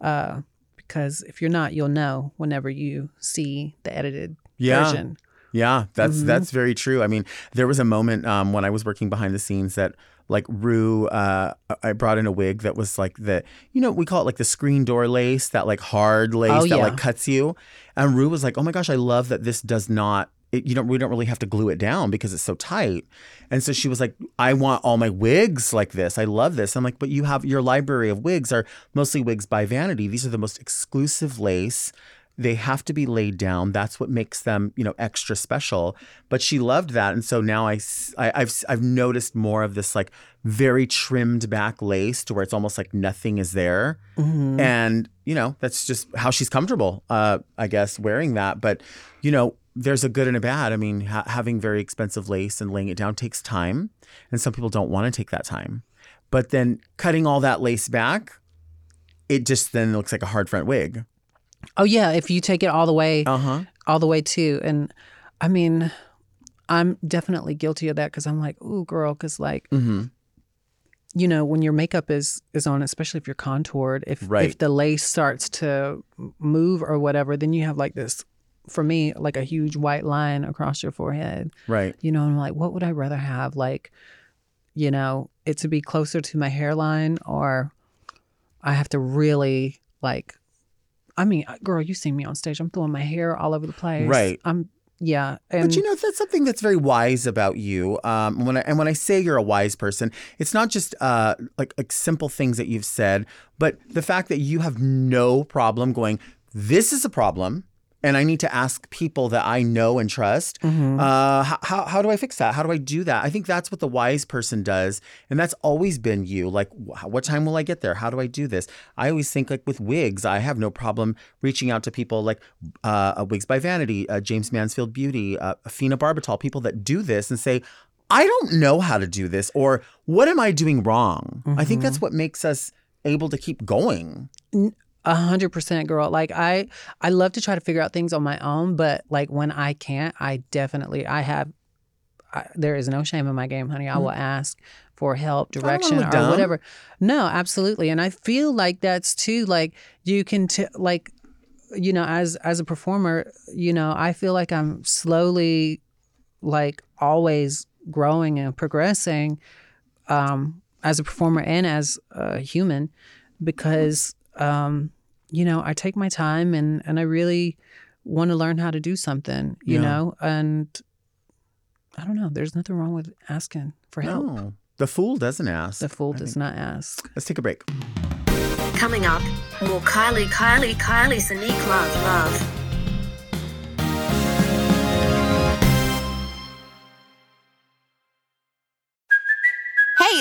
uh, 0.02 0.42
because 0.78 1.22
if 1.28 1.42
you're 1.42 1.50
not, 1.62 1.74
you'll 1.74 1.90
know 2.04 2.32
whenever 2.38 2.70
you 2.70 3.10
see 3.20 3.76
the 3.84 3.92
edited 3.98 4.36
Yeah. 4.58 4.84
version. 4.84 5.18
Yeah, 5.52 5.86
that's 5.94 6.18
Mhm. 6.18 6.26
that's 6.26 6.50
very 6.52 6.74
true. 6.74 7.04
I 7.04 7.08
mean, 7.08 7.26
there 7.54 7.68
was 7.68 7.80
a 7.80 7.86
moment 7.86 8.26
um, 8.26 8.54
when 8.54 8.66
I 8.66 8.70
was 8.72 8.84
working 8.86 9.10
behind 9.10 9.34
the 9.36 9.40
scenes 9.40 9.76
that 9.76 9.94
like 10.34 10.46
Rue, 10.50 11.08
uh, 11.08 11.54
I 11.82 11.94
brought 11.94 12.18
in 12.18 12.26
a 12.28 12.32
wig 12.32 12.64
that 12.64 12.76
was 12.76 12.98
like 12.98 13.16
the, 13.18 13.44
you 13.72 13.80
know, 13.80 13.92
we 13.92 14.04
call 14.06 14.20
it 14.22 14.26
like 14.26 14.36
the 14.38 14.44
screen 14.44 14.84
door 14.84 15.08
lace, 15.08 15.48
that 15.50 15.66
like 15.66 15.80
hard 15.80 16.36
lace 16.36 16.52
Oh, 16.52 16.62
that 16.64 16.70
yeah. 16.70 16.84
like 16.84 16.98
cuts 16.98 17.28
you. 17.28 17.56
And 17.96 18.16
Rue 18.18 18.28
was 18.28 18.44
like, 18.44 18.58
"Oh 18.58 18.64
my 18.64 18.72
gosh, 18.72 18.90
I 18.90 18.96
love 18.96 19.30
that 19.30 19.44
this 19.46 19.62
does 19.62 19.88
not." 19.90 20.30
It, 20.52 20.68
you 20.68 20.76
don't. 20.76 20.88
We 20.88 20.98
don't 21.00 21.10
really 21.10 21.26
have 21.26 21.40
to 21.40 21.46
glue 21.48 21.70
it 21.70 21.78
down 21.80 22.12
because 22.12 22.32
it's 22.34 22.44
so 22.44 22.54
tight. 22.56 23.06
And 23.50 23.64
so 23.64 23.72
she 23.74 23.88
was 23.88 24.00
like, 24.00 24.16
"I 24.38 24.54
want 24.54 24.84
all 24.84 24.98
my 24.98 25.10
wigs 25.10 25.74
like 25.74 25.94
this. 25.94 26.18
I 26.18 26.26
love 26.26 26.56
this." 26.58 26.76
I'm 26.76 26.84
like, 26.84 27.00
"But 27.00 27.10
you 27.10 27.24
have 27.24 27.44
your 27.46 27.62
library 27.62 28.10
of 28.10 28.20
wigs 28.20 28.52
are 28.52 28.66
mostly 28.94 29.22
wigs 29.22 29.46
by 29.48 29.66
Vanity. 29.66 30.08
These 30.08 30.26
are 30.26 30.30
the 30.30 30.38
most 30.38 30.60
exclusive 30.60 31.40
lace." 31.40 31.92
They 32.38 32.56
have 32.56 32.84
to 32.86 32.94
be 32.94 33.06
laid 33.06 33.38
down. 33.38 33.72
That's 33.72 34.00
what 34.00 34.10
makes 34.10 34.42
them 34.42 34.74
you 34.76 34.84
know 34.84 34.96
extra 34.98 35.36
special. 35.36 35.96
But 36.30 36.42
she 36.42 36.58
loved 36.60 36.92
that. 36.92 37.14
And 37.14 37.24
so 37.24 37.42
now 37.42 37.68
I, 37.68 37.80
I 38.18 38.40
have 38.40 38.54
I've 38.68 38.82
noticed 38.82 39.36
more 39.36 39.62
of 39.64 39.76
this 39.76 39.94
like 39.96 40.12
very 40.44 40.88
trimmed 40.88 41.50
back 41.50 41.82
lace 41.82 42.24
to 42.26 42.34
where 42.34 42.44
it's 42.44 42.54
almost 42.54 42.78
like 42.78 42.94
nothing 42.94 43.38
is 43.38 43.52
there. 43.54 44.00
Mhm. 44.18 44.60
and 44.60 45.10
you 45.26 45.36
know 45.36 45.56
that's 45.60 45.86
just 45.86 46.08
how 46.16 46.30
she's 46.30 46.50
comfortable 46.50 47.02
uh 47.10 47.40
i 47.58 47.68
guess 47.68 47.98
wearing 48.00 48.34
that. 48.34 48.60
But 48.62 48.82
you 49.22 49.32
know 49.32 49.56
there's 49.76 50.04
a 50.04 50.10
good 50.10 50.28
and 50.28 50.36
a 50.38 50.40
bad. 50.40 50.74
I 50.74 50.78
mean 50.78 51.02
ha- 51.02 51.24
having 51.28 51.60
very 51.60 51.82
expensive 51.82 52.30
lace 52.30 52.62
and 52.62 52.72
laying 52.72 52.90
it 52.90 52.98
down 52.98 53.16
takes 53.16 53.42
time. 53.42 53.90
And 54.32 54.42
some 54.42 54.54
people 54.54 54.70
don't 54.70 54.90
want 54.90 55.12
to 55.12 55.16
take 55.16 55.30
that 55.32 55.46
time. 55.46 55.84
But 56.32 56.50
then 56.50 56.80
cutting 56.98 57.26
all 57.28 57.40
that 57.42 57.62
lace 57.62 57.88
back 57.88 58.40
it 59.30 59.46
just 59.46 59.72
then 59.72 59.94
looks 59.94 60.12
like 60.12 60.22
a 60.22 60.28
hard 60.28 60.50
front 60.50 60.66
wig 60.66 61.06
Oh 61.78 61.84
yeah, 61.84 62.12
if 62.12 62.30
you 62.30 62.42
take 62.42 62.64
it 62.64 62.68
all 62.68 62.86
the 62.86 62.94
way, 62.94 63.24
uh-huh. 63.26 63.64
all 63.88 64.00
the 64.00 64.08
way 64.08 64.22
too, 64.22 64.60
and 64.64 64.94
I 65.42 65.48
mean, 65.48 65.92
I'm 66.70 66.98
definitely 67.06 67.56
guilty 67.56 67.90
of 67.90 67.96
that 67.98 68.08
because 68.08 68.26
I'm 68.26 68.40
like, 68.40 68.62
ooh, 68.62 68.86
girl, 68.86 69.14
because 69.14 69.40
like 69.40 69.70
mm-hmm. 69.70 70.06
you 71.14 71.28
know 71.28 71.44
when 71.46 71.62
your 71.62 71.74
makeup 71.74 72.10
is 72.10 72.42
is 72.54 72.66
on 72.66 72.82
especially 72.82 73.20
if 73.20 73.28
you're 73.28 73.36
contoured 73.36 74.04
if 74.08 74.24
Right. 74.28 74.50
if 74.50 74.58
the 74.58 74.70
lace 74.70 75.04
starts 75.04 75.50
to 75.62 76.04
move 76.40 76.82
or 76.82 76.98
whatever 76.98 77.38
then 77.38 77.54
you 77.54 77.66
have 77.66 77.78
like 77.78 77.94
this 77.94 78.24
for 78.70 78.84
me 78.84 79.14
like 79.14 79.36
a 79.36 79.44
huge 79.44 79.76
white 79.76 80.06
line 80.06 80.46
across 80.46 80.82
your 80.82 80.92
forehead. 80.92 81.52
Right. 81.68 81.96
You 82.02 82.12
know 82.12 82.24
i'm 82.24 82.38
like 82.38 82.54
what 82.54 82.74
would 82.74 82.84
i 82.84 82.92
rather 82.92 83.18
have? 83.18 83.56
Like 83.56 83.92
you 84.74 84.90
know 84.90 85.30
it 85.46 85.58
to 85.60 85.68
be 85.68 85.82
closer 85.82 86.22
to 86.22 86.38
my 86.38 86.50
hairline 86.50 87.20
or 87.26 87.72
i 88.62 88.74
have 88.74 88.90
to 88.90 88.98
really 88.98 89.82
like 90.02 90.36
i 91.18 91.26
mean 91.26 91.46
girl 91.64 91.82
you 91.82 91.94
see 91.94 92.12
me 92.12 92.26
on 92.26 92.36
stage 92.36 92.60
i'm 92.60 92.70
throwing 92.70 92.92
my 92.92 93.02
hair 93.02 93.36
all 93.38 93.54
over 93.54 93.66
the 93.68 93.74
place 93.74 94.08
Right. 94.08 94.40
i'm 94.46 94.70
yeah 95.00 95.38
and 95.50 95.64
but 95.68 95.76
you 95.76 95.84
know 95.84 95.96
that's 95.96 96.18
something 96.18 96.44
that's 96.46 96.62
very 96.62 96.76
wise 96.78 97.28
about 97.28 97.58
you. 97.58 98.00
Um, 98.04 98.46
when 98.46 98.56
I, 98.58 98.62
and 98.62 98.78
when 98.78 98.88
I 98.88 98.94
say 98.94 99.20
you're 99.20 99.36
a 99.38 99.42
wise 99.44 99.76
person, 99.76 100.12
it's 100.40 100.54
not 100.54 100.70
just 100.70 100.96
uh, 101.02 101.36
like 101.58 101.74
like 101.78 101.92
simple 101.92 102.30
things 102.30 102.56
that 102.58 102.68
you've 102.68 102.86
said, 102.86 103.26
but 103.60 103.78
the 103.90 104.02
fact 104.02 104.30
that 104.30 104.40
you 104.40 104.60
have 104.60 104.80
no 104.80 105.44
problem 105.44 105.92
going. 105.94 106.20
This 106.54 106.94
is 106.94 107.04
a 107.04 107.10
problem, 107.10 107.64
and 108.04 108.18
I 108.18 108.24
need 108.24 108.40
to 108.42 108.54
ask 108.54 108.90
people 108.90 109.30
that 109.30 109.46
I 109.46 109.64
know 109.64 109.98
and 110.00 110.10
trust. 110.10 110.60
Mhm. 110.62 111.00
Uh, 111.00 111.44
how, 111.44 111.58
how 111.64 111.86
how 111.86 112.02
do 112.02 112.10
I 112.12 112.18
fix 112.18 112.38
that? 112.38 112.54
How 112.54 112.62
do 112.64 112.72
I 112.72 112.78
do 112.78 113.04
that? 113.06 113.24
I 113.24 113.30
think 113.30 113.46
that's 113.46 113.72
what 113.72 113.80
the 113.80 113.88
wise 113.88 114.26
person 114.26 114.62
does, 114.64 115.02
and 115.30 115.40
that's 115.40 115.54
always 115.62 115.98
been 115.98 116.26
you. 116.26 116.50
Like, 116.50 116.70
wh- 116.72 117.06
what 117.08 117.24
time 117.24 117.46
will 117.46 117.56
I 117.56 117.64
get 117.64 117.82
there? 117.82 117.96
How 117.96 118.10
do 118.10 118.20
I 118.20 118.28
do 118.28 118.46
this? 118.48 118.68
I 118.98 119.10
always 119.10 119.32
think 119.32 119.50
like 119.50 119.64
with 119.66 119.80
wigs, 119.80 120.26
I 120.26 120.40
have 120.40 120.58
no 120.60 120.70
problem 120.70 121.16
reaching 121.42 121.72
out 121.72 121.84
to 121.84 121.92
people 121.92 122.22
like 122.24 122.40
uh, 122.84 123.14
uh, 123.18 123.26
Wigs 123.30 123.46
by 123.46 123.60
Vanity, 123.60 124.08
uh, 124.10 124.20
Jayne 124.20 124.44
Mansfield 124.52 124.92
Beauty, 124.94 125.38
uh, 125.40 125.56
Fina 125.68 125.98
Barbital, 125.98 126.40
people 126.40 126.62
that 126.62 126.84
do 126.84 127.02
this 127.02 127.30
and 127.32 127.40
say, 127.40 127.62
I 128.10 128.28
don't 128.28 128.54
know 128.54 128.80
how 128.82 128.98
to 128.98 129.08
do 129.08 129.28
this, 129.28 129.50
or 129.56 129.82
what 130.06 130.28
am 130.28 130.40
I 130.40 130.52
doing 130.52 130.84
wrong? 130.84 131.42
I 131.58 131.64
think 131.64 131.82
that's 131.82 132.02
what 132.02 132.12
makes 132.14 132.44
us 132.46 132.72
able 133.06 133.30
to 133.30 133.38
keep 133.38 133.66
going. 133.66 134.30
A 135.06 135.16
hundred 135.16 135.50
percent, 135.50 135.88
girl. 135.88 136.10
Like 136.10 136.32
I, 136.32 136.68
I 137.02 137.10
love 137.10 137.34
to 137.34 137.42
try 137.42 137.56
to 137.56 137.62
figure 137.62 137.82
out 137.82 137.92
things 137.92 138.14
on 138.14 138.24
my 138.24 138.38
own, 138.40 138.76
but 138.76 139.04
like 139.10 139.30
when 139.30 139.52
I 139.52 139.74
can't, 139.74 140.16
I 140.20 140.38
definitely, 140.52 141.06
I 141.06 141.22
have. 141.22 141.52
I, 142.34 142.48
there 142.56 142.76
is 142.76 142.88
no 142.90 143.04
shame 143.04 143.28
in 143.28 143.36
my 143.36 143.46
game, 143.46 143.70
honey. 143.70 143.88
I 143.88 143.98
will 143.98 144.10
ask 144.10 144.58
for 144.96 145.16
help, 145.16 145.52
direction, 145.52 146.00
or 146.00 146.10
dumb. 146.10 146.32
whatever. 146.32 146.62
No, 147.00 147.28
absolutely, 147.28 147.90
and 147.90 148.02
I 148.02 148.10
feel 148.10 148.54
like 148.54 148.80
that's 148.80 149.14
too. 149.14 149.46
Like 149.46 149.74
you 150.04 150.24
can, 150.24 150.48
t- 150.48 150.66
like, 150.74 151.12
you 151.76 151.94
know, 151.94 152.06
as 152.06 152.36
as 152.38 152.60
a 152.60 152.64
performer, 152.64 153.32
you 153.54 153.74
know, 153.74 153.94
I 153.96 154.14
feel 154.14 154.34
like 154.34 154.52
I'm 154.52 154.84
slowly, 154.84 155.82
like, 156.42 156.82
always 156.98 157.68
growing 157.92 158.40
and 158.40 158.56
progressing, 158.56 159.40
um, 160.08 160.62
as 160.82 161.00
a 161.00 161.04
performer 161.04 161.42
and 161.42 161.68
as 161.68 162.00
a 162.12 162.40
human, 162.40 162.90
because 163.44 164.16
um, 164.38 164.92
you 165.30 165.46
know, 165.46 165.62
I 165.64 165.74
take 165.74 165.96
my 165.96 166.10
time 166.10 166.54
and 166.54 166.82
and 166.86 167.00
I 167.00 167.04
really 167.04 167.58
want 168.06 168.30
to 168.32 168.36
learn 168.36 168.58
how 168.58 168.70
to 168.72 168.80
do 168.80 168.96
something, 168.96 169.56
you 169.64 169.76
Yeah. 169.76 169.82
know, 169.82 170.14
and 170.22 170.68
I 171.98 172.06
don't 172.06 172.16
know. 172.16 172.30
There's 172.32 172.56
nothing 172.56 172.76
wrong 172.76 172.94
with 172.94 173.14
asking 173.30 173.74
for 173.92 174.02
help. 174.02 174.26
No, 174.26 174.54
the 174.78 174.88
fool 174.88 175.16
doesn't 175.18 175.48
ask. 175.48 175.80
The 175.80 175.90
fool 175.90 176.14
I 176.16 176.18
does 176.18 176.34
think- 176.34 176.38
not 176.44 176.56
ask. 176.56 177.10
Let's 177.16 177.26
take 177.26 177.38
a 177.38 177.42
break. 177.42 177.64
Coming 178.76 179.06
up, 179.06 179.22
more 179.62 179.80
Kylie, 179.82 180.26
Kylie, 180.26 180.74
Kylie 180.74 181.22
Sonique 181.22 181.68
Love, 181.68 181.96
Love. 182.04 182.63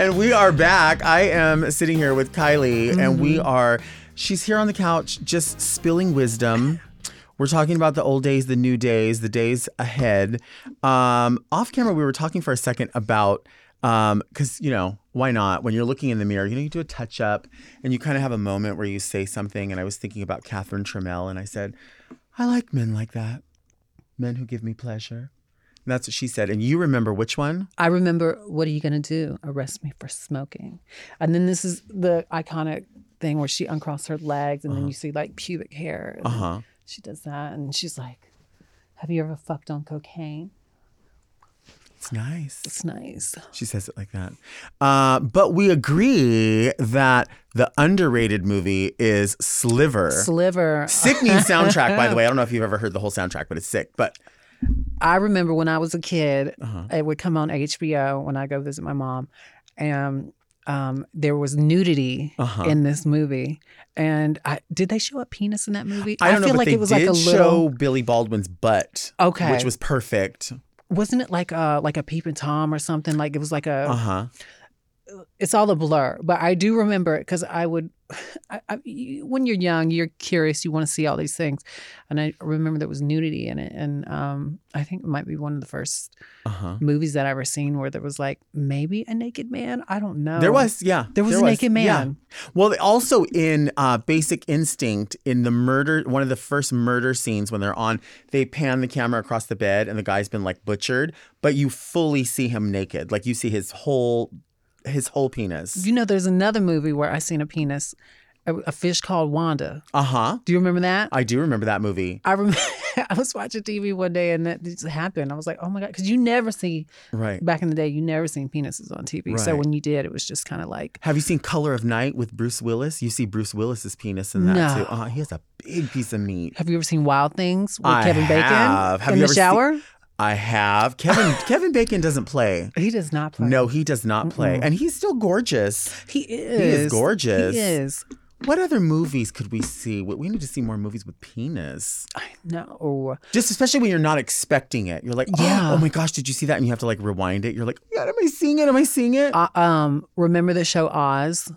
And 0.00 0.16
we 0.16 0.32
are 0.32 0.50
back. 0.50 1.04
I 1.04 1.28
am 1.28 1.70
sitting 1.70 1.98
here 1.98 2.14
with 2.14 2.32
Kylie, 2.32 2.98
and 2.98 3.20
we 3.20 3.38
are, 3.38 3.80
she's 4.14 4.42
here 4.42 4.56
on 4.56 4.66
the 4.66 4.72
couch 4.72 5.20
just 5.22 5.60
spilling 5.60 6.14
wisdom. 6.14 6.80
We're 7.36 7.46
talking 7.46 7.76
about 7.76 7.96
the 7.96 8.02
old 8.02 8.22
days, 8.22 8.46
the 8.46 8.56
new 8.56 8.78
days, 8.78 9.20
the 9.20 9.28
days 9.28 9.68
ahead. 9.78 10.40
Um, 10.82 11.44
off 11.52 11.70
camera, 11.70 11.92
we 11.92 12.02
were 12.02 12.14
talking 12.14 12.40
for 12.40 12.50
a 12.50 12.56
second 12.56 12.90
about, 12.94 13.46
because, 13.82 14.58
you 14.62 14.70
know, 14.70 14.96
why 15.12 15.32
not? 15.32 15.64
When 15.64 15.74
you're 15.74 15.84
looking 15.84 16.08
in 16.08 16.18
the 16.18 16.24
mirror, 16.24 16.46
you 16.46 16.54
know, 16.54 16.62
you 16.62 16.70
do 16.70 16.80
a 16.80 16.84
touch 16.84 17.20
up 17.20 17.46
and 17.84 17.92
you 17.92 17.98
kind 17.98 18.16
of 18.16 18.22
have 18.22 18.32
a 18.32 18.38
moment 18.38 18.78
where 18.78 18.86
you 18.86 19.00
say 19.00 19.26
something. 19.26 19.70
And 19.70 19.78
I 19.78 19.84
was 19.84 19.98
thinking 19.98 20.22
about 20.22 20.44
Catherine 20.44 20.82
Tramell, 20.82 21.28
and 21.28 21.38
I 21.38 21.44
said, 21.44 21.74
I 22.38 22.46
like 22.46 22.72
men 22.72 22.94
like 22.94 23.12
that, 23.12 23.42
men 24.16 24.36
who 24.36 24.46
give 24.46 24.62
me 24.62 24.72
pleasure. 24.72 25.30
And 25.90 25.94
that's 25.96 26.06
what 26.06 26.14
she 26.14 26.28
said. 26.28 26.50
And 26.50 26.62
you 26.62 26.78
remember 26.78 27.12
which 27.12 27.36
one? 27.36 27.66
I 27.76 27.88
remember, 27.88 28.38
what 28.46 28.68
are 28.68 28.70
you 28.70 28.80
going 28.80 28.92
to 28.92 29.00
do? 29.00 29.40
Arrest 29.42 29.82
me 29.82 29.92
for 29.98 30.06
smoking. 30.06 30.78
And 31.18 31.34
then 31.34 31.46
this 31.46 31.64
is 31.64 31.82
the 31.88 32.24
iconic 32.32 32.84
thing 33.18 33.40
where 33.40 33.48
she 33.48 33.66
uncrossed 33.66 34.06
her 34.06 34.16
legs 34.16 34.64
and 34.64 34.76
then 34.76 34.86
you 34.86 34.92
see 34.92 35.10
like 35.10 35.34
pubic 35.34 35.72
hair. 35.72 36.20
Uh 36.24 36.28
huh. 36.28 36.60
She 36.86 37.02
does 37.02 37.22
that 37.22 37.54
and 37.54 37.74
she's 37.74 37.98
like, 37.98 38.30
Have 38.94 39.10
you 39.10 39.20
ever 39.20 39.34
fucked 39.34 39.68
on 39.68 39.82
cocaine? 39.82 40.52
It's 41.96 42.12
nice. 42.12 42.62
It's 42.64 42.84
nice. 42.84 43.34
She 43.50 43.64
says 43.64 43.88
it 43.88 43.96
like 43.96 44.12
that. 44.12 44.32
Uh, 44.80 45.18
but 45.18 45.54
we 45.54 45.70
agree 45.70 46.72
that 46.78 47.28
the 47.56 47.72
underrated 47.76 48.46
movie 48.46 48.94
is 49.00 49.36
Sliver. 49.40 50.12
Sliver. 50.12 50.86
Sickening 50.88 51.38
soundtrack, 51.38 51.96
by 51.96 52.06
the 52.06 52.14
way. 52.16 52.24
I 52.24 52.28
don't 52.28 52.36
know 52.36 52.42
if 52.42 52.52
you've 52.52 52.62
ever 52.62 52.78
heard 52.78 52.92
the 52.92 53.00
whole 53.00 53.10
soundtrack, 53.10 53.46
but 53.48 53.58
it's 53.58 53.66
sick. 53.66 53.90
But 53.96 54.16
I 55.00 55.16
remember 55.16 55.54
when 55.54 55.68
I 55.68 55.78
was 55.78 55.94
a 55.94 55.98
kid, 56.00 56.54
Uh-huh. 56.60 56.84
it 56.92 57.04
would 57.04 57.18
come 57.18 57.36
on 57.36 57.48
HBO 57.48 58.22
when 58.24 58.36
I 58.36 58.46
go 58.46 58.60
visit 58.60 58.82
my 58.82 58.92
mom, 58.92 59.28
and 59.76 60.32
um, 60.66 61.06
there 61.14 61.36
was 61.36 61.56
nudity 61.56 62.34
Uh-huh. 62.38 62.64
in 62.64 62.82
this 62.82 63.04
movie. 63.06 63.60
And 63.96 64.38
I, 64.44 64.60
did 64.72 64.88
they 64.88 64.98
show 64.98 65.18
a 65.20 65.26
penis 65.26 65.66
in 65.66 65.72
that 65.72 65.86
movie? 65.86 66.16
I 66.20 66.30
don't 66.30 66.40
know, 66.42 66.48
feel 66.48 66.54
but 66.54 66.58
like 66.58 66.66
they 66.66 66.74
it 66.74 66.80
was 66.80 66.90
did 66.90 67.06
like 67.06 67.10
a 67.10 67.14
show 67.18 67.30
little. 67.30 67.70
Billy 67.70 68.02
Baldwin's 68.02 68.46
butt, 68.48 69.12
Okay. 69.18 69.50
which 69.50 69.64
was 69.64 69.76
perfect. 69.76 70.52
Wasn't 70.90 71.22
it 71.22 71.30
like 71.30 71.52
a 71.52 71.80
like 71.82 71.96
a 71.96 72.02
peeping 72.02 72.34
tom 72.34 72.74
or 72.74 72.78
something? 72.78 73.16
Like 73.16 73.34
it 73.36 73.38
was 73.38 73.52
like 73.52 73.66
a. 73.66 73.86
Uh 73.90 73.96
huh. 73.96 74.26
It's 75.38 75.54
all 75.54 75.70
a 75.70 75.76
blur, 75.76 76.18
but 76.22 76.40
I 76.40 76.54
do 76.54 76.76
remember 76.76 77.16
it 77.16 77.20
because 77.20 77.44
I 77.44 77.66
would. 77.66 77.90
I, 78.50 78.60
I, 78.68 78.76
when 79.22 79.46
you're 79.46 79.54
young, 79.56 79.92
you're 79.92 80.08
curious. 80.18 80.64
You 80.64 80.72
want 80.72 80.84
to 80.84 80.92
see 80.92 81.06
all 81.06 81.16
these 81.16 81.36
things, 81.36 81.62
and 82.10 82.20
I 82.20 82.32
remember 82.40 82.78
there 82.78 82.88
was 82.88 83.00
nudity 83.00 83.46
in 83.46 83.58
it, 83.60 83.72
and 83.72 84.06
um, 84.08 84.58
I 84.74 84.82
think 84.82 85.02
it 85.04 85.08
might 85.08 85.26
be 85.26 85.36
one 85.36 85.54
of 85.54 85.60
the 85.60 85.66
first 85.68 86.16
Uh 86.44 86.48
huh. 86.50 86.76
movies 86.80 87.12
that 87.12 87.24
I 87.26 87.30
ever 87.30 87.44
seen 87.44 87.78
where 87.78 87.88
there 87.88 88.00
was 88.02 88.18
like 88.18 88.40
maybe 88.52 89.04
a 89.06 89.14
naked 89.14 89.50
man. 89.52 89.84
I 89.88 90.00
don't 90.00 90.24
know. 90.24 90.40
There 90.40 90.52
was, 90.52 90.82
yeah. 90.82 91.06
There 91.14 91.22
was 91.22 91.36
a 91.38 91.44
naked 91.44 91.70
man. 91.70 91.84
yeah. 91.86 91.98
man. 92.04 92.16
Well, 92.52 92.74
also 92.80 93.24
in 93.26 93.70
uh, 93.76 93.98
Basic 93.98 94.44
Instinct, 94.48 95.16
in 95.24 95.44
the 95.44 95.52
murder, 95.52 96.02
one 96.04 96.22
of 96.22 96.28
the 96.28 96.36
first 96.36 96.72
murder 96.72 97.14
scenes 97.14 97.52
when 97.52 97.60
they're 97.60 97.78
on, 97.78 98.00
they 98.32 98.44
pan 98.44 98.80
the 98.80 98.88
camera 98.88 99.20
across 99.20 99.46
the 99.46 99.56
bed 99.56 99.86
and 99.88 99.96
the 99.96 100.02
guy's 100.02 100.28
been 100.28 100.42
like 100.42 100.64
butchered, 100.64 101.14
but 101.42 101.54
you 101.54 101.70
fully 101.70 102.24
see 102.24 102.48
him 102.48 102.72
naked. 102.72 103.12
Like 103.12 103.24
you 103.24 103.34
see 103.34 103.50
his 103.50 103.70
whole, 103.70 104.30
his 104.84 105.08
whole 105.08 105.30
penis. 105.30 105.84
You 105.86 105.92
know, 105.92 106.04
there's 106.04 106.26
another 106.26 106.60
movie 106.60 106.92
where 106.92 107.10
I 107.10 107.18
seen 107.18 107.40
a 107.40 107.46
penis, 107.46 107.94
a, 108.46 108.54
a 108.54 108.72
fish 108.72 109.00
called 109.00 109.30
Wanda. 109.30 109.82
Uh 109.92 110.02
huh. 110.02 110.38
Do 110.44 110.52
you 110.52 110.58
remember 110.58 110.80
that? 110.80 111.08
I 111.12 111.22
do 111.24 111.40
remember 111.40 111.66
that 111.66 111.80
movie. 111.82 112.20
I 112.24 112.32
remember 112.32 112.56
I 113.08 113.14
was 113.14 113.34
watching 113.34 113.62
TV 113.62 113.94
one 113.94 114.12
day 114.12 114.32
and 114.32 114.46
that 114.46 114.62
just 114.62 114.86
happened. 114.86 115.30
I 115.30 115.36
was 115.36 115.46
like, 115.46 115.58
oh 115.62 115.68
my 115.70 115.80
god, 115.80 115.88
because 115.88 116.08
you 116.10 116.16
never 116.16 116.50
see 116.50 116.86
Right. 117.12 117.44
back 117.44 117.62
in 117.62 117.68
the 117.68 117.74
day, 117.76 117.86
you 117.86 118.00
never 118.00 118.26
seen 118.26 118.48
penises 118.48 118.90
on 118.96 119.04
TV. 119.04 119.38
So 119.38 119.52
Right. 119.52 119.58
when 119.58 119.72
you 119.72 119.80
did, 119.80 120.04
it 120.06 120.12
was 120.12 120.26
just 120.26 120.44
kind 120.46 120.60
of 120.62 120.68
like 120.68 120.98
Have 121.02 121.14
you 121.16 121.22
seen 121.22 121.38
Color 121.38 121.74
of 121.74 121.84
Night 121.84 122.16
with 122.16 122.32
Bruce 122.32 122.60
Willis? 122.62 123.00
You 123.02 123.10
see 123.10 123.26
Bruce 123.26 123.54
Willis's 123.54 123.94
penis 123.94 124.34
in 124.34 124.46
that 124.46 124.54
No. 124.78 124.84
too. 124.84 124.90
Uh, 124.90 125.04
he 125.04 125.18
has 125.20 125.30
a 125.32 125.40
big 125.62 125.90
piece 125.90 126.12
of 126.12 126.20
meat. 126.20 126.56
Have 126.56 126.68
you 126.68 126.76
ever 126.76 126.82
seen 126.84 127.04
Wild 127.04 127.34
Things 127.34 127.78
with 127.78 127.86
I 127.86 128.02
Kevin 128.04 128.22
Bacon 128.26 128.42
have. 128.42 129.00
Have 129.02 129.12
in 129.14 129.20
you 129.20 129.26
the 129.26 129.30
ever 129.30 129.34
seen- 129.34 129.40
shower? 129.42 129.80
I 130.20 130.34
have. 130.34 130.96
Kevin 130.98 131.34
Kevin 131.46 131.72
Bacon 131.72 132.00
doesn't 132.00 132.26
play. 132.26 132.70
He 132.76 132.90
does 132.90 133.10
not 133.12 133.32
play. 133.32 133.48
No, 133.48 133.66
he 133.68 133.84
does 133.84 134.04
not 134.04 134.28
play. 134.30 134.58
Mm-mm. 134.58 134.64
And 134.64 134.74
he's 134.74 134.94
still 134.94 135.14
gorgeous. 135.14 135.98
He 136.08 136.20
is. 136.20 136.60
He 136.60 136.66
is 136.68 136.92
gorgeous. 136.92 137.54
He 137.54 137.60
is. 137.60 138.04
What 138.44 138.58
other 138.58 138.80
movies 138.80 139.30
could 139.30 139.52
we 139.52 139.60
see? 139.60 140.00
We 140.02 140.28
need 140.28 140.40
to 140.40 140.46
see 140.46 140.62
more 140.62 140.78
movies 140.78 141.04
with 141.04 141.18
penis. 141.20 142.06
No. 142.44 143.16
Just 143.32 143.50
especially 143.50 143.80
when 143.80 143.90
you're 143.90 143.98
not 143.98 144.16
expecting 144.18 144.86
it. 144.86 145.04
You're 145.04 145.14
like, 145.14 145.28
oh, 145.38 145.42
Yeah. 145.42 145.72
oh 145.72 145.76
my 145.78 145.88
gosh, 145.88 146.12
did 146.12 146.26
you 146.28 146.32
see 146.34 146.46
that? 146.46 146.56
And 146.56 146.64
you 146.66 146.72
have 146.72 146.78
to 146.80 146.86
like 146.86 146.98
rewind 147.00 147.44
it. 147.44 147.54
You're 147.54 147.66
like, 147.66 147.80
God, 147.94 148.08
am 148.08 148.14
I 148.22 148.26
seeing 148.26 148.58
it? 148.58 148.68
Am 148.68 148.76
I 148.76 148.84
seeing 148.84 149.14
it? 149.14 149.34
Uh, 149.34 149.48
um, 149.54 150.06
remember 150.16 150.52
the 150.54 150.64
show 150.64 150.88
Oz? 150.88 151.52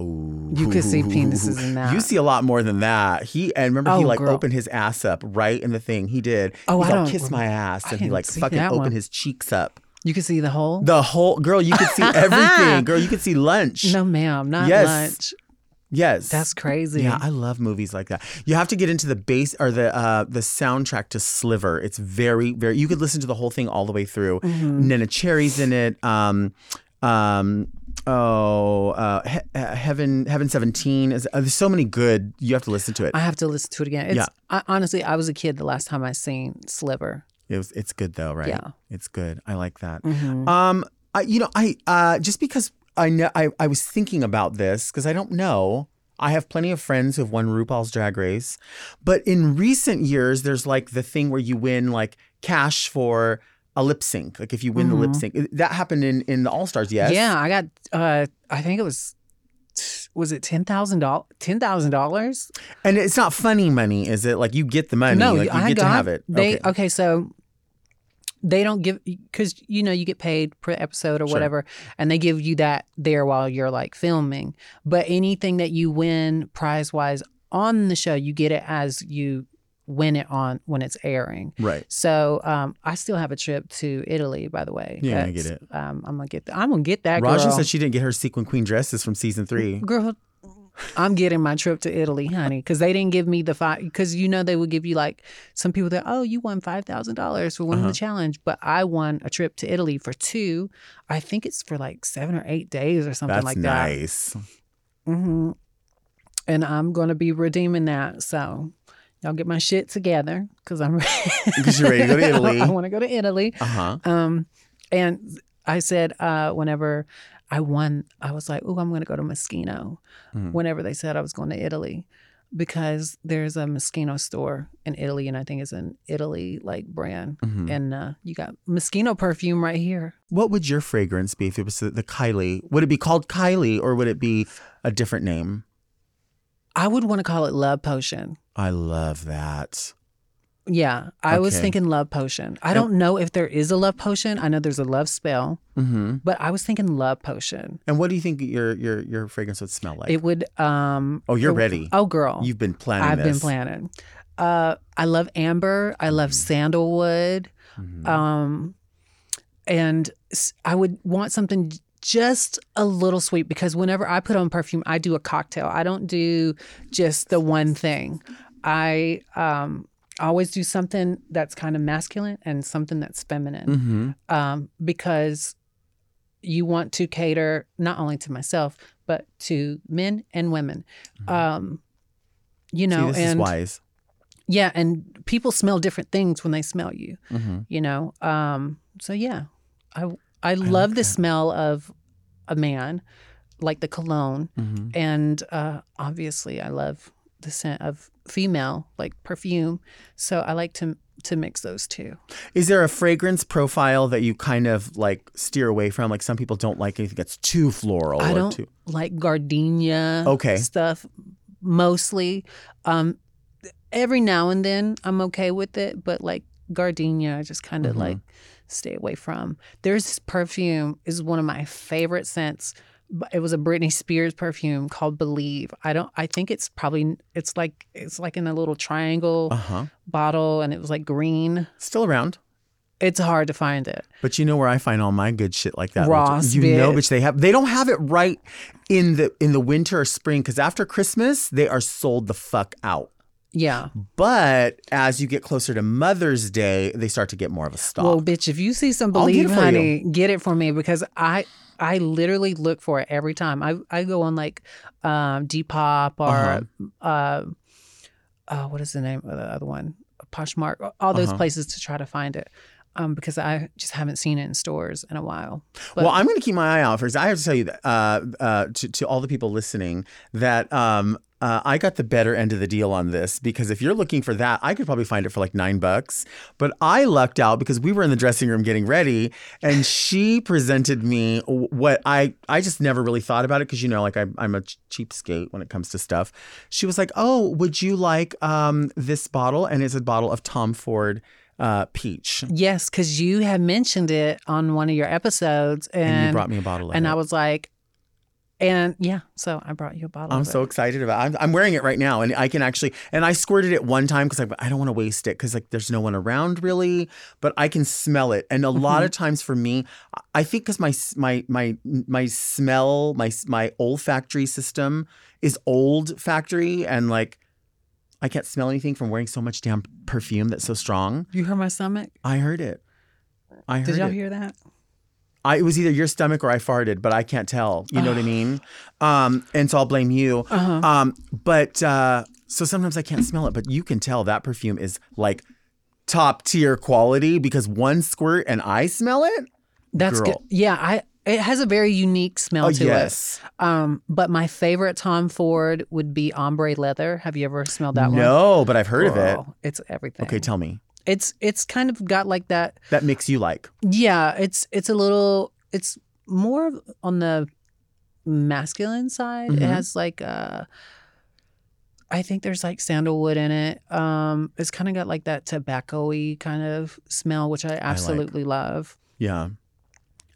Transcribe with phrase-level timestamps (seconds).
[0.00, 0.52] Ooh.
[0.56, 1.92] You could see penises in that.
[1.92, 3.22] You see a lot more than that.
[3.24, 4.30] He and remember he Oh, like girl.
[4.30, 6.08] opened his ass up right in the thing.
[6.08, 6.54] He did.
[6.68, 8.92] Oh, He's I all don't kiss my ass, and he like fucking opened one.
[8.92, 9.80] his cheeks up.
[10.02, 10.80] You could see the whole.
[10.80, 12.84] The whole girl, you could see everything.
[12.84, 13.92] girl, you could see lunch.
[13.92, 14.86] No, ma'am, not Yes.
[14.86, 15.34] lunch.
[15.92, 16.28] Yes.
[16.28, 17.02] That's crazy.
[17.02, 18.22] Yeah, I love movies like that.
[18.46, 21.80] You have to get into the bass or the uh the soundtrack to Sliver.
[21.80, 24.38] It's very very you could listen to the whole thing all the way through.
[24.40, 24.84] Mhm.
[24.84, 26.02] Neneh Cherry's in it.
[26.04, 26.54] Um
[27.02, 27.66] um
[28.10, 32.62] oh uh he- uh, Heaven Heaven 17 is uh, there's so many good you have
[32.64, 33.12] to listen to it.
[33.14, 34.06] I have to listen to it again.
[34.06, 34.26] It's, Yeah.
[34.50, 37.24] I, honestly, I was a kid the last time I seen Sliver.
[37.48, 38.48] It was it's good though, right?
[38.48, 38.70] Yeah.
[38.90, 39.40] It's good.
[39.46, 40.02] I like that.
[40.02, 40.48] Mhm.
[40.48, 40.84] Um
[41.14, 44.90] I you know, I uh just because I know I, I was thinking about this
[44.90, 45.88] because I don't know.
[46.18, 48.58] I have plenty of friends who have won RuPaul's Drag Race.
[49.02, 53.40] But in recent years, there's like the thing where you win like cash for
[53.80, 54.38] a lip sync.
[54.40, 55.16] Like if you win the lip Mhm.
[55.20, 55.32] sync.
[55.52, 57.12] That happened in in the All Stars, yes?
[57.12, 57.64] Yeah, I got.
[57.92, 59.14] uh I think it was.
[60.14, 61.26] Was it ten thousand dollars?
[61.38, 62.50] Ten thousand dollars?
[62.84, 64.36] And it's not funny money, is it?
[64.38, 65.16] Like you get the money.
[65.18, 66.24] No, like you I get got, to have it.
[66.28, 66.68] They okay.
[66.70, 66.88] okay.
[66.88, 67.30] so
[68.42, 71.34] they don't give because you know you get paid per episode or Sure.
[71.34, 71.64] whatever,
[71.98, 74.54] and they give you that there while you're like filming.
[74.84, 77.22] But anything that you win prize wise
[77.52, 79.46] on the show, you get it as you
[79.90, 81.52] win it on when it's airing.
[81.58, 81.84] Right.
[81.88, 85.00] So um, I still have a trip to Italy, by the way.
[85.02, 85.62] Yeah, I get it.
[85.70, 86.46] Um, I'm gonna get.
[86.46, 87.22] The, I'm gonna get that.
[87.22, 87.56] Raja girl.
[87.56, 89.80] said she didn't get her sequin queen dresses from season three.
[89.80, 90.14] Girl,
[90.96, 93.80] I'm getting my trip to Italy, honey, because they didn't give me the five.
[93.80, 95.22] Because you know they would give you like
[95.54, 97.92] some people that oh you won five thousand dollars for winning Uh-huh.
[97.92, 100.70] the challenge, but I won a trip to Italy for two.
[101.08, 104.32] I think it's for like seven or eight days or something That's like nice.
[104.32, 104.42] that.
[105.06, 105.50] hmm
[106.46, 108.22] And I'm gonna be redeeming that.
[108.22, 108.72] So
[109.22, 111.00] y'all get my shit together because I'm
[111.64, 112.60] 'Cause you're ready to go to Italy.
[112.60, 113.54] I want to go to Italy.
[113.60, 113.98] Uh-huh.
[114.04, 114.46] Um,
[114.92, 117.06] and I said, uh, whenever
[117.50, 119.98] I won, I was like, "Oh, I'm going to go to Moschino."
[120.34, 120.52] Mhm.
[120.52, 122.06] Whenever they said I was going to Italy,
[122.56, 127.38] because there's a Moschino store in Italy, and I think it's an Italy like brand,
[127.44, 127.70] Mhm.
[127.70, 130.14] and uh, you got Moschino perfume right here.
[130.30, 132.62] What would your fragrance be if it was the, the Kylie?
[132.70, 134.46] Would it be called Kylie or would it be
[134.84, 135.64] a different name?
[136.76, 138.36] I would want to call it Love Potion.
[138.56, 139.92] I love that.
[140.66, 141.62] Yeah, I was Okay.
[141.62, 142.58] thinking love potion.
[142.62, 144.38] I don't know if there is a love potion.
[144.38, 146.16] I know there's a love spell, Mm-hmm.
[146.22, 147.80] but I was thinking love potion.
[147.86, 150.10] And what do you think your your your fragrance would smell like?
[150.10, 150.44] It would.
[150.60, 151.88] um Oh, you're it- ready.
[151.92, 153.40] Oh, girl, You've been planning I've been this.
[153.40, 153.90] planning.
[154.38, 155.96] Uh, I love amber.
[155.98, 156.46] I love Mm-hmm.
[156.46, 157.50] sandalwood.
[158.04, 158.74] Um,
[159.66, 161.72] and s- I would want something
[162.02, 165.66] just a little sweet because whenever I put on perfume, I do a cocktail.
[165.66, 166.54] I don't do
[166.90, 168.22] just the one thing.
[168.64, 169.86] I um,
[170.18, 173.66] always do something that's kind of masculine and something that's feminine
[174.28, 174.34] Mm-hmm.
[174.34, 175.54] um, because
[176.42, 178.76] you want to cater not only to myself
[179.06, 180.84] but to men and women.
[181.28, 181.80] Um,
[182.72, 183.06] you know, Mm-hmm.
[183.08, 183.80] See, this is and wise.
[184.46, 187.16] yeah, and people smell different things when they smell you.
[187.30, 187.58] Mm-hmm.
[187.68, 189.44] You know, um, so yeah,
[189.96, 190.06] I
[190.42, 191.92] I love the smell of
[192.48, 193.02] a man,
[193.60, 194.88] like the cologne, Mm-hmm.
[194.94, 197.10] and uh, obviously I love
[197.40, 199.80] the scent of female, like perfume.
[200.16, 202.16] So I like to to mix those two.
[202.54, 206.10] Is there a fragrance profile that you kind of like steer away from?
[206.10, 208.22] Like some people don't like anything that's too floral.
[208.22, 208.66] I or don't Too...
[208.86, 210.56] like gardenia Okay.
[210.56, 211.04] stuff
[211.60, 212.44] mostly.
[212.86, 213.18] Um,
[213.92, 216.42] every now and then I'm okay with it, but like
[216.72, 217.98] gardenia, I just kind of Mhm.
[217.98, 218.18] like
[218.66, 219.56] stay away from.
[219.82, 222.74] There's this perfume is one of my favorite scents.
[223.32, 225.72] It was a Britney Spears perfume called Believe.
[225.82, 226.10] I don't.
[226.16, 227.16] I think it's probably.
[227.34, 229.86] It's like it's like in a little triangle Uh huh.
[230.06, 231.66] bottle, and it was like green.
[231.78, 232.38] Still around.
[233.00, 234.04] It's hard to find it.
[234.20, 236.06] But you know where I find all my good shit like that.
[236.06, 237.08] Ross, you know, bitch.
[237.08, 237.40] They have.
[237.40, 238.38] They don't have it right
[238.88, 242.74] in the in the winter or spring because after Christmas they are sold the fuck
[242.84, 243.10] out.
[243.52, 243.88] Yeah.
[244.16, 247.78] But as you get closer to Mother's Day, they start to get more of a
[247.78, 248.04] stock.
[248.04, 250.10] Well, bitch, if you see some get believe, it for you.
[250.12, 251.46] get it for me because I
[251.78, 253.62] I literally look for it every time.
[253.62, 254.62] I I go on like
[255.02, 256.60] um, Depop or Uh-huh.
[257.02, 257.44] uh,
[258.48, 259.94] uh, what is the name of the other one?
[260.32, 261.36] Poshmark, all those Uh-huh.
[261.38, 262.48] places to try to find it.
[262.96, 265.62] Um, because I just haven't seen it in stores in a while.
[265.94, 267.14] But well, I'm going to keep my eye out for it.
[267.14, 270.70] I have to tell you that uh, uh, to, to all the people listening that
[270.72, 273.94] um, uh, I got the better end of the deal on this because if you're
[273.94, 276.26] looking for that, I could probably find it for like nine bucks.
[276.58, 279.32] But I lucked out because we were in the dressing room getting ready,
[279.62, 283.88] and she presented me what I I just never really thought about it because you
[283.88, 284.60] know like I, I'm a
[284.90, 286.30] cheapskate when it comes to stuff.
[286.68, 290.42] She was like, "Oh, would you like um, this bottle?" And it's a bottle of
[290.42, 291.22] Tom Ford
[291.60, 292.42] uh, peach.
[292.48, 296.50] yes, because you have mentioned it on one of your episodes, and, And you brought
[296.50, 297.10] me a bottle of and it.
[297.10, 297.70] I was like,
[298.58, 300.32] and yeah, so I brought you a bottle.
[300.32, 300.38] Of.
[300.38, 301.18] I'm so excited about.
[301.20, 302.92] I'm, I'm wearing it right now, and I can actually.
[303.10, 305.54] And I squirted it one time because I, I don't want to waste it because
[305.54, 307.08] like there's no one around really,
[307.40, 308.46] but I can smell it.
[308.50, 309.04] And a lot Mm-hmm.
[309.06, 309.86] of times for me,
[310.34, 315.06] I think because my my my my smell, my my olfactory system
[315.40, 317.38] is old factory, and like
[318.22, 321.26] I can't smell anything from wearing so much damn perfume that's so strong.
[321.32, 322.10] You heard my stomach?
[322.22, 322.82] I heard it.
[323.66, 324.12] I heard Did y'all it.
[324.12, 324.54] hear that?
[325.44, 327.86] I, it was either your stomach or I farted, but I can't tell.
[327.90, 328.60] You know what I mean?
[329.00, 330.44] Um, and so I'll blame you.
[330.50, 330.80] Uh-huh.
[330.86, 334.76] Um, but uh, so sometimes I can't smell it, but you can tell that perfume
[334.78, 335.42] is like
[336.06, 339.46] top tier quality because one squirt and I smell it.
[339.94, 340.32] That's Girl.
[340.32, 340.36] good.
[340.50, 343.40] Yeah, I it has a very unique smell Oh, to yes.
[343.44, 343.50] it.
[343.64, 347.18] Um, but my favorite Tom Ford would be ombre leather.
[347.18, 348.16] Have you ever smelled that one?
[348.18, 349.38] No, but I've heard of it.
[349.62, 350.26] It's everything.
[350.26, 350.78] Okay, tell me.
[351.06, 352.78] It's it's kind of got like that.
[352.90, 353.68] That mix you like.
[353.82, 355.52] Yeah, it's it's a little.
[355.72, 357.48] It's more on the
[358.26, 359.52] masculine side.
[359.52, 359.68] It Mhm.
[359.68, 360.64] has like uh
[362.10, 363.80] I think there's like sandalwood in it.
[363.90, 368.98] Um, it's kind of got like that tobacco-y kind of smell, which I absolutely love.
[369.18, 369.50] Yeah.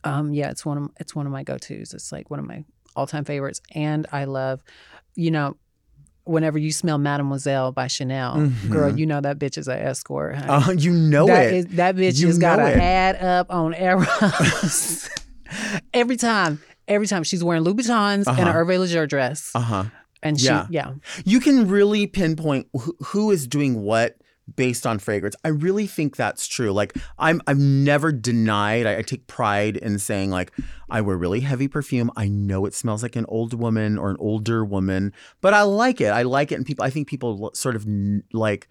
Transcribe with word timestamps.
Um, 0.05 0.33
yeah, 0.35 0.51
it's 0.51 0.65
one 0.67 0.79
of 0.79 0.89
it's 1.01 1.15
one 1.15 1.27
of 1.27 1.33
my 1.33 1.43
go-tos. 1.43 1.95
It's 1.95 2.13
like 2.13 2.31
one 2.31 2.39
of 2.39 2.47
my 2.47 2.65
all-time 2.97 3.25
favorites, 3.25 3.61
and 3.75 4.07
I 4.13 4.25
love, 4.25 4.63
you 5.17 5.31
know, 5.31 5.57
whenever 6.25 6.59
you 6.59 6.71
smell 6.73 6.97
Mademoiselle 6.99 7.73
by 7.73 7.87
Chanel, 7.87 8.51
girl, 8.71 8.91
Mhm. 8.93 8.99
you 8.99 9.07
know 9.07 9.21
that 9.21 9.39
bitch 9.39 9.59
is 9.59 9.67
an 9.69 9.79
escort. 9.79 10.37
honey. 10.37 10.47
Oh, 10.69 10.71
you 10.73 10.93
know 10.93 11.27
That 11.27 11.47
it. 11.47 11.55
is- 11.55 11.67
that 11.77 11.97
bitch 11.97 12.19
You 12.21 12.29
has 12.29 12.39
got 12.39 12.61
an 12.61 12.81
it. 12.81 13.21
up 13.23 13.47
on 13.51 13.75
Eros 13.79 15.09
every 15.95 16.17
time. 16.17 16.61
Every 16.87 17.07
time 17.07 17.23
she's 17.25 17.43
wearing 17.43 17.65
Louboutins 17.65 18.27
and 18.27 18.39
an 18.39 18.49
Uh-huh. 18.49 18.53
Hervé 18.59 18.79
Leger 18.79 19.07
dress, 19.07 19.51
Uh 19.55 19.61
huh. 19.61 19.85
and 20.23 20.39
she, 20.39 20.47
yeah. 20.47 20.67
yeah, 20.69 20.93
You 21.25 21.41
can 21.41 21.67
really 21.67 22.07
pinpoint 22.07 22.67
who, 22.75 22.95
who 23.07 23.31
is 23.31 23.47
doing 23.47 23.81
what 23.83 24.17
based 24.57 24.87
on 24.87 24.99
fragrance. 24.99 25.35
I 25.45 25.49
really 25.49 25.87
think 25.87 26.17
that's 26.17 26.47
true. 26.47 26.73
Like 26.73 26.97
I'm 27.19 27.41
I've 27.47 27.59
never 27.59 28.13
denied. 28.13 28.87
I, 28.87 28.99
I 28.99 29.03
take 29.03 29.27
pride 29.27 29.77
in 29.77 29.99
saying 29.99 30.31
like 30.31 30.53
I 30.91 31.01
wear 31.01 31.17
really 31.17 31.41
heavy 31.41 31.69
perfume. 31.69 32.11
I 32.17 32.29
know 32.29 32.67
it 32.67 32.75
smells 32.75 33.03
like 33.03 33.17
an 33.17 33.25
old 33.29 33.55
woman 33.55 33.97
or 33.99 34.11
an 34.11 34.17
older 34.21 34.65
woman, 34.65 35.13
but 35.41 35.55
I 35.55 35.63
like 35.63 36.01
it. 36.01 36.09
I 36.09 36.23
like 36.23 36.53
it 36.53 36.57
and 36.57 36.67
people 36.67 36.85
I 36.85 36.91
think 36.91 37.09
people 37.09 37.51
sort 37.55 37.75
of 37.77 37.87
n- 37.87 38.23
like 38.33 38.69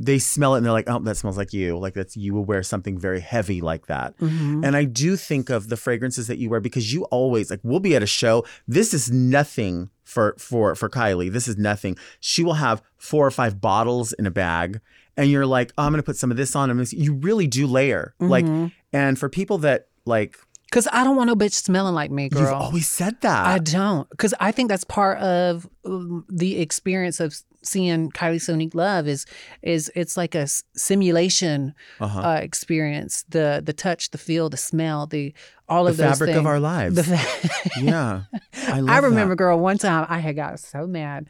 they 0.00 0.20
smell 0.20 0.54
it 0.54 0.58
and 0.58 0.64
they're 0.66 0.72
like, 0.72 0.88
"Oh, 0.88 1.00
that 1.00 1.16
smells 1.16 1.36
like 1.36 1.52
you." 1.52 1.76
Like 1.76 1.94
that's 1.94 2.16
you 2.16 2.32
will 2.32 2.44
wear 2.44 2.62
something 2.62 2.96
very 2.96 3.18
heavy 3.18 3.60
like 3.60 3.86
that. 3.88 4.16
Mhm. 4.18 4.64
And 4.64 4.76
I 4.76 4.84
do 4.84 5.16
think 5.16 5.50
of 5.50 5.68
the 5.70 5.76
fragrances 5.76 6.28
that 6.28 6.38
you 6.38 6.48
wear 6.48 6.60
because 6.60 6.92
you 6.92 7.02
always 7.06 7.50
like 7.50 7.58
we'll 7.64 7.80
be 7.80 7.96
at 7.96 8.02
a 8.04 8.06
show. 8.06 8.44
This 8.68 8.94
is 8.94 9.10
nothing 9.10 9.90
for 10.04 10.36
for 10.38 10.76
for 10.76 10.88
Kylie. 10.88 11.32
This 11.32 11.48
is 11.48 11.56
nothing. 11.56 11.96
She 12.20 12.44
will 12.44 12.54
have 12.54 12.80
four 12.96 13.26
or 13.26 13.32
five 13.32 13.60
bottles 13.60 14.12
in 14.12 14.24
a 14.24 14.30
bag, 14.30 14.80
and 15.18 15.30
you're 15.30 15.44
like, 15.44 15.72
oh, 15.76 15.82
I'm 15.84 15.92
gonna 15.92 16.02
put 16.02 16.16
some 16.16 16.30
of 16.30 16.38
this 16.38 16.56
on. 16.56 16.70
I'm 16.70 16.82
you 16.90 17.12
really 17.12 17.46
do 17.46 17.66
layer 17.66 18.14
like, 18.20 18.46
Mhm. 18.46 18.72
and 18.94 19.18
for 19.18 19.28
people 19.28 19.58
that 19.58 19.88
like, 20.06 20.38
because 20.70 20.88
I 20.92 21.02
don't 21.04 21.16
want 21.16 21.28
no 21.28 21.34
bitch 21.36 21.52
smelling 21.52 21.94
like 21.94 22.10
me, 22.10 22.28
girl. 22.30 22.42
you've 22.42 22.52
always 22.52 22.88
said 22.88 23.20
that. 23.22 23.46
I 23.46 23.58
don't, 23.58 24.08
because 24.10 24.34
I 24.40 24.52
think 24.52 24.68
that's 24.70 24.84
part 24.84 25.18
of 25.18 25.68
um, 25.84 26.24
the 26.30 26.58
experience 26.60 27.20
of 27.20 27.34
seeing 27.62 28.10
Kylie 28.12 28.36
Sonique 28.36 28.74
Love 28.74 29.08
is 29.08 29.26
is 29.62 29.90
it's 29.96 30.16
like 30.16 30.34
a 30.34 30.46
simulation 30.76 31.74
Uh-huh. 32.00 32.20
uh, 32.20 32.34
experience. 32.36 33.24
The 33.28 33.62
the 33.64 33.72
touch, 33.72 34.10
the 34.10 34.18
feel, 34.18 34.48
the 34.48 34.56
smell, 34.56 35.06
the 35.06 35.34
all 35.68 35.84
The 35.84 35.90
of 35.90 35.96
those 35.98 36.18
fabric 36.18 36.36
of 36.36 36.46
our 36.46 36.60
lives. 36.60 37.06
Fa- 37.06 37.50
yeah. 37.82 38.22
I, 38.68 38.78
I 38.80 38.98
remember, 38.98 39.32
that. 39.34 39.36
girl, 39.36 39.58
one 39.58 39.76
time 39.78 40.06
I 40.08 40.18
had 40.20 40.36
got 40.36 40.60
so 40.60 40.86
mad. 40.86 41.28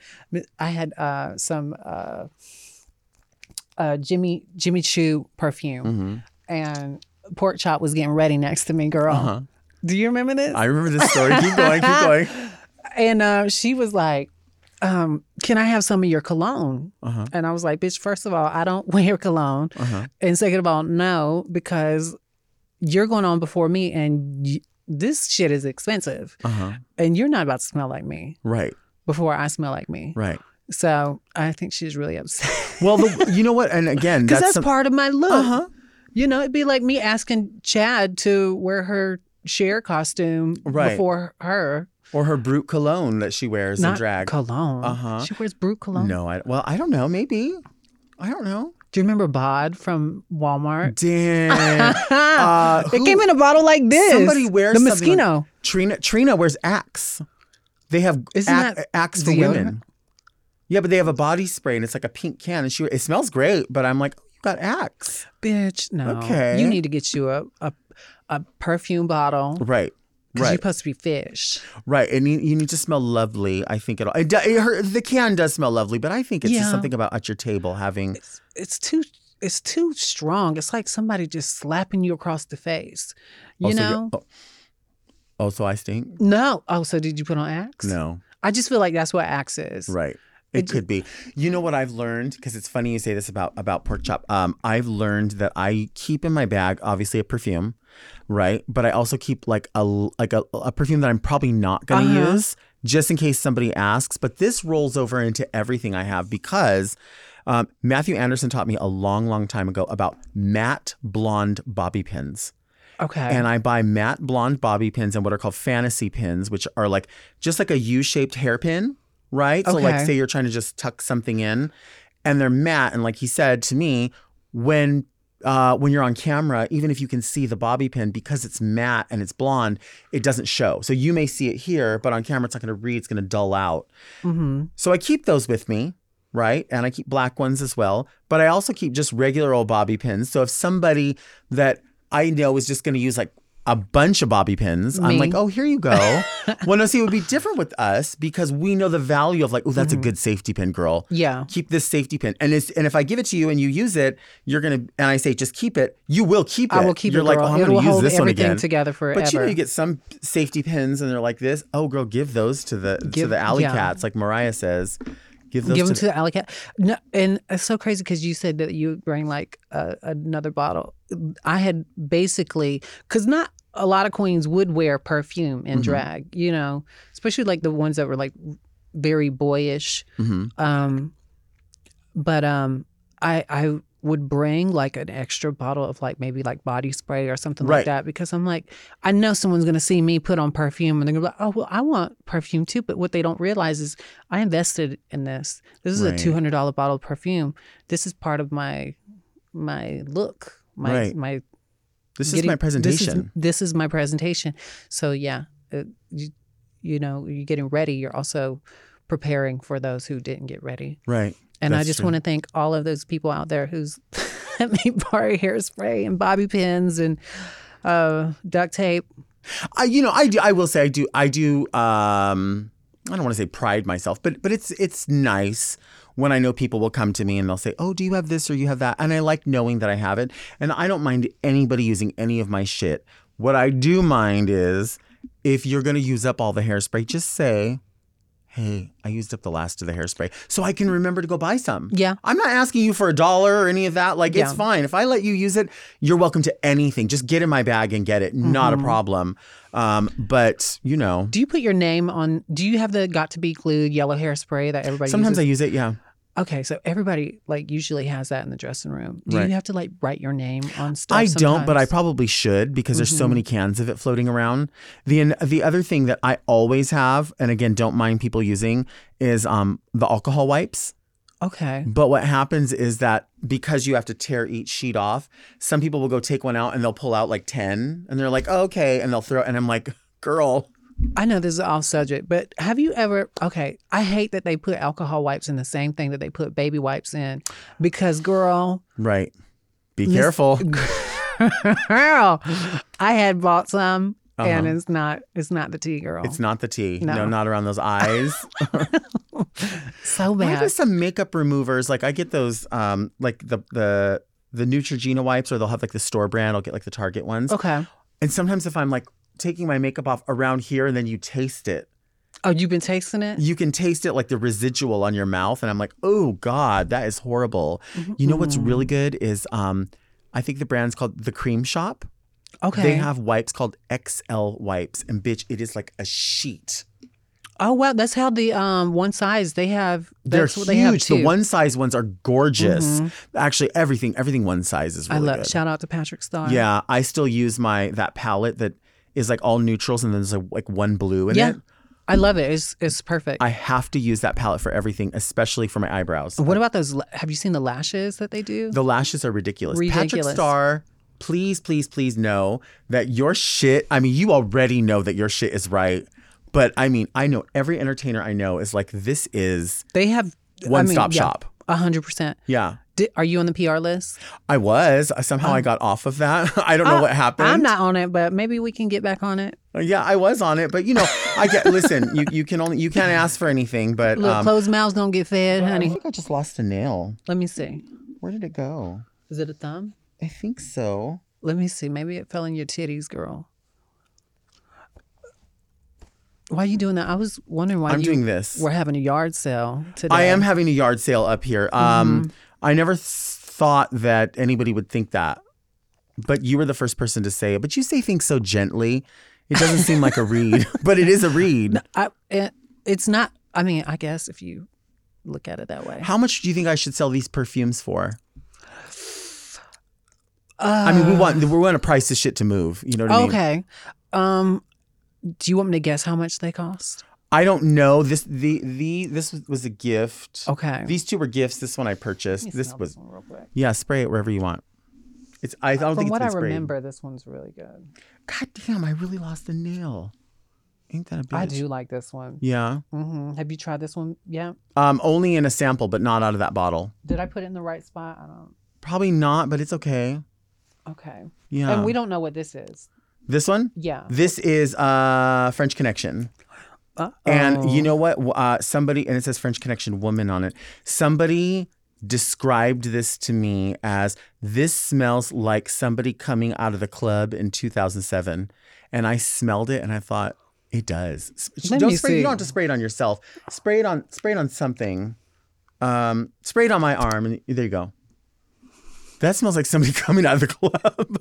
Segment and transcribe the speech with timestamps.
[0.58, 2.24] I had uh, some uh,
[3.78, 6.22] uh, Jimmy Jimmy Choo perfume, Mhm.
[6.48, 7.06] and
[7.36, 9.14] pork chop was getting ready next to me, girl.
[9.16, 9.40] Uh-huh.
[9.84, 10.54] Do you remember this?
[10.54, 11.34] I remember this story.
[11.40, 12.28] Keep going, keep going.
[12.96, 14.28] And uh, she was like,
[14.82, 17.26] um, "Can I have some of your cologne?" Uh-huh.
[17.32, 20.06] And I was like, "Bitch, first of all, I don't wear cologne, Uh-huh.
[20.20, 22.16] and second of all, no, because
[22.80, 26.72] you're going on before me, and y- this shit is expensive, Uh-huh.
[26.96, 28.74] and you're not about to smell like me Right.
[29.06, 30.40] before I smell like me." Right.
[30.70, 32.50] So I think she's really upset
[32.82, 33.70] Well, the, you know what?
[33.70, 35.30] And again, because that's, that's, some- part of my look.
[35.32, 35.66] Uh-huh.
[36.12, 40.90] You know, it'd be like me asking Chad to wear her Cher costume Right.
[40.90, 41.88] before her.
[42.12, 44.26] or her Brut cologne that she wears in drag.
[44.26, 44.84] cologne.
[44.84, 45.24] Uh-huh.
[45.24, 46.08] She wears Brut cologne.
[46.08, 47.08] No, I well, I don't know.
[47.08, 47.54] Maybe.
[48.18, 48.72] I don't know.
[48.90, 50.96] Do you remember Bod from Walmart?
[50.96, 51.94] Damn.
[52.38, 54.12] Uh, it came in a bottle like this.
[54.12, 57.20] Somebody wears the something like- Trina Trina wears Axe.
[57.90, 59.82] They have Isn't Axe, that Axe for women.
[60.68, 62.84] Yeah, but they have a body spray and it's like a pink can and she
[62.84, 65.26] it smells great, but I'm like, oh, you got Axe.
[65.42, 66.16] Bitch, no.
[66.18, 66.60] Okay.
[66.60, 67.72] You need to get you a a,
[68.28, 69.56] a perfume bottle.
[69.60, 69.92] Right.
[70.34, 70.50] Because Right.
[70.52, 71.58] you're supposed to be fish.
[71.86, 73.64] Right, and you, you need to smell lovely.
[73.66, 74.12] I think it'll.
[74.12, 76.92] It, do- it, her, the can does smell lovely, but I think it's just something
[76.92, 78.18] about at your table having.
[78.54, 79.02] It's too
[79.40, 80.58] it's too strong.
[80.58, 83.14] It's like somebody just slapping you across the face.
[83.58, 84.10] You Oh, so know?
[84.12, 84.22] oh,
[85.40, 86.20] oh, so I stink?
[86.20, 86.62] No.
[86.68, 87.86] Oh, so did you put on Axe?
[87.86, 88.20] No.
[88.42, 89.88] I just feel like that's what Axe is.
[89.88, 90.16] Right.
[90.52, 91.04] It could be.
[91.36, 94.24] You know what I've learned because it's funny you say this about about pork chop.
[94.30, 97.74] Um, I've learned that I keep in my bag obviously a perfume,
[98.28, 98.64] right?
[98.66, 102.06] But I also keep like a like a, a perfume that I'm probably not going
[102.06, 102.32] to Uh-huh.
[102.32, 104.16] use just in case somebody asks.
[104.16, 106.96] But this rolls over into everything I have because
[107.46, 112.52] um, Matthew Anderson taught me a long, long time ago about matte blonde bobby pins.
[113.00, 113.20] Okay.
[113.20, 116.88] And I buy matte blonde bobby pins and what are called fantasy pins, which are
[116.88, 117.06] like
[117.38, 118.96] just like a U-shaped hairpin,
[119.30, 119.64] right?
[119.66, 121.72] So like say you're trying to just tuck something in
[122.24, 122.92] and they're matte.
[122.92, 124.12] And like he said to me,
[124.52, 125.04] when
[125.44, 128.60] uh, when you're on camera, even if you can see the bobby pin, because it's
[128.60, 129.78] matte and it's blonde,
[130.12, 130.80] it doesn't show.
[130.80, 133.22] So you may see it here, but on camera it's not gonna read, it's gonna
[133.22, 133.88] dull out.
[134.22, 134.64] Mm-hmm.
[134.74, 135.94] So I keep those with me,
[136.32, 136.66] right?
[136.70, 138.08] And I keep black ones as well.
[138.28, 140.30] But I also keep just regular old bobby pins.
[140.30, 141.16] So if somebody
[141.50, 143.32] that I know is just going to use like
[143.66, 146.22] a bunch of bobby pins, I'm like, oh, here you go.
[146.66, 149.52] well, no, see, it would be different with us because we know the value of
[149.52, 151.02] like, oh, that's a good safety pin, girl.
[151.02, 151.14] Mm-hmm.
[151.16, 151.44] Yeah.
[151.48, 152.34] Keep this safety pin.
[152.40, 154.86] And it's, and if I give it to you and you use it, you're going
[154.86, 156.76] to, and I say, just keep it, you will keep it.
[156.76, 157.48] I will keep you're it, like, girl.
[157.48, 158.56] oh, I'm It going will to use this one everything again.
[158.56, 159.48] together But you know, forever.
[159.48, 161.62] you get some safety pins and they're like this.
[161.74, 163.72] Oh, girl, give those to the, to the alley yeah.
[163.72, 164.98] cats, like Mariah says.
[165.50, 166.50] Give Give them to to the alley cat.
[166.78, 170.50] No, and it's so crazy because you said that you would bring like a, another
[170.50, 170.94] bottle.
[171.44, 175.82] I had basically because not a lot of queens would wear perfume in Mhm.
[175.84, 178.32] drag, you know, especially like the ones that were like
[178.94, 180.04] very boyish.
[180.18, 180.50] Mhm.
[180.58, 181.12] Um,
[182.14, 182.84] but um,
[183.22, 187.36] I I would bring like an extra bottle of like maybe like body spray or
[187.36, 187.78] something Right.
[187.78, 188.72] like that because I'm like
[189.02, 191.50] I know someone's gonna see me put on perfume and they're gonna be like oh
[191.54, 193.96] well I want perfume too but what they don't realize is
[194.30, 196.14] I invested in this this is Right.
[196.14, 197.54] a two hundred dollar bottle of perfume
[197.88, 198.94] this is part of my
[199.52, 201.16] my look my Right.
[201.16, 201.42] my
[202.18, 203.32] This is getting- my this is- presentation.
[203.34, 204.54] this is, my presentation
[204.88, 206.28] so yeah it, you,
[206.82, 208.60] you know you're getting ready you're also
[209.08, 211.34] preparing for those who didn't get ready Right.
[211.60, 212.04] And I just true.
[212.04, 213.98] want to thank all of those people out there who's
[214.60, 217.18] let me borrow hairspray and bobby pins and
[217.84, 219.06] uh, duct tape.
[219.76, 220.38] I, you know, I do.
[220.40, 221.06] I will say, I do.
[221.14, 221.66] I do.
[221.72, 222.70] Um,
[223.06, 225.78] I don't want to say pride myself, but but it's it's nice
[226.16, 228.28] when I know people will come to me and they'll say, "Oh, do you have
[228.28, 230.86] this or you have that?" And I like knowing that I have it, and I
[230.86, 233.04] don't mind anybody using any of my shit.
[233.36, 234.98] What I do mind is
[235.44, 237.78] if you're going to use up all the hairspray, just say.
[238.58, 241.38] Hey, I used up the last of the hairspray, so I can remember to go
[241.38, 241.90] buy some.
[241.92, 242.16] Yeah.
[242.24, 244.18] I'm not asking you for a dollar or any of that.
[244.18, 244.82] Like, it's fine.
[244.82, 245.68] If I let you use it,
[246.00, 247.06] you're welcome to anything.
[247.06, 248.34] Just get in my bag and get it.
[248.34, 248.82] Not a Mhm.
[248.82, 249.36] problem.
[249.72, 252.42] Um, but you know, Do you put your name on?
[252.52, 255.08] Do you have the got to be glued yellow hairspray that everybody?
[255.12, 255.72] sometimes I use it.
[255.72, 255.94] Yeah.
[256.38, 259.22] Okay, so everybody like usually has that in the dressing room.
[259.28, 259.48] Do Right.
[259.48, 261.18] you have to like write your name on stuff?
[261.18, 264.70] I don't, but I probably should because there's so many cans of it floating around.
[265.04, 268.86] The the other thing that I always have, and again, don't mind people using,
[269.20, 270.94] is um the alcohol wipes.
[271.40, 271.84] Okay.
[271.86, 275.28] But what happens is that because you have to tear each sheet off,
[275.60, 278.30] some people will go take one out and they'll pull out like ten, and they're
[278.30, 280.68] like, oh, okay, and they'll throw, and I'm like, girl,
[281.16, 283.30] I know this is off subject, but have you ever?
[283.40, 286.54] Okay, I hate that they put alcohol wipes in the same thing that they put
[286.54, 287.42] baby wipes in,
[287.80, 289.32] because girl, Right.
[289.96, 290.56] Be Miss- careful.
[291.88, 292.42] girl,
[293.00, 294.76] I had bought some, and Uh-huh.
[294.76, 295.20] it's not.
[295.34, 296.24] It's not the tea, girl.
[296.24, 296.98] It's not the tea.
[297.02, 297.26] No, No.
[297.28, 298.34] not around those eyes.
[300.02, 300.60] so Why bad.
[300.60, 304.22] do some makeup removers like I get those um like the the
[304.52, 306.56] the Neutrogena wipes or they'll have like the store brand.
[306.56, 307.52] I'll get like the Target ones.
[307.52, 307.86] Okay.
[308.20, 309.06] And sometimes if I'm like
[309.38, 311.88] taking my makeup off around here and then you taste it,
[312.44, 313.38] Oh, you've been tasting it?
[313.40, 316.90] you can taste it like the residual on your mouth and I'm like, "Oh god,
[316.90, 317.80] that is horrible."
[318.16, 319.88] You know what's really good is um
[320.32, 322.04] I think the brand's called The Cream Shop.
[322.62, 322.82] Okay.
[322.82, 326.84] They have wipes called XL wipes and bitch, it is like a sheet.
[327.60, 330.12] Oh well, that's how the um one size they have.
[330.24, 331.06] They're That's what they have huge.
[331.06, 333.00] the one size ones are gorgeous.
[333.00, 333.10] Mhm.
[333.34, 335.38] Actually, everything everything one size is I love.
[335.38, 335.48] good.
[335.48, 336.52] Shout out to Patrick Starrr.
[336.52, 338.74] Yeah, I still use my that palette that
[339.18, 341.50] is like all neutrals and then there's like, one blue in yeah.
[341.50, 341.56] it.
[342.08, 342.50] I love it.
[342.50, 343.42] It's it's perfect.
[343.42, 346.40] I have to use that palette for everything, especially for my eyebrows.
[346.40, 346.98] what about those?
[347.12, 348.70] Have you seen the lashes that they do?
[348.70, 349.78] The lashes are ridiculous.
[349.90, 350.84] Patrick Starrr,
[351.18, 353.86] please, please, please know that your shit.
[353.90, 356.08] I mean, you already know that your shit is right,
[356.52, 360.34] but I mean, I know every entertainer I know is like, this is They have
[360.66, 361.44] one stop shop.
[361.68, 362.38] A hundred percent.
[362.46, 362.76] Yeah.
[362.98, 364.18] Di- Are you on the PR list?
[364.48, 365.12] I was.
[365.20, 366.50] Somehow I got off of that.
[366.66, 367.48] I don't know what happened.
[367.48, 369.56] I'm not on it, but maybe we can get back on it.
[369.74, 371.64] Uh, Yeah, I was on it, but you know, I get.
[371.78, 374.94] listen, you you can only you can't ask for anything, but Look, um, closed mouths
[374.94, 375.86] don't get fed, I honey.
[375.86, 377.14] I think I just lost a nail.
[377.28, 377.84] Let me see.
[378.20, 379.02] Where did it go?
[379.30, 379.94] Is it a thumb?
[380.20, 381.20] I think so.
[381.40, 381.88] Let me see.
[381.88, 383.48] Maybe it fell in your titties, girl.
[386.50, 387.06] Why are you doing that?
[387.08, 388.58] I was wondering why I'm you doing this.
[388.58, 390.14] We're having a yard sale today.
[390.14, 391.68] I am having a yard sale up here.
[391.72, 392.30] Um, Mm-hmm.
[392.62, 395.40] I never thought that anybody would think that,
[396.16, 397.62] but you were the first person to say it.
[397.62, 399.04] But you say things so gently.
[399.48, 401.78] It doesn't seem like a read, but it is a read.
[401.94, 402.52] I, it,
[402.84, 403.32] it's not.
[403.54, 404.68] I mean, I guess if you
[405.24, 405.98] look at it that way.
[406.00, 408.12] How much do you think I should sell these perfumes for?
[410.58, 412.82] I mean, we want we want to price this shit to move.
[412.84, 413.28] You know what I mean?
[413.28, 413.64] okay.
[414.12, 414.64] Um,
[415.38, 417.04] do you want me to guess how much they cost?
[417.30, 418.02] I don't know.
[418.02, 420.44] This the the this was- was a gift.
[420.48, 420.84] Okay.
[420.86, 421.58] These two were gifts.
[421.58, 422.50] This one I purchased.
[422.52, 423.48] This was this one real quick.
[423.54, 423.72] yeah.
[423.72, 424.64] Spray it wherever you want.
[425.42, 426.42] It's I don't From think what it's I been sprayed.
[426.52, 427.86] remember, this one's really good.
[428.26, 428.84] God damn!
[428.84, 430.12] I really lost the nail.
[430.90, 431.36] Ain't that a bitch?
[431.36, 432.38] I do like this one.
[432.40, 432.80] Yeah.
[432.90, 434.16] hmm Have you tried this one?
[434.26, 434.54] Yeah.
[434.74, 436.92] Um, only in a sample, but not out of that bottle.
[437.04, 438.18] Did I put it in the right spot?
[438.22, 438.54] I don't.
[438.80, 440.20] Probably not, but it's okay.
[440.88, 441.24] Okay.
[441.50, 441.72] Yeah.
[441.72, 442.88] And we don't know what this is.
[443.28, 443.70] This one?
[443.76, 444.04] Yeah.
[444.08, 446.30] This is uh French Connection.
[447.26, 448.18] And you know what?
[448.36, 450.54] Uh, somebody, and it says French Connection woman on it.
[450.84, 451.68] Somebody
[452.06, 457.50] described this to me as this smells like somebody coming out of the club in
[457.50, 458.50] 2007.
[458.92, 460.36] And I smelled it and I thought,
[460.70, 461.50] it does.
[461.70, 463.20] Let don't me spray, you don't have to spray it on yourself.
[463.48, 465.16] Spray it on spray it on something.
[465.80, 467.92] Um, spray it on my arm and there you go.
[469.20, 471.18] That smells like somebody coming out of the club.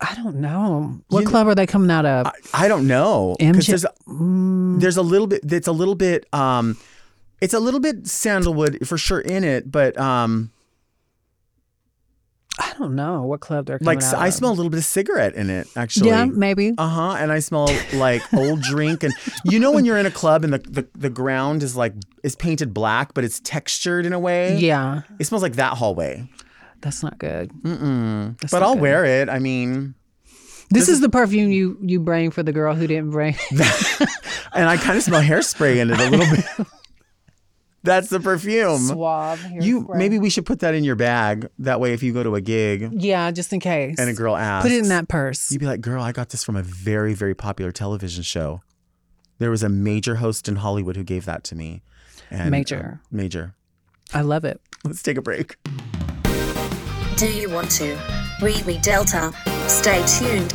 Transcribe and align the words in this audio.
I 0.00 0.14
don't 0.14 0.36
know. 0.36 1.00
What 1.08 1.26
club 1.26 1.46
are 1.46 1.54
they 1.54 1.66
coming 1.66 1.90
out 1.90 2.06
of? 2.06 2.32
I 2.54 2.68
don't 2.68 2.86
know. 2.86 3.36
MJ 3.38 3.66
There's, 3.66 3.84
there's 4.80 4.96
a 4.96 5.02
little 5.02 5.26
bit. 5.26 5.40
It's 5.52 5.68
a 5.68 5.72
little 5.72 5.94
bit. 5.94 6.26
Um, 6.32 6.78
it's 7.40 7.54
a 7.54 7.60
little 7.60 7.80
bit 7.80 8.06
sandalwood 8.06 8.86
for 8.86 8.96
sure 8.98 9.20
in 9.20 9.44
it, 9.44 9.70
but 9.70 9.98
um, 9.98 10.50
I 12.58 12.74
don't 12.78 12.94
know 12.94 13.22
what 13.22 13.40
club 13.40 13.66
they're 13.66 13.78
coming 13.78 13.98
like 13.98 14.14
I 14.14 14.28
of. 14.28 14.34
smell 14.34 14.50
a 14.50 14.54
little 14.54 14.70
bit 14.70 14.78
of 14.78 14.84
cigarette 14.84 15.34
in 15.34 15.48
it. 15.48 15.66
Actually, 15.76 16.10
Yeah, 16.10 16.26
maybe. 16.26 16.74
Uh 16.76 16.88
huh. 16.88 17.16
And 17.18 17.32
I 17.32 17.38
smell 17.38 17.68
like 17.94 18.22
old 18.34 18.60
drink, 18.62 19.02
and 19.02 19.14
you 19.44 19.58
know 19.58 19.72
when 19.72 19.84
you're 19.84 19.96
in 19.98 20.06
a 20.06 20.10
club 20.10 20.44
and 20.44 20.52
the, 20.52 20.58
the 20.58 20.88
the 20.94 21.10
ground 21.10 21.62
is 21.62 21.76
like 21.76 21.94
is 22.22 22.36
painted 22.36 22.74
black, 22.74 23.14
but 23.14 23.24
it's 23.24 23.40
textured 23.40 24.04
in 24.04 24.12
a 24.12 24.18
way. 24.18 24.58
Yeah. 24.58 25.02
It 25.18 25.24
smells 25.24 25.42
like 25.42 25.54
that 25.54 25.74
hallway. 25.74 26.28
That's 26.80 27.02
not 27.02 27.18
good. 27.18 27.50
Mm-mm. 27.62 28.38
That's 28.40 28.52
but 28.52 28.60
not 28.60 28.66
I'll 28.66 28.74
good. 28.74 28.80
wear 28.82 29.04
it. 29.04 29.28
I 29.28 29.38
mean, 29.38 29.94
This, 30.70 30.88
is, 30.88 31.00
the 31.00 31.08
perfume 31.10 31.50
you 31.52 31.78
you 31.82 32.00
bring 32.00 32.30
for 32.30 32.42
the 32.42 32.52
girl 32.52 32.74
who 32.74 32.86
didn't 32.86 33.10
bring. 33.10 33.34
and 34.54 34.68
I 34.68 34.76
kind 34.76 34.96
of 34.96 35.02
smell 35.02 35.22
hairspray 35.22 35.76
in 35.76 35.90
it 35.90 36.00
a 36.00 36.10
little 36.10 36.36
bit. 36.36 36.66
That's 37.82 38.08
the 38.10 38.20
perfume. 38.20 38.78
Suave 38.78 39.42
You 39.58 39.82
hairspray. 39.82 39.96
maybe 39.96 40.18
we 40.18 40.28
should 40.28 40.44
put 40.44 40.60
that 40.60 40.74
in 40.74 40.84
your 40.84 40.96
bag. 40.96 41.48
That 41.60 41.80
way, 41.80 41.92
if 41.94 42.02
you 42.02 42.12
go 42.12 42.22
to 42.22 42.34
a 42.34 42.40
gig 42.40 42.90
yeah, 42.92 43.30
just 43.30 43.52
in 43.54 43.60
case. 43.60 43.96
and 43.98 44.08
a 44.10 44.12
girl 44.12 44.36
asks, 44.36 44.68
Put 44.68 44.72
it 44.74 44.80
in 44.82 44.88
that 44.88 45.08
purse. 45.08 45.50
You'd 45.50 45.60
be 45.60 45.66
like, 45.66 45.80
"Girl, 45.80 46.02
I 46.02 46.12
got 46.12 46.28
this 46.28 46.44
from 46.44 46.56
a 46.56 46.62
very, 46.62 47.14
very 47.14 47.34
popular 47.34 47.72
television 47.72 48.22
show. 48.22 48.60
There 49.38 49.50
was 49.50 49.62
a 49.62 49.68
major 49.70 50.16
host 50.16 50.46
in 50.48 50.56
Hollywood 50.56 50.96
who 50.96 51.04
gave 51.04 51.24
that 51.24 51.42
to 51.44 51.54
me." 51.54 51.82
And, 52.30 52.50
Major. 52.50 53.00
uh, 53.02 53.06
major. 53.10 53.54
I 54.14 54.20
love 54.20 54.44
it. 54.44 54.60
Let's 54.84 55.02
take 55.02 55.16
a 55.16 55.22
break. 55.22 55.56
Do 57.20 57.30
you 57.30 57.50
want 57.50 57.70
to? 57.72 57.98
We 58.40 58.62
we 58.62 58.78
Delta. 58.78 59.30
Stay 59.68 60.02
tuned. 60.06 60.54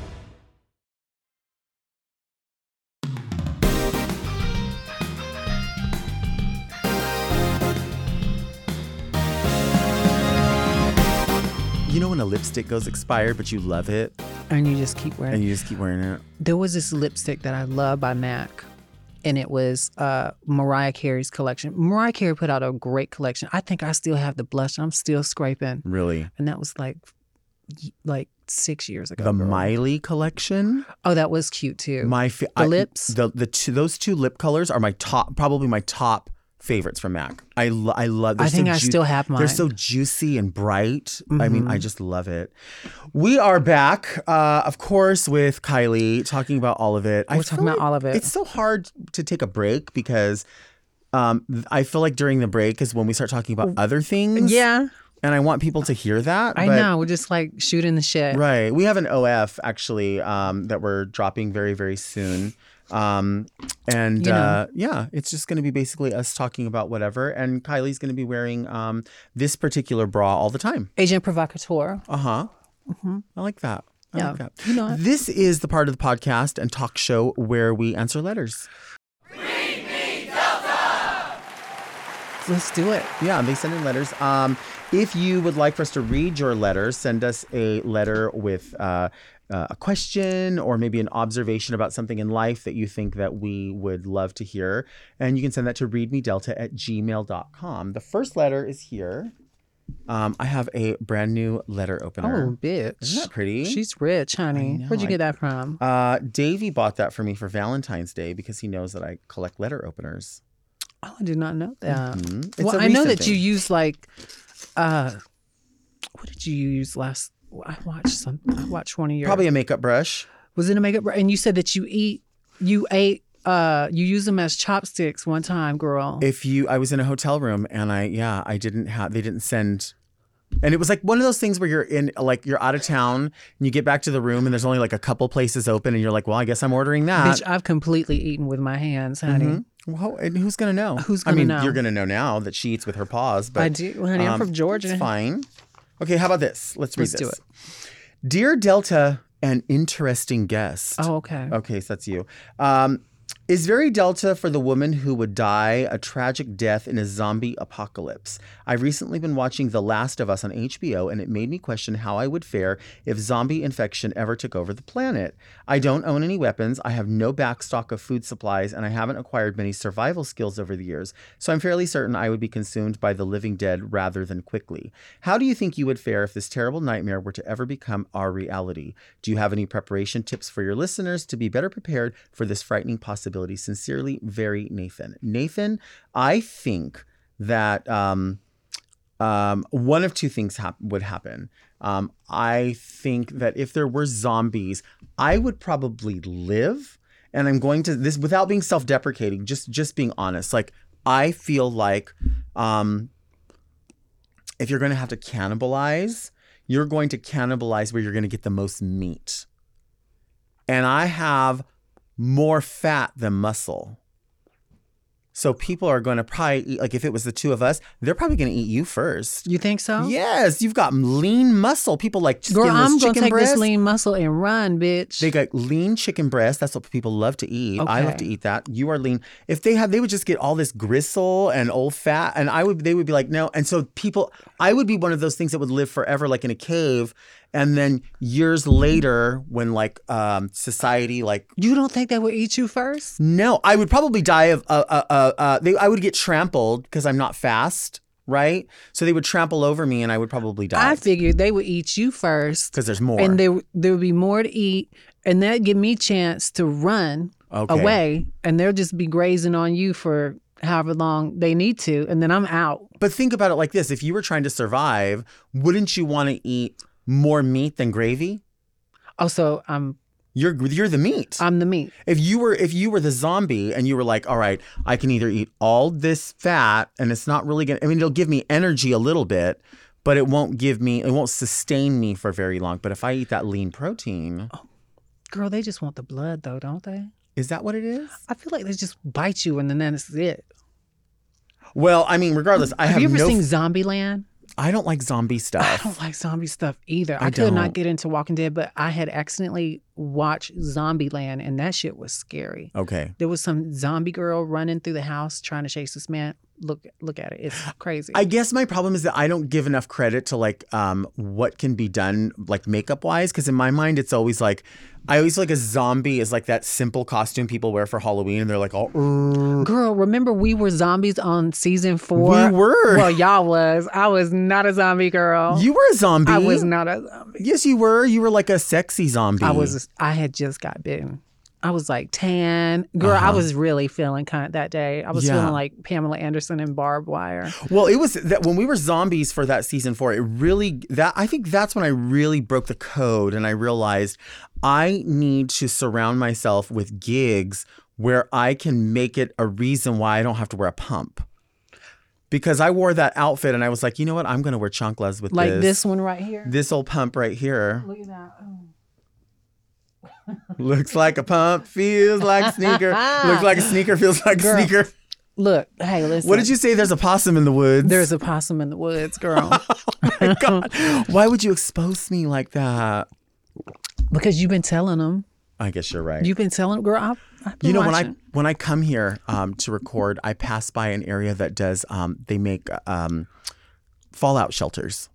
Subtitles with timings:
[11.91, 14.13] You know when a lipstick goes expired, but you love it
[14.49, 16.21] And you just keep wearing and you just keep wearing it?
[16.39, 18.63] There was this lipstick that I love by MAC,
[19.25, 21.73] and it was uh, Mariah Carey's collection.
[21.75, 23.49] Mariah Carey put out a great collection.
[23.51, 24.79] I think I still have the blush.
[24.79, 26.29] I'm still scraping, Really?
[26.37, 26.95] and that was like,
[27.83, 29.25] y- like six years ago.
[29.25, 29.47] The girl.
[29.47, 30.85] Miley collection?
[31.03, 32.05] Oh, that was cute too.
[32.05, 33.07] My fa- The I- lips?
[33.07, 36.29] the the two, those two lip colors are my top, probably my top
[36.61, 37.43] favorites from MAC.
[37.57, 38.39] I lo- I love.
[38.39, 39.39] I think so I still have mine.
[39.39, 41.21] They're so juicy and bright.
[41.39, 41.81] I mean, I Mhm.
[41.81, 42.53] just love it.
[43.13, 47.25] We are back, uh, of course, with Kylie talking about all of it.
[47.29, 48.15] I We're talking about like all of it.
[48.15, 50.45] It's so hard to take a break because.
[51.13, 54.49] Um, I feel like during the break is when we start talking about other things.
[54.49, 54.87] Yeah.
[55.21, 56.57] And I want people to hear that.
[56.57, 56.97] I know.
[56.97, 58.37] We're just like shooting the shit.
[58.37, 58.73] Right.
[58.73, 62.53] We have an OF actually um, that we're dropping very, very soon.
[62.91, 63.47] Um,
[63.87, 64.37] and You know.
[64.37, 67.29] uh, yeah, it's just going to be basically us talking about whatever.
[67.29, 69.03] And Kylie's going to be wearing um,
[69.35, 70.89] this particular bra all the time.
[70.97, 72.01] Agent Provocateur.
[72.07, 72.47] Uh huh.
[72.89, 73.19] Mm-hmm.
[73.37, 73.83] I like that.
[74.13, 74.27] I Yeah.
[74.31, 74.51] like that.
[74.65, 74.95] You know.
[74.97, 78.67] This is the part of the podcast and talk show where we answer letters.
[79.31, 81.37] Read me, Delta.
[82.49, 83.03] Let's do it.
[83.21, 84.11] Yeah, they send in letters.
[84.21, 84.57] Um,
[84.91, 88.75] if you would like for us to read your letter, send us a letter with
[88.79, 89.07] uh,
[89.51, 93.35] uh, a question or maybe an observation about something in life that you think that
[93.35, 94.87] we would love to hear.
[95.19, 97.93] And you can send that to readmedelta at gmail.com.
[97.93, 99.33] The first letter is here.
[100.07, 102.47] Um, I have a brand new letter opener.
[102.47, 102.95] Oh, bitch.
[103.01, 103.65] Isn't that pretty?
[103.65, 104.77] She's rich, honey.
[104.77, 105.77] know, Where'd you I- get that from?
[105.81, 109.59] Uh, Davey bought that for me for Valentine's Day because he knows that I collect
[109.59, 110.41] letter openers.
[111.03, 112.17] Oh, I did not know that.
[112.17, 112.45] Mhm.
[112.47, 114.07] It's Well, I know that you use like,
[114.77, 115.11] uh,
[116.13, 117.31] what did you use last?
[117.65, 118.39] I watched some.
[118.57, 119.27] I watched one of your.
[119.27, 120.27] Probably a makeup brush.
[120.55, 121.03] was it a makeup?
[121.03, 121.17] brush?
[121.17, 122.23] And you said that you eat,
[122.59, 126.19] you ate, uh, you use them as chopsticks one time, girl.
[126.21, 129.21] if you i was in a hotel room and i yeah i didn't have they
[129.21, 129.93] didn't send
[130.61, 132.83] and it was like one of those things where you're in like you're out of
[132.83, 135.67] town and you get back to the room and there's only like a couple places
[135.67, 138.59] open and you're like well i guess i'm ordering that Bitch, I've completely eaten with
[138.59, 139.45] my hands, honey.
[139.45, 139.65] Mhm.
[139.87, 141.63] Well, and who's gonna know Who's i gonna mean know?
[141.63, 144.25] you're gonna know now that she eats with her paws but I do, honey.
[144.27, 144.89] I'm um, from Georgia.
[144.89, 145.43] it's fine
[146.01, 147.39] okay how about this let's read Let's do it.
[148.27, 151.49] dear delta an interesting guest Oh, okay.
[151.51, 152.25] Okay, so that's you.
[152.59, 153.05] Um,
[153.47, 157.55] is very Delta for the woman who would die a tragic death in a zombie
[157.57, 158.39] apocalypse.
[158.67, 161.95] I've recently been watching The Last of Us on HBO, and it made me question
[161.95, 165.35] how I would fare if zombie infection ever took over the planet.
[165.67, 169.17] I don't own any weapons, I have no backstock of food supplies, and I haven't
[169.17, 172.99] acquired many survival skills over the years, so I'm fairly certain I would be consumed
[172.99, 174.93] by the living dead rather than quickly.
[175.21, 178.07] How do you think you would fare if this terrible nightmare were to ever become
[178.13, 178.93] our reality?
[179.23, 182.61] Do you have any preparation tips for your listeners to be better prepared for this
[182.61, 183.30] frightening possibility?
[183.55, 185.15] Sincerely, very Nathan.
[185.21, 185.79] Nathan,
[186.13, 187.03] I think
[187.39, 188.39] that um,
[189.19, 191.49] um, one of two things hap- would happen.
[191.79, 194.83] Um, I think that if there were zombies,
[195.17, 196.97] I would probably live.
[197.33, 200.51] And I'm going to this without being self-deprecating, just just being honest.
[200.53, 200.73] Like
[201.05, 202.13] I feel like
[202.55, 203.09] um,
[204.59, 206.31] if you're going to have to cannibalize,
[206.67, 209.45] you're going to cannibalize where you're going to get the most meat.
[210.67, 211.63] And I have
[212.21, 213.97] more fat than muscle.
[215.33, 217.79] So people are going to probably eat, like if it was the two of us,
[218.01, 219.47] they're probably going to eat you first.
[219.47, 220.05] You think so?
[220.05, 221.95] Yes, you've got lean muscle.
[221.97, 223.53] People like Girl, skinless I'm gonna take breast.
[223.53, 225.19] this lean muscle and run, bitch.
[225.19, 226.59] They got lean chicken breast.
[226.59, 227.79] That's what people love to eat.
[227.79, 228.67] I love to eat that.
[228.69, 229.21] You are lean.
[229.47, 232.65] If they have, they would just get all this gristle and old fat, and I
[232.65, 232.83] would.
[232.83, 233.49] They would be like, no.
[233.53, 236.43] And so people, I would be one of those things that would live forever, like
[236.43, 237.13] in a cave,
[237.53, 242.57] and then years later, when like um, society, like you don't think they would eat
[242.57, 243.19] you first?
[243.19, 245.31] no, I would probably die of uh uh uh.
[245.37, 248.67] uh they, I would get trampled because I'm not fast, right?
[248.93, 251.65] So they would trample over me, and I would probably die I figured they would
[251.65, 253.19] eat you first, because there's more.
[253.19, 254.93] and there there would be more to eat,
[255.25, 257.73] and that'd give me chance to run Okay.
[257.81, 262.21] away, and they'll just be grazing on you for however long they need to, and
[262.23, 262.87] then I'm out.
[262.99, 266.29] But think about it like this: if you were trying to survive, wouldn't you want
[266.29, 268.43] to eat more meat than gravy?
[269.19, 269.97] Oh, also, I'm
[270.33, 271.37] You're you're the meat.
[271.39, 271.91] I'm the meat.
[272.05, 274.97] If you were if you were the zombie and you were like, all right, I
[274.97, 277.79] can either eat all this fat and it's not really gonna.
[277.83, 279.61] I mean, it'll give me energy a little bit,
[280.03, 282.77] but it won't give me, it won't sustain me for very long.
[282.77, 284.65] But if I eat that lean protein, oh,
[285.31, 287.07] Girl, they just want the blood though, don't they?
[287.35, 288.09] is that what it is?
[288.27, 290.45] I feel like they just bite you and then that's it.
[291.73, 293.27] Well, I mean, regardless, I have, have you ever no.
[293.27, 294.25] seen Zombieland?
[294.57, 295.65] I don't like zombie stuff.
[295.81, 297.17] I don't like zombie stuff either.
[297.21, 301.59] I, I could not get into Walking Dead, but I had accidentally watched Zombieland and
[301.59, 302.71] that shit was scary.
[302.75, 303.13] Okay.
[303.17, 306.35] There was some zombie girl running through the house trying to chase this man.
[306.63, 307.39] Look look at it.
[307.41, 308.13] It's crazy.
[308.15, 311.57] I guess my problem is that I don't give enough credit to like um what
[311.57, 314.63] can be done like makeup wise because in my mind it's always like
[315.07, 318.41] I always feel like a zombie is like that simple costume people wear for Halloween
[318.41, 322.35] and they're like all "Urgh." Girl, remember we were zombies on season four?
[322.51, 322.97] We were.
[322.97, 323.89] Well, y'all was.
[323.91, 325.59] I was not a zombie girl.
[325.59, 326.31] you were a zombie.
[326.31, 327.39] I was not a zombie.
[327.43, 328.05] Yes, you were.
[328.05, 329.43] You were like a sexy zombie.
[329.43, 329.80] I was.
[329.99, 331.21] I had just got bitten.
[331.63, 332.87] I was like tan.
[332.97, 333.33] Girl, I Uh-huh.
[333.35, 335.03] was really feeling kind of that day.
[335.03, 335.33] I was Yeah.
[335.33, 337.51] feeling like Pamela Anderson and barbed wire.
[337.69, 341.13] Well, it was that when we were zombies for that season four, it really that
[341.15, 344.17] I think that's when I really broke the code and I realized
[344.63, 350.17] I need to surround myself with gigs where I can make it a reason why
[350.17, 351.21] I don't have to wear a pump.
[352.31, 354.25] Because I wore that outfit and I was like, you know what?
[354.25, 355.61] I'm gonna wear chanclas with Like this.
[355.61, 356.43] this one right here.
[356.47, 357.83] This old pump right here.
[357.85, 358.31] Look at that.
[358.41, 358.57] Oh.
[360.57, 362.91] Looks like a pump, feels like a sneaker.
[363.25, 364.89] Looks like a sneaker, feels like Girl, a sneaker.
[365.37, 366.29] Look, hey, listen.
[366.29, 366.73] What did you say?
[366.73, 367.87] There's a possum in the woods.
[367.87, 369.49] There's a possum in the woods, girl.
[370.21, 370.71] my God.
[371.07, 373.07] Why would you expose me like that?
[374.11, 375.25] because you've been telling them.
[375.59, 376.25] I guess you're right.
[376.25, 377.01] You've been telling them, girl.
[377.01, 380.33] I've, I've been You know when I when I come here um, to record, I
[380.33, 383.27] pass by an area that does um, they make um,
[384.11, 385.09] fallout shelters.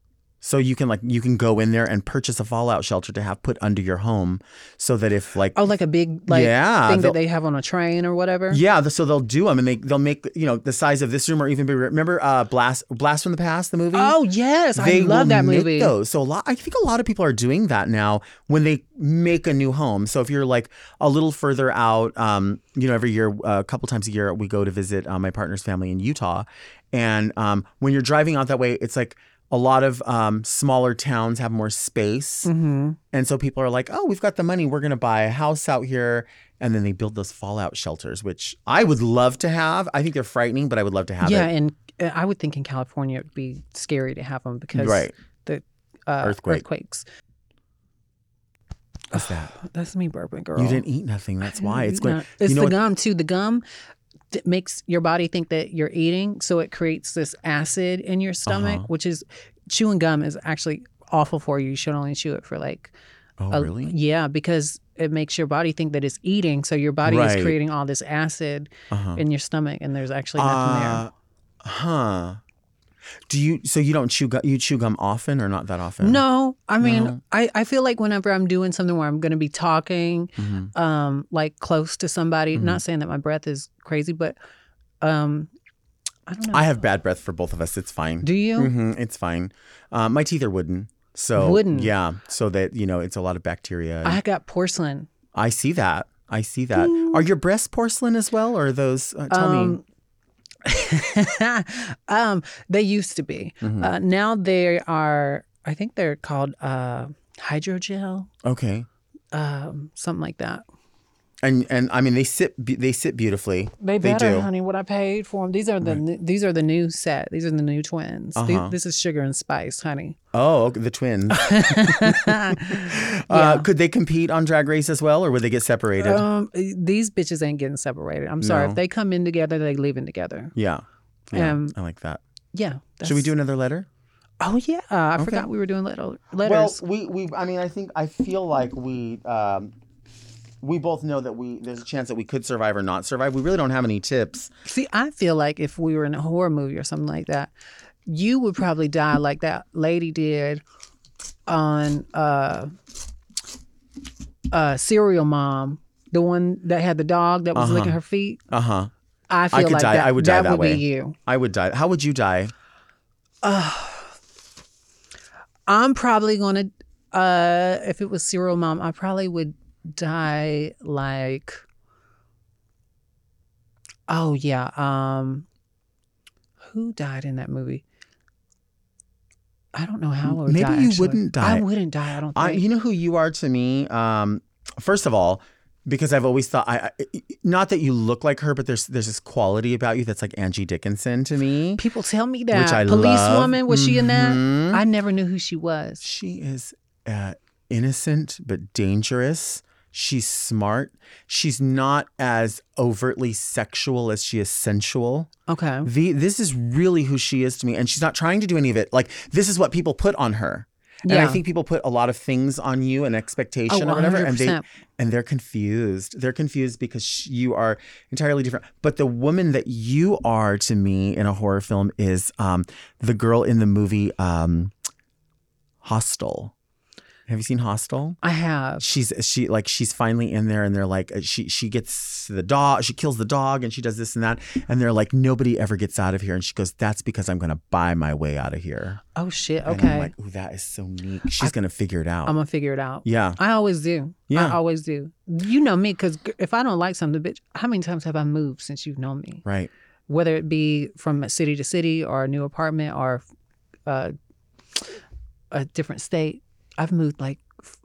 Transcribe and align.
So 0.47 0.59
you 0.59 0.77
can 0.77 0.89
like 0.89 1.01
you 1.03 1.21
can 1.21 1.37
go 1.37 1.59
in 1.59 1.73
there 1.73 1.85
and 1.85 2.07
purchase 2.07 2.39
a 2.39 2.45
fallout 2.45 2.85
shelter 2.85 3.13
to 3.13 3.21
have 3.21 3.43
put 3.43 3.59
under 3.61 3.83
your 3.83 3.97
home, 3.97 4.41
so 4.77 4.97
that 4.97 5.11
if 5.11 5.35
like 5.35 5.53
Oh, 5.57 5.65
like 5.65 5.81
a 5.81 5.89
big 5.89 6.31
like 6.31 6.45
Yeah, 6.45 6.89
thing 6.89 7.01
that 7.01 7.15
they 7.15 7.27
have 7.27 7.45
on 7.45 7.57
a 7.57 7.63
train 7.63 8.07
or 8.07 8.15
whatever. 8.15 8.53
yeah, 8.55 8.81
the, 8.81 8.89
so 8.89 9.05
they'll 9.05 9.19
do 9.19 9.47
them 9.47 9.59
and 9.59 9.67
they 9.67 9.75
they'll 9.75 9.99
make 9.99 10.25
you 10.37 10.47
know 10.47 10.57
the 10.57 10.73
size 10.73 11.03
of 11.03 11.11
this 11.11 11.29
room 11.29 11.43
or 11.43 11.49
even 11.49 11.67
bigger. 11.67 11.81
Remember 11.81 12.23
uh, 12.23 12.45
Blast 12.45 12.85
Blast 12.91 13.25
from 13.25 13.33
the 13.33 13.39
Past, 13.39 13.73
the 13.73 13.77
movie? 13.77 13.99
Oh 14.01 14.23
yes, 14.23 14.77
they 14.77 15.01
I 15.03 15.05
love 15.05 15.27
that 15.31 15.45
movie. 15.45 15.81
Those. 15.81 16.11
So 16.11 16.21
a 16.21 16.23
lot, 16.23 16.45
I 16.47 16.55
think 16.55 16.75
a 16.81 16.87
lot 16.87 17.01
of 17.01 17.07
people 17.07 17.25
are 17.25 17.33
doing 17.33 17.67
that 17.67 17.89
now 17.89 18.21
when 18.47 18.63
they 18.63 18.85
make 18.97 19.49
a 19.49 19.53
new 19.53 19.73
home. 19.73 20.07
So 20.07 20.21
if 20.21 20.31
you're 20.31 20.47
like 20.47 20.69
a 21.01 21.09
little 21.09 21.33
further 21.33 21.73
out, 21.73 22.17
um, 22.17 22.61
you 22.77 22.87
know, 22.87 22.95
every 22.95 23.11
year, 23.11 23.31
uh, 23.45 23.59
a 23.59 23.65
couple 23.65 23.89
times 23.89 24.07
a 24.07 24.13
year, 24.13 24.33
we 24.33 24.47
go 24.47 24.65
to 24.65 24.71
visit 24.71 25.09
uh, 25.09 25.19
my 25.19 25.33
partner's 25.33 25.65
family 25.65 25.91
in 25.91 25.99
Utah, 25.99 26.45
and 26.93 27.33
um, 27.37 27.65
when 27.81 27.93
you're 27.93 28.01
driving 28.01 28.37
out 28.37 28.47
that 28.47 28.61
way, 28.61 28.75
it's 28.75 28.95
like 28.95 29.17
a 29.51 29.57
lot 29.57 29.83
of 29.85 30.03
um, 30.07 30.43
smaller 30.45 30.95
towns 30.95 31.39
have 31.39 31.53
more 31.53 31.71
space, 31.71 32.45
Mm-hmm. 32.45 32.93
and 33.13 33.27
so 33.29 33.39
people 33.39 33.63
are 33.63 33.71
like, 33.71 33.89
"Oh, 33.93 34.05
we've 34.07 34.21
got 34.21 34.37
the 34.37 34.43
money. 34.43 34.67
We're 34.67 34.81
gonna 34.81 34.97
buy 34.97 35.23
a 35.23 35.31
house 35.31 35.69
out 35.69 35.83
here." 35.83 36.27
And 36.59 36.75
then 36.75 36.83
they 36.85 36.93
build 36.93 37.15
those 37.15 37.33
fallout 37.33 37.77
shelters, 37.77 38.25
which 38.25 38.57
I 38.67 38.83
would 38.83 39.03
love 39.03 39.39
to 39.41 39.49
have. 39.51 39.89
I 39.93 40.03
think 40.03 40.15
they're 40.15 40.25
frightening, 40.25 40.69
but 40.71 40.79
I 40.79 40.83
would 40.83 40.95
love 40.95 41.07
to 41.07 41.15
have 41.15 41.29
them. 41.31 41.33
yeah, 41.39 41.47
it. 41.53 41.57
and 41.57 41.75
uh, 42.01 42.11
I 42.15 42.25
would 42.25 42.39
think 42.39 42.57
in 42.57 42.65
California 42.65 43.19
it'd 43.21 43.35
be 43.35 43.63
scary 43.75 44.15
to 44.15 44.23
have 44.23 44.43
them 44.43 44.59
because 44.59 44.87
Right. 44.89 45.13
the 45.45 45.63
uh, 46.07 46.23
Earthquake. 46.27 46.57
earthquakes. 46.57 47.05
What's 49.11 49.27
that? 49.27 49.53
That's 49.73 49.95
me 49.95 50.09
burping, 50.09 50.45
girl. 50.45 50.61
You 50.61 50.69
didn't 50.69 50.87
eat 50.89 51.05
nothing. 51.05 51.39
That's 51.39 51.61
why 51.61 51.85
it's 51.85 52.01
going. 52.01 52.25
It's 52.41 52.51
you 52.51 52.57
know 52.57 52.63
the 52.63 52.65
what- 52.67 52.71
gum 52.71 52.95
too. 52.95 53.15
The 53.15 53.25
gum 53.25 53.63
that 54.33 54.47
makes 54.47 54.83
your 54.87 55.01
body 55.01 55.29
think 55.29 55.49
that 55.51 55.73
you're 55.73 55.91
eating, 55.93 56.41
so 56.41 56.59
it 56.59 56.71
creates 56.73 57.15
this 57.15 57.35
acid 57.45 58.01
in 58.01 58.21
your 58.21 58.35
stomach, 58.35 58.79
Uh-huh. 58.79 58.87
which 58.89 59.07
is 59.07 59.25
chewing 59.69 59.99
gum 59.99 60.23
is 60.23 60.37
actually 60.45 60.83
awful 61.13 61.39
for 61.39 61.59
you. 61.61 61.71
You 61.71 61.77
should 61.77 61.95
only 61.95 62.15
chew 62.15 62.35
it 62.35 62.45
for 62.45 62.59
like. 62.59 62.91
Oh, 63.39 63.51
a- 63.53 63.63
really? 63.63 63.85
Yeah, 63.87 64.29
because 64.29 64.81
it 64.97 65.13
makes 65.13 65.37
your 65.37 65.47
body 65.47 65.71
think 65.73 65.93
that 65.93 66.03
it's 66.05 66.19
eating, 66.23 66.65
so 66.65 66.75
your 66.75 66.93
body 66.93 67.19
Right. 67.19 67.37
is 67.37 67.43
creating 67.43 67.69
all 67.71 67.85
this 67.85 68.01
acid 68.03 68.69
Uh-huh. 68.91 69.15
in 69.19 69.31
your 69.31 69.39
stomach, 69.39 69.79
and 69.83 69.95
there's 69.95 70.11
actually 70.11 70.43
nothing 70.43 70.81
there. 70.81 70.91
Uh, 70.91 71.11
Huh. 71.69 72.35
Do 73.29 73.41
you? 73.41 73.61
So 73.65 73.81
you 73.81 73.93
don't 73.93 74.09
chew 74.11 74.29
gum? 74.29 74.41
You 74.45 74.59
chew 74.59 74.79
gum 74.79 74.97
often 74.99 75.41
or 75.41 75.49
not 75.49 75.67
that 75.69 75.81
often? 75.81 76.13
No, 76.13 76.57
I 76.69 76.79
mean, 76.79 77.05
No? 77.05 77.21
I, 77.33 77.49
I 77.55 77.65
feel 77.65 77.83
like 77.83 78.01
whenever 78.01 78.33
I'm 78.33 78.47
doing 78.47 78.73
something 78.73 78.97
where 78.97 79.09
I'm 79.09 79.21
going 79.21 79.31
to 79.33 79.37
be 79.37 79.49
talking, 79.49 80.29
Mhm. 80.37 80.77
um, 80.77 81.27
like 81.31 81.59
close 81.61 81.97
to 81.99 82.09
somebody, 82.09 82.57
Mhm. 82.57 82.63
not 82.63 82.83
saying 82.83 82.99
that 83.01 83.09
my 83.09 83.17
breath 83.19 83.47
is 83.47 83.69
crazy, 83.85 84.13
but 84.13 84.37
um, 85.03 85.49
I 86.27 86.35
don't 86.35 86.47
know. 86.49 86.55
I 86.59 86.65
have 86.65 86.81
bad 86.81 87.03
breath 87.03 87.21
for 87.21 87.33
both 87.33 87.53
of 87.53 87.61
us. 87.61 87.77
It's 87.77 87.93
fine. 87.93 88.21
Do 88.23 88.35
you? 88.35 88.57
hmm 88.69 88.93
It's 88.99 89.17
fine. 89.17 89.53
Um, 89.93 90.13
my 90.13 90.25
teeth 90.25 90.43
are 90.43 90.51
wooden. 90.51 90.89
So 91.15 91.51
Wooden? 91.51 91.79
Yeah. 91.79 92.15
So 92.29 92.49
that 92.51 92.75
you 92.77 92.85
know, 92.87 93.01
it's 93.01 93.17
a 93.17 93.21
lot 93.23 93.37
of 93.37 93.43
bacteria. 93.43 94.03
I 94.05 94.21
got 94.21 94.47
porcelain. 94.47 95.09
I 95.35 95.49
see 95.51 95.73
that. 95.73 96.07
I 96.29 96.43
see 96.43 96.65
that. 96.67 96.89
Are 97.15 97.23
your 97.23 97.37
breasts 97.37 97.69
porcelain 97.69 98.17
as 98.17 98.33
well, 98.33 98.57
or 98.57 98.67
are 98.67 98.73
those? 98.73 99.15
Uh, 99.15 99.29
tell 99.29 99.49
me. 99.49 99.79
Um, 102.09 102.43
they 102.69 102.83
used 102.83 103.17
to 103.17 103.23
be. 103.23 103.53
Mhm. 103.61 103.85
Uh, 103.85 103.99
now 103.99 104.35
they 104.37 104.79
are. 104.87 105.45
I 105.65 105.75
think 105.75 105.95
they're 105.97 106.17
called 106.17 106.55
uh, 106.61 107.07
hydrogel, 107.39 108.29
Okay. 108.45 108.85
um, 109.33 109.91
something 109.95 110.21
like 110.21 110.39
that. 110.39 110.63
And 111.43 111.67
and 111.69 111.91
I 111.93 112.01
mean 112.01 112.15
they 112.15 112.25
sit 112.25 112.55
they 112.59 112.93
sit 112.93 113.15
beautifully. 113.15 113.69
They 113.79 113.99
better, 113.99 114.31
do. 114.33 114.41
honey. 114.41 114.63
What 114.63 114.75
I 114.75 114.83
paid 114.83 115.27
for 115.27 115.45
them. 115.45 115.53
These 115.53 115.69
are 115.69 115.79
the 115.79 115.95
new, 115.95 116.19
these 116.21 116.43
are 116.43 116.53
the 116.53 116.63
new 116.63 116.89
set. 116.91 117.29
These 117.31 117.45
are 117.45 117.51
the 117.51 117.63
new 117.63 117.83
twins. 117.83 118.35
Uh-huh. 118.37 118.69
this 118.69 118.87
is 118.87 118.99
sugar 118.99 119.21
and 119.21 119.37
spice, 119.37 119.81
honey. 119.81 120.17
Oh, 120.33 120.65
okay, 120.65 120.81
the 120.81 120.91
twins. 120.91 121.31
uh, 122.27 123.59
could 123.63 123.79
they 123.79 123.89
compete 123.89 124.31
on 124.31 124.45
Drag 124.45 124.69
Race 124.69 124.89
as 124.89 125.03
well, 125.03 125.25
or 125.25 125.31
would 125.31 125.43
they 125.43 125.51
get 125.51 125.63
separated? 125.63 126.15
Um, 126.17 126.51
these 126.55 127.11
bitches 127.11 127.43
ain't 127.47 127.59
getting 127.59 127.77
separated. 127.77 128.29
I'm 128.29 128.43
sorry. 128.43 128.65
No. 128.65 128.71
If 128.71 128.77
they 128.77 128.89
come 128.89 129.13
in 129.13 129.25
together, 129.25 129.59
they 129.59 129.75
leaving 129.75 130.07
together. 130.07 130.51
yeah. 130.55 130.81
Yeah. 131.33 131.51
um, 131.51 131.71
I 131.77 131.81
like 131.81 132.01
that. 132.01 132.21
Yeah. 132.55 132.75
Should 133.03 133.17
we 133.17 133.23
do 133.23 133.33
another 133.33 133.57
letter? 133.57 133.89
Oh 134.41 134.57
yeah. 134.65 134.81
Uh, 134.91 134.95
I 134.97 135.15
Okay. 135.17 135.25
forgot 135.25 135.49
we 135.49 135.59
were 135.59 135.67
doing 135.67 135.83
letter, 135.83 136.19
letters. 136.33 136.81
Well, 136.81 136.91
we 136.91 137.07
we 137.07 137.29
I 137.37 137.45
mean 137.47 137.59
I 137.59 137.67
think 137.69 137.91
I 137.97 138.07
feel 138.07 138.47
like 138.47 138.75
we 138.77 139.21
um 139.25 139.73
we 140.63 140.79
both 140.79 141.03
know 141.05 141.21
that 141.21 141.33
we 141.35 141.59
there's 141.61 141.81
a 141.83 141.85
chance 141.85 142.09
that 142.09 142.15
we 142.15 142.25
could 142.25 142.45
survive 142.45 142.77
or 142.77 142.83
not 142.83 143.05
survive. 143.05 143.35
We 143.35 143.43
really 143.43 143.57
don't 143.57 143.71
have 143.71 143.85
any 143.85 144.01
tips. 144.01 144.51
See, 144.65 144.87
I 144.93 145.11
feel 145.11 145.37
like 145.37 145.61
if 145.61 145.79
we 145.79 145.95
were 145.97 146.05
in 146.05 146.15
a 146.15 146.21
horror 146.21 146.51
movie 146.51 146.77
or 146.79 146.85
something 146.85 147.07
like 147.07 147.27
that, 147.27 147.51
you 148.05 148.41
would 148.41 148.55
probably 148.55 148.89
die 148.89 149.17
like 149.17 149.41
that 149.43 149.67
lady 149.73 150.11
did 150.13 150.63
on 151.47 152.07
uh 152.15 152.67
uh 154.53 154.77
Serial 154.77 155.25
Mom, 155.25 155.79
the 156.13 156.23
one 156.23 156.59
that 156.65 156.81
had 156.81 156.99
the 156.99 157.05
dog 157.05 157.45
that 157.45 157.55
was 157.55 157.65
Uh-huh. 157.65 157.75
licking 157.75 157.93
her 157.93 158.01
feet. 158.01 158.41
Uh 158.51 158.61
huh. 158.61 158.89
I 159.29 159.49
feel 159.49 159.59
I 159.59 159.63
could 159.65 159.73
like 159.73 159.83
die. 159.83 159.97
that, 159.97 160.07
I 160.07 160.13
would 160.13 160.25
die 160.25 160.35
that 160.37 160.43
that, 160.45 160.51
would 160.53 160.61
way. 160.61 160.75
be 160.75 160.81
you. 160.81 161.15
I 161.27 161.37
would 161.37 161.53
die. 161.53 161.75
How 161.75 161.89
would 161.89 162.03
you 162.05 162.13
die? 162.13 162.49
I'm 165.69 165.95
probably 165.95 166.39
gonna 166.39 166.71
uh 167.13 167.79
if 167.87 168.01
it 168.01 168.11
was 168.11 168.25
Serial 168.25 168.57
Mom, 168.57 168.81
I 168.81 168.93
probably 168.93 169.29
would 169.29 169.55
die 169.95 170.75
like 170.81 171.55
Oh 174.09 174.35
yeah. 174.35 174.71
Um 174.77 175.47
who 176.73 176.93
died 176.93 177.25
in 177.25 177.37
that 177.37 177.49
movie? 177.49 177.85
I 179.75 179.85
don't 179.87 180.01
know 180.01 180.11
how 180.11 180.47
Maybe 180.47 180.61
die. 180.61 180.79
you 180.81 180.89
actually. 180.89 181.07
wouldn't 181.09 181.33
die. 181.33 181.59
I 181.59 181.61
wouldn't 181.61 181.93
die, 181.93 182.17
I 182.17 182.21
don't 182.21 182.33
think. 182.33 182.39
I, 182.47 182.51
you 182.53 182.69
know 182.69 182.79
who 182.79 182.91
you 182.91 183.17
are 183.17 183.31
to 183.31 183.49
me. 183.49 183.87
Um, 183.89 184.41
first 184.81 185.05
of 185.05 185.13
all, 185.13 185.43
because 185.87 186.15
I've 186.15 186.25
always 186.25 186.49
thought 186.49 186.67
I, 186.67 186.91
I 186.99 187.23
not 187.45 187.69
that 187.69 187.81
you 187.81 187.93
look 187.93 188.25
like 188.25 188.41
her, 188.41 188.55
but 188.55 188.67
there's 188.67 188.87
there's 188.87 189.07
this 189.07 189.21
quality 189.21 189.75
about 189.75 189.99
you 189.99 190.05
that's 190.05 190.23
like 190.23 190.33
Angie 190.39 190.65
Dickinson 190.65 191.25
to 191.25 191.37
me. 191.37 191.77
People 191.77 192.03
tell 192.03 192.27
me 192.27 192.43
that 192.45 192.63
Which 192.65 192.73
I 192.73 192.85
police 192.87 193.05
love. 193.05 193.41
woman 193.43 193.67
was 193.67 193.85
she 193.85 193.99
in 193.99 194.07
that? 194.07 194.35
Mhm. 194.35 194.73
I 194.75 194.85
never 194.85 195.13
knew 195.13 195.27
who 195.27 195.39
she 195.39 195.57
was. 195.57 196.03
She 196.03 196.37
is 196.41 196.75
uh, 197.07 197.35
innocent 197.69 198.39
but 198.45 198.73
dangerous. 198.73 199.63
She's 199.99 200.29
smart. 200.29 200.93
She's 201.27 201.59
not 201.59 202.09
as 202.19 202.61
overtly 202.77 203.33
sexual 203.33 204.11
as 204.11 204.23
she 204.23 204.39
is 204.39 204.51
sensual. 204.51 205.31
Okay. 205.49 205.81
The, 205.85 206.13
this 206.13 206.39
is 206.39 206.55
really 206.55 207.05
who 207.05 207.17
she 207.17 207.45
is 207.45 207.57
to 207.59 207.67
me. 207.67 207.77
And 207.77 207.89
she's 207.89 208.03
not 208.03 208.15
trying 208.15 208.41
to 208.41 208.47
do 208.47 208.59
any 208.59 208.69
of 208.69 208.77
it. 208.77 208.93
Like, 208.93 209.09
this 209.31 209.49
is 209.49 209.59
what 209.59 209.73
people 209.73 209.95
put 209.95 210.15
on 210.17 210.35
her. 210.35 210.67
And 211.03 211.13
I 211.21 211.29
think 211.29 211.47
people 211.47 211.65
put 211.65 211.81
a 211.83 211.89
lot 211.89 212.11
of 212.11 212.17
things 212.17 212.59
on 212.59 212.83
you 212.83 213.07
and 213.07 213.17
expectation 213.17 213.89
Oh, 213.89 213.91
or 213.91 213.95
whatever, 213.95 214.17
and 214.19 214.37
they 214.37 214.61
and 214.99 215.11
they're 215.13 215.23
confused. 215.23 216.21
They're 216.21 216.33
confused 216.33 216.79
because 216.79 217.03
sh- 217.05 217.29
you 217.29 217.55
are 217.55 217.79
entirely 218.11 218.43
different. 218.43 218.67
But 218.83 218.97
the 218.97 219.07
woman 219.07 219.53
that 219.53 219.67
you 219.67 220.19
are 220.25 220.59
to 220.59 220.75
me 220.75 221.17
in 221.17 221.27
a 221.27 221.33
horror 221.33 221.61
film 221.61 221.91
is 221.97 222.33
um, 222.39 222.65
the 222.99 223.15
girl 223.15 223.45
in 223.45 223.61
the 223.61 223.67
movie 223.67 224.11
um, 224.19 224.73
Hostel. 225.81 226.56
Have 227.29 227.39
you 227.39 227.43
seen 227.43 227.59
Hostel? 227.59 228.17
I 228.23 228.29
have. 228.31 228.83
She's 228.85 229.13
she 229.21 229.49
like 229.49 229.67
she's 229.67 229.93
finally 229.93 230.33
in 230.33 230.47
there, 230.47 230.63
and 230.63 230.75
they're 230.77 230.87
like 230.87 231.11
uh, 231.11 231.21
she 231.21 231.49
she 231.49 231.69
gets 231.69 232.29
the 232.29 232.43
dog, 232.43 232.85
she 232.85 232.93
kills 232.93 233.17
the 233.19 233.25
dog, 233.25 233.65
and 233.65 233.73
she 233.73 233.83
does 233.83 233.97
this 233.97 234.15
and 234.15 234.23
that, 234.23 234.39
and 234.69 234.81
they're 234.81 234.93
like 234.93 235.13
nobody 235.13 235.59
ever 235.59 235.75
gets 235.77 235.99
out 235.99 236.15
of 236.15 236.21
here, 236.21 236.35
and 236.35 236.45
she 236.45 236.55
goes, 236.55 236.71
"That's 236.73 237.03
because 237.03 237.29
I'm 237.29 237.39
gonna 237.39 237.61
buy 237.71 237.95
my 237.95 238.15
way 238.15 238.39
out 238.39 238.55
of 238.55 238.63
here." 238.63 239.01
Oh 239.17 239.29
shit. 239.29 239.65
And 239.65 239.75
Okay. 239.77 239.89
I'm 239.95 239.99
like, 239.99 240.21
"Ooh, 240.21 240.31
that 240.31 240.53
is 240.55 240.63
so 240.63 240.87
neat." 240.87 241.23
She's 241.29 241.51
gonna 241.51 241.69
figure 241.69 242.01
it 242.01 242.07
out. 242.07 242.29
I'm 242.29 242.37
gonna 242.37 242.47
figure 242.47 242.73
it 242.73 242.79
out. 242.79 243.03
Yeah. 243.05 243.35
I 243.41 243.51
always 243.53 243.83
do. 243.83 244.15
Yeah. 244.29 244.47
I 244.47 244.53
always 244.53 244.83
do. 244.83 245.11
You 245.27 245.61
know 245.61 245.75
me, 245.77 245.95
because 245.95 246.19
if 246.39 246.55
I 246.55 246.63
don't 246.63 246.79
like 246.79 246.95
something, 246.95 247.21
bitch, 247.21 247.39
how 247.57 247.67
many 247.67 247.83
times 247.83 248.05
have 248.05 248.15
I 248.15 248.23
moved 248.23 248.61
since 248.61 248.87
you've 248.87 248.99
known 248.99 249.21
me? 249.23 249.43
right. 249.45 249.71
Whether 250.09 250.37
it 250.37 250.49
be 250.49 250.91
from 250.97 251.29
city 251.29 251.57
to 251.57 251.65
city 251.65 252.05
or 252.05 252.23
a 252.23 252.29
new 252.29 252.45
apartment 252.45 252.95
or 252.95 253.25
uh, 253.85 254.13
a 255.51 255.65
different 255.65 256.01
state, 256.01 256.43
I've 256.79 256.93
moved 256.93 257.21
like 257.21 257.39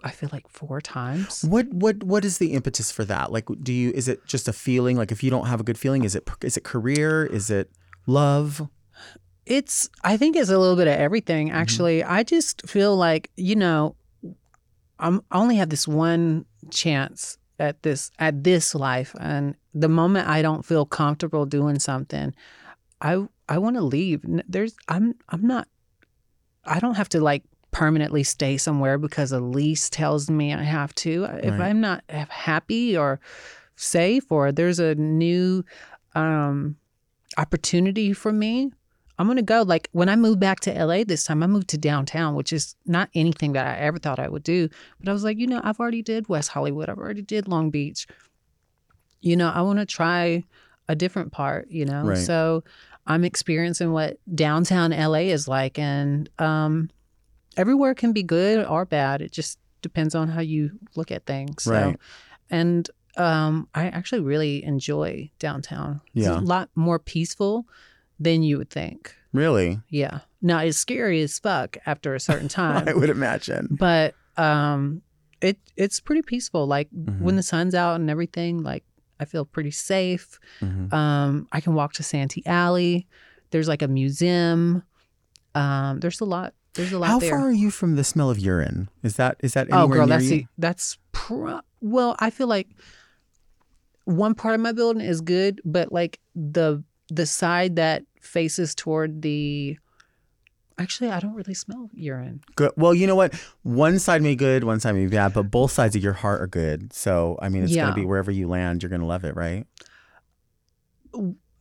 I 0.03 0.11
feel 0.11 0.29
like 0.31 0.47
four 0.47 0.81
times. 0.81 1.43
What 1.47 1.67
what 1.73 2.03
what 2.03 2.23
is 2.25 2.37
the 2.37 2.53
impetus 2.53 2.91
for 2.91 3.05
that? 3.05 3.31
Like, 3.31 3.47
do 3.63 3.73
you 3.73 3.91
is 3.91 4.07
it 4.07 4.25
just 4.25 4.47
a 4.47 4.53
feeling? 4.53 4.97
Like, 4.97 5.11
if 5.11 5.23
you 5.23 5.29
don't 5.31 5.47
have 5.47 5.59
a 5.59 5.63
good 5.63 5.77
feeling, 5.77 6.03
is 6.03 6.15
it 6.15 6.29
is 6.43 6.57
it 6.57 6.63
career? 6.63 7.25
Is 7.25 7.49
it 7.49 7.71
love? 8.05 8.67
It's 9.45 9.89
I 10.03 10.17
think 10.17 10.35
it's 10.35 10.49
a 10.49 10.57
little 10.59 10.75
bit 10.75 10.87
of 10.87 10.93
everything 10.95 11.47
Mm-hmm. 11.47 11.57
actually. 11.57 12.03
I 12.03 12.23
just 12.23 12.67
feel 12.69 12.95
like, 12.95 13.31
you 13.37 13.55
know, 13.55 13.95
I'm 14.99 15.21
I 15.31 15.39
only 15.39 15.55
have 15.55 15.69
this 15.69 15.87
one 15.87 16.45
chance 16.69 17.37
at 17.59 17.81
this 17.83 18.11
at 18.19 18.43
this 18.43 18.75
life 18.75 19.15
and 19.19 19.55
the 19.73 19.89
moment 19.89 20.27
I 20.27 20.41
don't 20.41 20.65
feel 20.65 20.85
comfortable 20.85 21.45
doing 21.45 21.79
something, 21.79 22.35
I 23.01 23.25
I 23.49 23.57
want 23.57 23.77
to 23.77 23.81
leave. 23.81 24.21
There's 24.47 24.75
I'm 24.87 25.15
I'm 25.29 25.47
not 25.47 25.67
I 26.65 26.79
don't 26.79 26.95
have 26.95 27.09
to 27.09 27.19
like 27.21 27.43
permanently 27.71 28.23
stay 28.23 28.57
somewhere 28.57 28.97
because 28.97 29.31
a 29.31 29.39
lease 29.39 29.89
tells 29.89 30.29
me 30.29 30.53
I 30.53 30.63
have 30.63 30.93
to. 30.95 31.23
If 31.41 31.53
I'm 31.59 31.81
not 31.81 32.03
happy 32.09 32.97
or 32.97 33.19
safe 33.75 34.31
or 34.31 34.51
there's 34.51 34.79
a 34.79 34.95
new 34.95 35.63
um 36.13 36.75
opportunity 37.37 38.11
for 38.13 38.31
me, 38.33 38.71
I'm 39.17 39.27
gonna 39.27 39.41
go. 39.41 39.61
Like 39.61 39.87
when 39.93 40.09
I 40.09 40.15
moved 40.15 40.39
back 40.39 40.59
to 40.61 40.73
LA 40.85 41.03
this 41.05 41.23
time, 41.23 41.41
I 41.43 41.47
moved 41.47 41.69
to 41.69 41.77
downtown, 41.77 42.35
which 42.35 42.51
is 42.51 42.75
not 42.85 43.09
anything 43.15 43.53
that 43.53 43.65
I 43.67 43.77
ever 43.79 43.99
thought 43.99 44.19
I 44.19 44.27
would 44.27 44.43
do. 44.43 44.67
But 44.99 45.09
I 45.09 45.13
was 45.13 45.23
like, 45.23 45.37
you 45.37 45.47
know, 45.47 45.61
I've 45.63 45.79
already 45.79 46.01
did 46.01 46.27
West 46.27 46.49
Hollywood, 46.49 46.89
I've 46.89 46.97
already 46.97 47.21
did 47.21 47.47
Long 47.47 47.69
Beach. 47.69 48.07
You 49.21 49.35
know, 49.37 49.49
I 49.49 49.61
want 49.61 49.79
to 49.79 49.85
try 49.85 50.43
a 50.87 50.95
different 50.95 51.31
part. 51.31 51.69
You 51.69 51.85
know, 51.85 52.03
Right. 52.03 52.17
so 52.17 52.63
I'm 53.07 53.23
experiencing 53.23 53.91
what 53.91 54.17
downtown 54.33 54.91
LA 54.91 55.29
is 55.31 55.47
like, 55.47 55.79
and 55.79 56.29
um, 56.39 56.89
everywhere 57.57 57.93
can 57.93 58.13
be 58.13 58.23
good 58.23 58.65
or 58.65 58.85
bad. 58.85 59.21
It 59.21 59.31
just 59.31 59.59
depends 59.81 60.15
on 60.15 60.27
how 60.29 60.41
you 60.41 60.71
look 60.95 61.11
at 61.11 61.25
things. 61.25 61.63
So, 61.63 61.71
Right. 61.71 61.97
and 62.49 62.89
um, 63.17 63.67
I 63.75 63.87
actually 63.87 64.21
really 64.21 64.63
enjoy 64.63 65.29
downtown. 65.39 66.01
It's 66.13 66.25
Yeah. 66.27 66.39
a 66.39 66.41
lot 66.41 66.69
more 66.75 66.97
peaceful 66.99 67.65
than 68.19 68.41
you 68.43 68.57
would 68.57 68.69
think. 68.69 69.13
Really? 69.33 69.79
Yeah. 69.89 70.19
Now 70.41 70.59
it's 70.59 70.77
scary 70.77 71.21
as 71.21 71.37
fuck 71.39 71.77
after 71.85 72.15
a 72.15 72.19
certain 72.19 72.47
time. 72.61 72.87
I 72.87 72.93
would 72.93 73.09
imagine. 73.09 73.67
But 73.71 74.15
um 74.37 75.01
it 75.41 75.57
it's 75.75 75.99
pretty 75.99 76.21
peaceful. 76.21 76.67
Like 76.67 76.89
Mm-hmm. 76.91 77.23
when 77.23 77.35
the 77.35 77.43
sun's 77.43 77.75
out 77.75 77.99
and 77.99 78.09
everything, 78.09 78.63
like 78.63 78.83
I 79.19 79.25
feel 79.25 79.43
pretty 79.45 79.71
safe. 79.71 80.39
Mhm. 80.61 80.93
Um 80.93 81.47
I 81.51 81.59
can 81.59 81.73
walk 81.73 81.93
to 81.93 82.03
Santee 82.03 82.43
Alley. 82.45 83.07
There's 83.51 83.67
like 83.67 83.81
a 83.81 83.87
museum. 83.89 84.83
Um 85.55 85.99
there's 85.99 86.21
a 86.21 86.25
lot 86.25 86.53
there's 86.73 86.91
a 86.93 86.99
lot 86.99 87.07
How 87.07 87.19
there. 87.19 87.31
far 87.31 87.47
are 87.47 87.51
you 87.51 87.69
from 87.71 87.95
the 87.95 88.03
smell 88.03 88.29
of 88.29 88.39
urine? 88.39 88.89
Is 89.03 89.15
that 89.17 89.37
is 89.41 89.53
that 89.53 89.67
Oh 89.71 89.79
anywhere 89.83 89.97
girl, 89.99 90.07
near 90.07 90.17
that's 90.17 90.29
you? 90.29 90.37
the, 90.37 90.45
that's 90.57 90.97
pro- 91.11 91.61
well, 91.81 92.15
I 92.19 92.29
feel 92.29 92.47
like 92.47 92.67
one 94.05 94.33
part 94.35 94.55
of 94.55 94.61
my 94.61 94.71
building 94.71 95.05
is 95.05 95.21
good, 95.21 95.61
but 95.65 95.91
like 95.91 96.19
the 96.35 96.83
the 97.09 97.25
side 97.25 97.75
that 97.75 98.03
faces 98.21 98.73
toward 98.75 99.21
the 99.21 99.77
Actually, 100.77 101.11
I 101.11 101.19
don't 101.19 101.35
really 101.35 101.53
smell 101.53 101.91
urine. 101.93 102.41
Good. 102.55 102.71
Well, 102.75 102.95
you 102.95 103.05
know 103.05 103.13
what? 103.15 103.35
One 103.61 103.99
side 103.99 104.23
may 104.23 104.29
be 104.31 104.35
good, 104.35 104.63
one 104.63 104.79
side 104.79 104.95
may 104.95 105.05
be 105.05 105.11
bad, 105.11 105.31
but 105.31 105.51
both 105.51 105.71
sides 105.71 105.95
of 105.95 106.01
your 106.01 106.13
heart 106.13 106.41
are 106.41 106.47
good. 106.47 106.91
So, 106.91 107.37
I 107.39 107.49
mean, 107.49 107.63
it's 107.63 107.73
Yeah. 107.73 107.83
going 107.83 107.93
to 107.93 108.01
be 108.01 108.05
wherever 108.05 108.31
you 108.31 108.47
land, 108.47 108.81
you're 108.81 108.89
going 108.89 109.01
to 109.01 109.05
love 109.05 109.23
it, 109.23 109.35
right? 109.35 109.67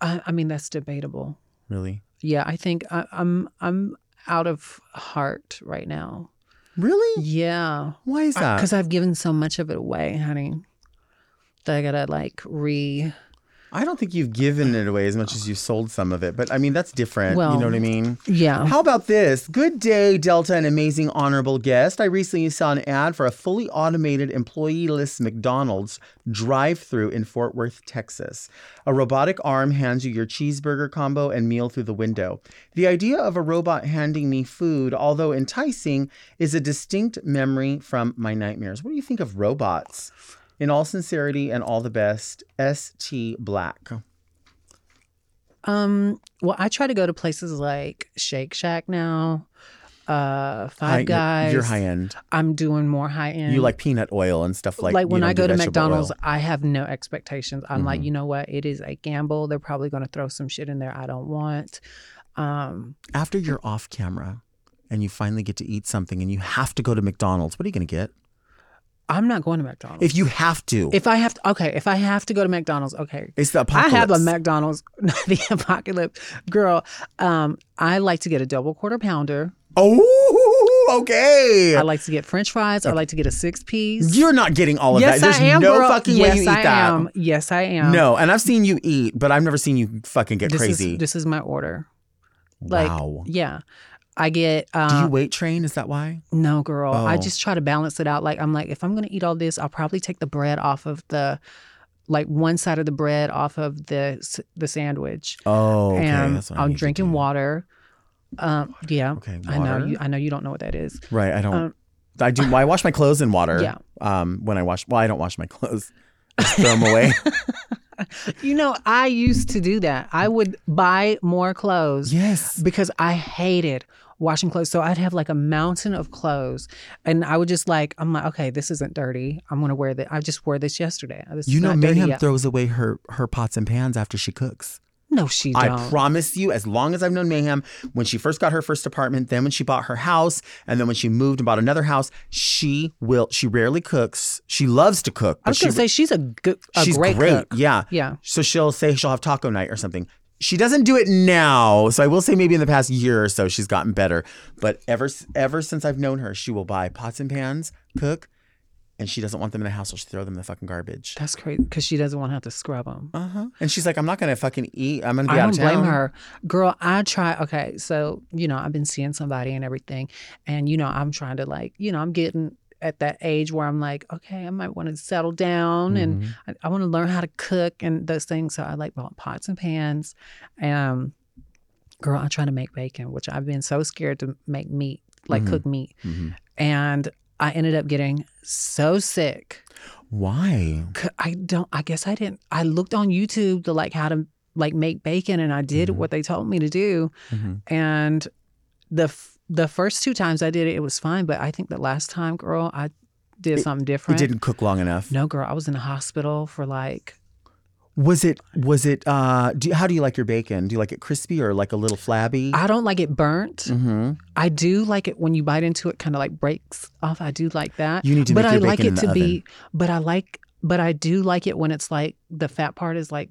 I, 0.00 0.22
I 0.24 0.32
mean, 0.32 0.48
that's 0.48 0.68
debatable. 0.70 1.36
Really? 1.68 2.02
Yeah, 2.22 2.44
I 2.46 2.56
think 2.56 2.84
I, 2.90 3.04
I'm 3.12 3.48
I'm 3.60 3.96
out 4.30 4.46
of 4.46 4.80
heart 4.94 5.60
right 5.62 5.86
now. 5.86 6.30
Really? 6.76 7.22
Yeah. 7.22 7.92
Why 8.04 8.22
is 8.22 8.36
that? 8.36 8.56
Because 8.56 8.72
I've 8.72 8.88
given 8.88 9.14
so 9.14 9.32
much 9.32 9.58
of 9.58 9.70
it 9.70 9.76
away, 9.76 10.16
honey. 10.16 10.54
That 11.64 11.76
I 11.76 11.82
gotta 11.82 12.06
like 12.10 12.40
re. 12.46 13.12
I 13.72 13.84
don't 13.84 13.98
think 13.98 14.14
you've 14.14 14.32
given 14.32 14.74
it 14.74 14.88
away 14.88 15.06
as 15.06 15.16
much 15.16 15.34
as 15.34 15.48
you 15.48 15.54
sold 15.54 15.90
some 15.90 16.12
of 16.12 16.22
it, 16.24 16.36
but 16.36 16.50
I 16.52 16.58
mean, 16.58 16.72
that's 16.72 16.90
different. 16.92 17.36
you 17.54 17.60
know 17.60 17.66
what 17.66 17.74
I 17.74 17.78
mean? 17.78 18.18
yeah. 18.26 18.66
How 18.66 18.80
about 18.80 19.06
this? 19.06 19.46
Good 19.46 19.78
day, 19.78 20.18
Delta, 20.18 20.56
an 20.56 20.64
amazing 20.64 21.10
honorable 21.10 21.58
guest. 21.58 22.00
I 22.00 22.04
recently 22.06 22.50
saw 22.50 22.72
an 22.72 22.80
ad 22.88 23.14
for 23.14 23.26
a 23.26 23.30
fully 23.30 23.68
automated 23.70 24.30
employee-less 24.30 25.20
McDonald's 25.20 26.00
drive-through 26.30 27.10
in 27.10 27.24
Fort 27.24 27.54
Worth, 27.54 27.84
Texas. 27.86 28.48
A 28.86 28.92
robotic 28.94 29.38
arm 29.44 29.70
hands 29.70 30.04
you 30.04 30.12
your 30.12 30.26
cheeseburger 30.26 30.90
combo 30.90 31.30
and 31.30 31.48
meal 31.48 31.68
through 31.68 31.84
the 31.84 31.94
window. 31.94 32.40
The 32.74 32.86
idea 32.86 33.18
of 33.18 33.36
a 33.36 33.42
robot 33.42 33.84
handing 33.84 34.28
me 34.28 34.42
food, 34.42 34.92
although 34.92 35.32
enticing, 35.32 36.10
is 36.38 36.54
a 36.54 36.60
distinct 36.60 37.18
memory 37.24 37.78
from 37.78 38.14
my 38.16 38.34
nightmares. 38.34 38.82
What 38.82 38.90
do 38.90 38.96
you 38.96 39.02
think 39.02 39.20
of 39.20 39.38
robots? 39.38 40.10
In 40.60 40.70
all 40.70 40.84
sincerity 40.84 41.50
and 41.50 41.64
all 41.64 41.80
the 41.80 41.90
best, 41.90 42.44
S.T. 42.58 43.36
Black. 43.40 43.90
Um. 45.64 46.20
Well, 46.42 46.56
I 46.58 46.68
try 46.68 46.86
to 46.86 46.94
go 46.94 47.06
to 47.06 47.12
places 47.12 47.52
like 47.58 48.08
Shake 48.16 48.54
Shack 48.54 48.88
now, 48.88 49.46
uh, 50.08 50.68
Five 50.68 50.90
High- 50.90 51.02
Guys. 51.02 51.52
you're 51.52 51.62
high 51.62 51.82
end. 51.82 52.14
I'm 52.32 52.54
doing 52.54 52.88
more 52.88 53.08
high 53.10 53.32
end. 53.32 53.52
You 53.52 53.60
like 53.60 53.76
peanut 53.76 54.08
oil 54.10 54.44
and 54.44 54.56
stuff 54.56 54.80
like 54.82 54.92
that? 54.92 55.00
like 55.00 55.08
when 55.08 55.22
I 55.22 55.34
go 55.34 55.46
to 55.46 55.56
McDonald's, 55.56 56.10
oil. 56.10 56.16
I 56.22 56.38
have 56.38 56.64
no 56.64 56.84
expectations. 56.84 57.62
I'm 57.68 57.84
like, 57.84 58.00
Mhm. 58.00 58.04
you 58.04 58.10
know 58.10 58.24
what? 58.24 58.48
It 58.48 58.64
is 58.64 58.80
a 58.80 58.94
gamble. 58.96 59.48
They're 59.48 59.58
probably 59.58 59.90
going 59.90 60.02
to 60.02 60.08
throw 60.08 60.28
some 60.28 60.48
shit 60.48 60.68
in 60.70 60.78
there 60.78 60.96
I 60.96 61.06
don't 61.06 61.26
want. 61.26 61.80
Um, 62.36 62.94
After 63.12 63.36
you're 63.38 63.60
off 63.62 63.90
camera 63.90 64.40
and 64.88 65.02
you 65.02 65.10
finally 65.10 65.42
get 65.42 65.56
to 65.56 65.66
eat 65.66 65.86
something 65.86 66.22
and 66.22 66.32
you 66.32 66.38
have 66.38 66.74
to 66.76 66.82
go 66.82 66.94
to 66.94 67.02
McDonald's, 67.02 67.58
what 67.58 67.66
are 67.66 67.68
you 67.68 67.72
going 67.72 67.86
to 67.86 67.96
get? 67.96 68.12
I'm 69.10 69.28
not 69.28 69.42
going 69.42 69.58
to 69.58 69.64
McDonald's. 69.64 70.04
If 70.04 70.14
you 70.14 70.26
have 70.26 70.64
to. 70.66 70.90
If 70.92 71.06
I 71.06 71.16
have 71.16 71.34
to, 71.34 71.50
okay. 71.50 71.72
If 71.74 71.86
I 71.86 71.96
have 71.96 72.24
to 72.26 72.34
go 72.34 72.42
to 72.42 72.48
McDonald's, 72.48 72.94
okay. 72.94 73.32
It's 73.36 73.50
the 73.50 73.60
apocalypse. 73.60 73.94
I 73.94 73.98
have 73.98 74.10
a. 74.10 74.18
McDonald's, 74.18 74.82
the 74.98 75.40
apocalypse, 75.50 76.20
girl. 76.50 76.84
Um, 77.18 77.58
I 77.78 77.98
like 77.98 78.20
to 78.20 78.28
get 78.28 78.40
a 78.40 78.46
double 78.46 78.74
quarter 78.74 78.98
pounder. 78.98 79.52
Oh, 79.76 80.98
okay. 81.02 81.76
I 81.76 81.82
like 81.82 82.02
to 82.02 82.10
get 82.10 82.24
French 82.24 82.50
fries. 82.50 82.84
I 82.84 82.92
like 82.92 83.08
to 83.08 83.16
get 83.16 83.26
a 83.26 83.30
six 83.30 83.62
piece. 83.62 84.16
You're 84.16 84.32
not 84.32 84.54
getting 84.54 84.78
all 84.78 84.96
of 84.96 85.00
yes, 85.00 85.20
that. 85.20 85.26
There's 85.26 85.40
I 85.40 85.44
am, 85.44 85.62
no 85.62 85.78
girl. 85.78 85.88
fucking 85.88 86.16
yes, 86.16 86.30
way 86.30 86.36
you 86.36 86.42
eat 86.42 86.48
I 86.48 86.62
that. 86.62 86.90
Am. 86.92 87.10
Yes, 87.14 87.52
I 87.52 87.62
am. 87.62 87.92
No, 87.92 88.16
and 88.16 88.32
I've 88.32 88.40
seen 88.40 88.64
you 88.64 88.80
eat, 88.82 89.16
but 89.16 89.30
I've 89.30 89.42
never 89.42 89.56
seen 89.56 89.76
you 89.76 90.00
fucking 90.04 90.38
get 90.38 90.50
this 90.50 90.60
crazy. 90.60 90.92
Is, 90.92 90.98
this 90.98 91.16
is 91.16 91.24
my 91.24 91.38
order. 91.38 91.86
Like, 92.60 92.88
wow. 92.88 93.22
yeah. 93.26 93.60
I 94.16 94.30
get. 94.30 94.68
Uh, 94.74 94.88
Do 94.88 94.96
you 95.04 95.08
weight 95.08 95.32
train? 95.32 95.64
Is 95.64 95.74
that 95.74 95.88
why? 95.88 96.22
No, 96.32 96.62
girl. 96.62 96.92
I 96.92 97.14
Oh. 97.14 97.20
just 97.20 97.40
try 97.40 97.54
to 97.54 97.60
balance 97.60 98.00
it 98.00 98.06
out. 98.06 98.22
Like 98.22 98.38
I'm 98.40 98.52
like, 98.52 98.68
if 98.68 98.82
I'm 98.84 98.94
gonna 98.94 99.08
eat 99.10 99.24
all 99.24 99.34
this, 99.36 99.58
I'll 99.58 99.68
probably 99.68 100.00
take 100.00 100.18
the 100.18 100.26
bread 100.26 100.58
off 100.58 100.84
of 100.86 101.02
the, 101.08 101.38
like 102.08 102.26
one 102.26 102.56
side 102.56 102.78
of 102.78 102.86
the 102.86 102.92
bread 102.92 103.30
off 103.30 103.56
of 103.58 103.86
the 103.86 104.20
the 104.56 104.66
sandwich. 104.68 105.38
Oh, 105.46 105.92
okay. 105.96 106.06
and 106.06 106.36
That's 106.36 106.50
what 106.50 106.58
I 106.58 106.64
I'm 106.64 106.72
drinking 106.72 107.12
water. 107.12 107.66
Um, 108.38 108.74
yeah. 108.88 109.12
Okay, 109.12 109.38
Water. 109.44 109.50
I 109.50 109.58
know 109.78 109.86
you. 109.86 109.96
I 110.00 110.06
know 110.08 110.16
you 110.16 110.30
don't 110.30 110.44
know 110.44 110.50
what 110.50 110.60
that 110.60 110.74
is. 110.74 111.00
Right. 111.10 111.32
I 111.32 111.40
don't. 111.40 111.54
Um, 111.54 111.74
I 112.20 112.30
do. 112.30 112.54
I 112.54 112.64
wash 112.64 112.84
my 112.84 112.90
clothes 112.90 113.22
in 113.22 113.32
water. 113.32 113.60
Yeah. 113.62 113.76
Um, 114.00 114.40
when 114.44 114.56
I 114.58 114.62
wash, 114.62 114.86
well, 114.88 115.00
I 115.00 115.06
don't 115.06 115.18
wash 115.18 115.36
my 115.38 115.46
clothes. 115.46 115.92
Just 116.40 116.56
throw 116.56 116.76
them 116.76 116.82
away. 116.82 117.12
You 118.40 118.54
know, 118.54 118.74
I 118.86 119.08
used 119.08 119.50
to 119.50 119.60
do 119.60 119.78
that. 119.80 120.08
I 120.10 120.26
would 120.26 120.56
buy 120.66 121.18
more 121.20 121.52
clothes. 121.52 122.14
Yes. 122.14 122.58
Because 122.60 122.90
I 122.98 123.12
hated 123.12 123.84
washing 124.18 124.50
clothes. 124.50 124.70
So 124.70 124.80
I'd 124.80 124.98
have 124.98 125.12
like 125.12 125.28
a 125.28 125.34
mountain 125.34 125.94
of 125.94 126.10
clothes. 126.10 126.68
And 127.04 127.24
I 127.24 127.36
would 127.36 127.48
just 127.48 127.68
like, 127.68 127.94
I'm 127.98 128.12
like, 128.12 128.24
okay, 128.26 128.50
this 128.50 128.70
isn't 128.70 128.94
dirty. 128.94 129.40
I'm 129.50 129.60
gonna 129.60 129.74
wear 129.74 129.94
that. 129.94 130.12
I 130.12 130.20
just 130.20 130.46
wore 130.46 130.58
this 130.58 130.78
yesterday. 130.78 131.24
This 131.32 131.48
you 131.48 131.60
know, 131.60 131.74
Mayhem 131.74 132.10
yet. 132.10 132.20
throws 132.20 132.44
away 132.44 132.66
her 132.66 133.00
her 133.08 133.26
pots 133.26 133.56
and 133.56 133.66
pans 133.66 133.96
after 133.96 134.16
she 134.16 134.32
cooks. 134.32 134.80
No, 135.10 135.26
she 135.26 135.52
don't. 135.52 135.62
I 135.62 135.88
promise 135.88 136.36
you, 136.36 136.52
as 136.52 136.66
long 136.66 136.94
as 136.94 137.02
I've 137.02 137.12
known 137.12 137.28
Mayhem, 137.28 137.64
when 137.92 138.06
she 138.06 138.16
first 138.16 138.40
got 138.40 138.52
her 138.52 138.62
first 138.62 138.86
apartment, 138.86 139.28
then 139.28 139.42
when 139.42 139.50
she 139.50 139.64
bought 139.64 139.84
her 139.86 139.96
house, 139.96 140.40
and 140.66 140.78
then 140.78 140.86
when 140.86 140.94
she 140.94 141.08
moved 141.08 141.40
and 141.40 141.44
bought 141.46 141.58
another 141.58 141.82
house, 141.82 142.10
she 142.30 142.92
will. 143.00 143.28
She 143.30 143.46
rarely 143.48 143.80
cooks. 143.80 144.40
She 144.46 144.66
loves 144.66 145.02
to 145.02 145.10
cook. 145.10 145.40
I 145.44 145.50
was 145.50 145.58
gonna 145.58 145.72
she, 145.72 145.76
say 145.76 145.86
she's 145.88 146.12
a 146.12 146.18
good, 146.18 146.60
a 146.76 146.84
she's 146.84 146.96
great, 146.96 147.16
great. 147.16 147.48
cook. 147.48 147.48
Yeah, 147.56 147.84
Yeah. 147.90 148.16
So 148.22 148.42
she'll 148.42 148.72
say 148.72 148.94
she'll 148.94 149.10
have 149.10 149.20
taco 149.20 149.50
night 149.50 149.70
or 149.70 149.76
something. 149.76 150.06
She 150.42 150.56
doesn't 150.56 150.84
do 150.84 150.96
it 150.96 151.06
now, 151.06 151.90
so 151.90 152.02
I 152.02 152.06
will 152.06 152.22
say 152.22 152.34
maybe 152.34 152.54
in 152.54 152.60
the 152.60 152.66
past 152.66 152.88
year 152.88 153.22
or 153.22 153.28
so 153.28 153.46
she's 153.46 153.66
gotten 153.66 153.92
better. 153.92 154.24
But 154.60 154.80
ever 154.88 155.08
ever 155.34 155.60
since 155.60 155.84
I've 155.84 155.98
known 155.98 156.18
her, 156.20 156.34
she 156.34 156.50
will 156.50 156.64
buy 156.64 156.88
pots 156.88 157.20
and 157.20 157.28
pans, 157.28 157.72
cook, 157.98 158.28
and 159.00 159.10
she 159.10 159.20
doesn't 159.20 159.40
want 159.40 159.50
them 159.52 159.62
in 159.62 159.64
the 159.64 159.70
house, 159.70 159.88
so 159.90 159.96
she 159.96 160.04
throw 160.04 160.22
them 160.22 160.34
in 160.34 160.38
the 160.38 160.44
fucking 160.44 160.66
garbage. 160.66 161.16
That's 161.16 161.34
crazy 161.34 161.64
because 161.64 161.84
she 161.84 161.96
doesn't 161.96 162.18
want 162.20 162.30
to 162.30 162.34
have 162.34 162.42
to 162.44 162.50
scrub 162.52 162.84
them. 162.84 163.10
Uh 163.12 163.26
huh. 163.28 163.46
And 163.58 163.72
she's 163.72 163.84
like, 163.86 163.96
I'm 163.96 164.06
not 164.06 164.18
gonna 164.18 164.36
fucking 164.36 164.70
eat. 164.72 165.04
I'm 165.04 165.16
gonna 165.16 165.26
be 165.26 165.34
I 165.34 165.40
out 165.40 165.46
don't 165.46 165.50
of 165.50 165.56
town. 165.56 165.82
blame 165.82 165.84
her. 165.92 166.12
Girl, 166.46 166.76
I 166.80 167.02
try 167.02 167.36
okay, 167.40 167.76
so 167.78 168.22
you 168.32 168.46
know, 168.46 168.56
I've 168.56 168.70
been 168.72 168.84
seeing 168.84 169.12
somebody 169.12 169.54
and 169.54 169.64
everything. 169.64 170.08
And 170.46 170.68
you 170.68 170.76
know, 170.76 170.86
I'm 170.86 171.10
trying 171.10 171.38
to 171.38 171.46
like, 171.46 171.74
you 171.78 171.90
know, 171.90 171.98
I'm 171.98 172.12
getting 172.12 172.56
at 172.82 172.98
that 173.00 173.18
age 173.20 173.52
where 173.52 173.66
I'm 173.66 173.78
like, 173.80 174.06
okay, 174.12 174.46
I 174.46 174.50
might 174.50 174.74
want 174.76 174.88
to 174.88 174.96
settle 174.96 175.32
down 175.32 175.96
and 175.98 176.22
Mhm. 176.22 176.28
I, 176.46 176.54
I 176.62 176.68
want 176.70 176.82
to 176.82 176.86
learn 176.86 177.08
how 177.08 177.20
to 177.20 177.28
cook 177.36 177.82
and 177.82 178.06
those 178.06 178.24
things. 178.24 178.54
So 178.54 178.62
I 178.62 178.72
like 178.74 178.94
bought 178.94 179.16
pots 179.16 179.48
and 179.48 179.56
pans. 179.58 180.14
Um 180.62 181.12
girl, 182.00 182.18
I 182.18 182.28
try 182.28 182.44
to 182.46 182.52
make 182.52 182.72
bacon, 182.72 183.12
which 183.12 183.28
I've 183.28 183.44
been 183.44 183.60
so 183.62 183.82
scared 183.82 184.18
to 184.20 184.36
make 184.46 184.70
meat, 184.70 185.02
like 185.28 185.44
cook 185.46 185.66
meat. 185.66 185.94
Mhm. 186.04 186.34
And 186.56 187.08
I 187.40 187.50
ended 187.52 187.74
up 187.74 187.86
getting 187.88 188.24
so 188.42 188.98
sick. 189.00 189.62
Why? 190.10 190.84
I 191.18 191.32
don't. 191.34 191.68
I 191.72 191.82
guess 191.82 192.06
I 192.06 192.14
didn't. 192.14 192.40
I 192.52 192.62
looked 192.64 192.94
on 192.94 193.08
YouTube 193.08 193.64
to 193.64 193.72
like 193.72 193.92
how 193.92 194.08
to 194.08 194.26
like 194.54 194.74
make 194.74 195.02
bacon, 195.02 195.40
and 195.40 195.52
I 195.52 195.62
did 195.62 195.88
Mm-hmm. 195.88 195.98
what 195.98 196.10
they 196.10 196.22
told 196.22 196.48
me 196.48 196.58
to 196.58 196.68
do. 196.68 197.10
Mhm. 197.30 197.62
And 197.68 198.28
the 198.90 199.04
f- 199.04 199.38
the 199.48 199.68
first 199.68 200.02
two 200.02 200.14
times 200.14 200.42
I 200.42 200.50
did 200.50 200.66
it, 200.66 200.74
it 200.74 200.80
was 200.80 200.98
fine. 200.98 201.24
But 201.26 201.40
I 201.40 201.50
think 201.50 201.68
the 201.70 201.78
last 201.78 202.10
time, 202.10 202.36
girl, 202.36 202.70
I 202.74 202.90
did 203.40 203.58
It- 203.58 203.62
something 203.62 203.84
It 203.84 203.86
different. 203.86 204.18
didn't 204.18 204.40
cook 204.40 204.60
long 204.62 204.80
enough. 204.80 205.10
No, 205.12 205.26
girl, 205.26 205.46
I 205.48 205.52
was 205.54 205.66
in 205.68 205.74
the 205.74 205.80
hospital 205.80 206.46
for 206.46 206.66
like. 206.66 207.14
Was 208.00 208.24
it? 208.24 208.40
Was 208.56 208.86
it? 208.86 209.06
Uh, 209.06 209.52
do, 209.52 209.72
how 209.72 209.86
do 209.86 209.92
you 209.92 210.00
like 210.00 210.16
your 210.16 210.24
bacon? 210.24 210.68
Do 210.68 210.72
you 210.72 210.78
like 210.78 210.90
it 210.90 211.00
crispy 211.00 211.42
or 211.42 211.52
like 211.52 211.72
a 211.72 211.76
little 211.76 211.98
flabby? 211.98 212.50
I 212.54 212.66
don't 212.66 212.84
like 212.84 212.98
it 212.98 213.14
burnt. 213.14 213.64
mm-hmm. 213.64 214.12
I 214.34 214.48
do 214.48 214.84
like 214.84 215.06
it 215.06 215.20
when 215.20 215.34
you 215.34 215.42
bite 215.42 215.64
into 215.64 215.90
it, 215.90 215.98
kind 215.98 216.16
of 216.16 216.18
like 216.18 216.30
breaks 216.30 216.90
off. 217.02 217.20
I 217.20 217.30
do 217.30 217.50
like 217.50 217.76
that. 217.76 218.06
You 218.06 218.14
need 218.14 218.26
to 218.28 218.34
but 218.34 218.46
I 218.46 218.56
like 218.56 218.80
it 218.80 218.96
to 218.96 219.08
the 219.08 219.12
be. 219.12 219.44
But 219.74 219.90
I 219.90 219.98
like. 219.98 220.40
But 220.62 220.80
I 220.80 220.92
do 220.92 221.22
like 221.22 221.46
it 221.46 221.58
when 221.58 221.70
it's 221.70 221.90
like 221.90 222.16
the 222.30 222.48
fat 222.48 222.74
part 222.74 222.96
is 222.96 223.12
like 223.12 223.28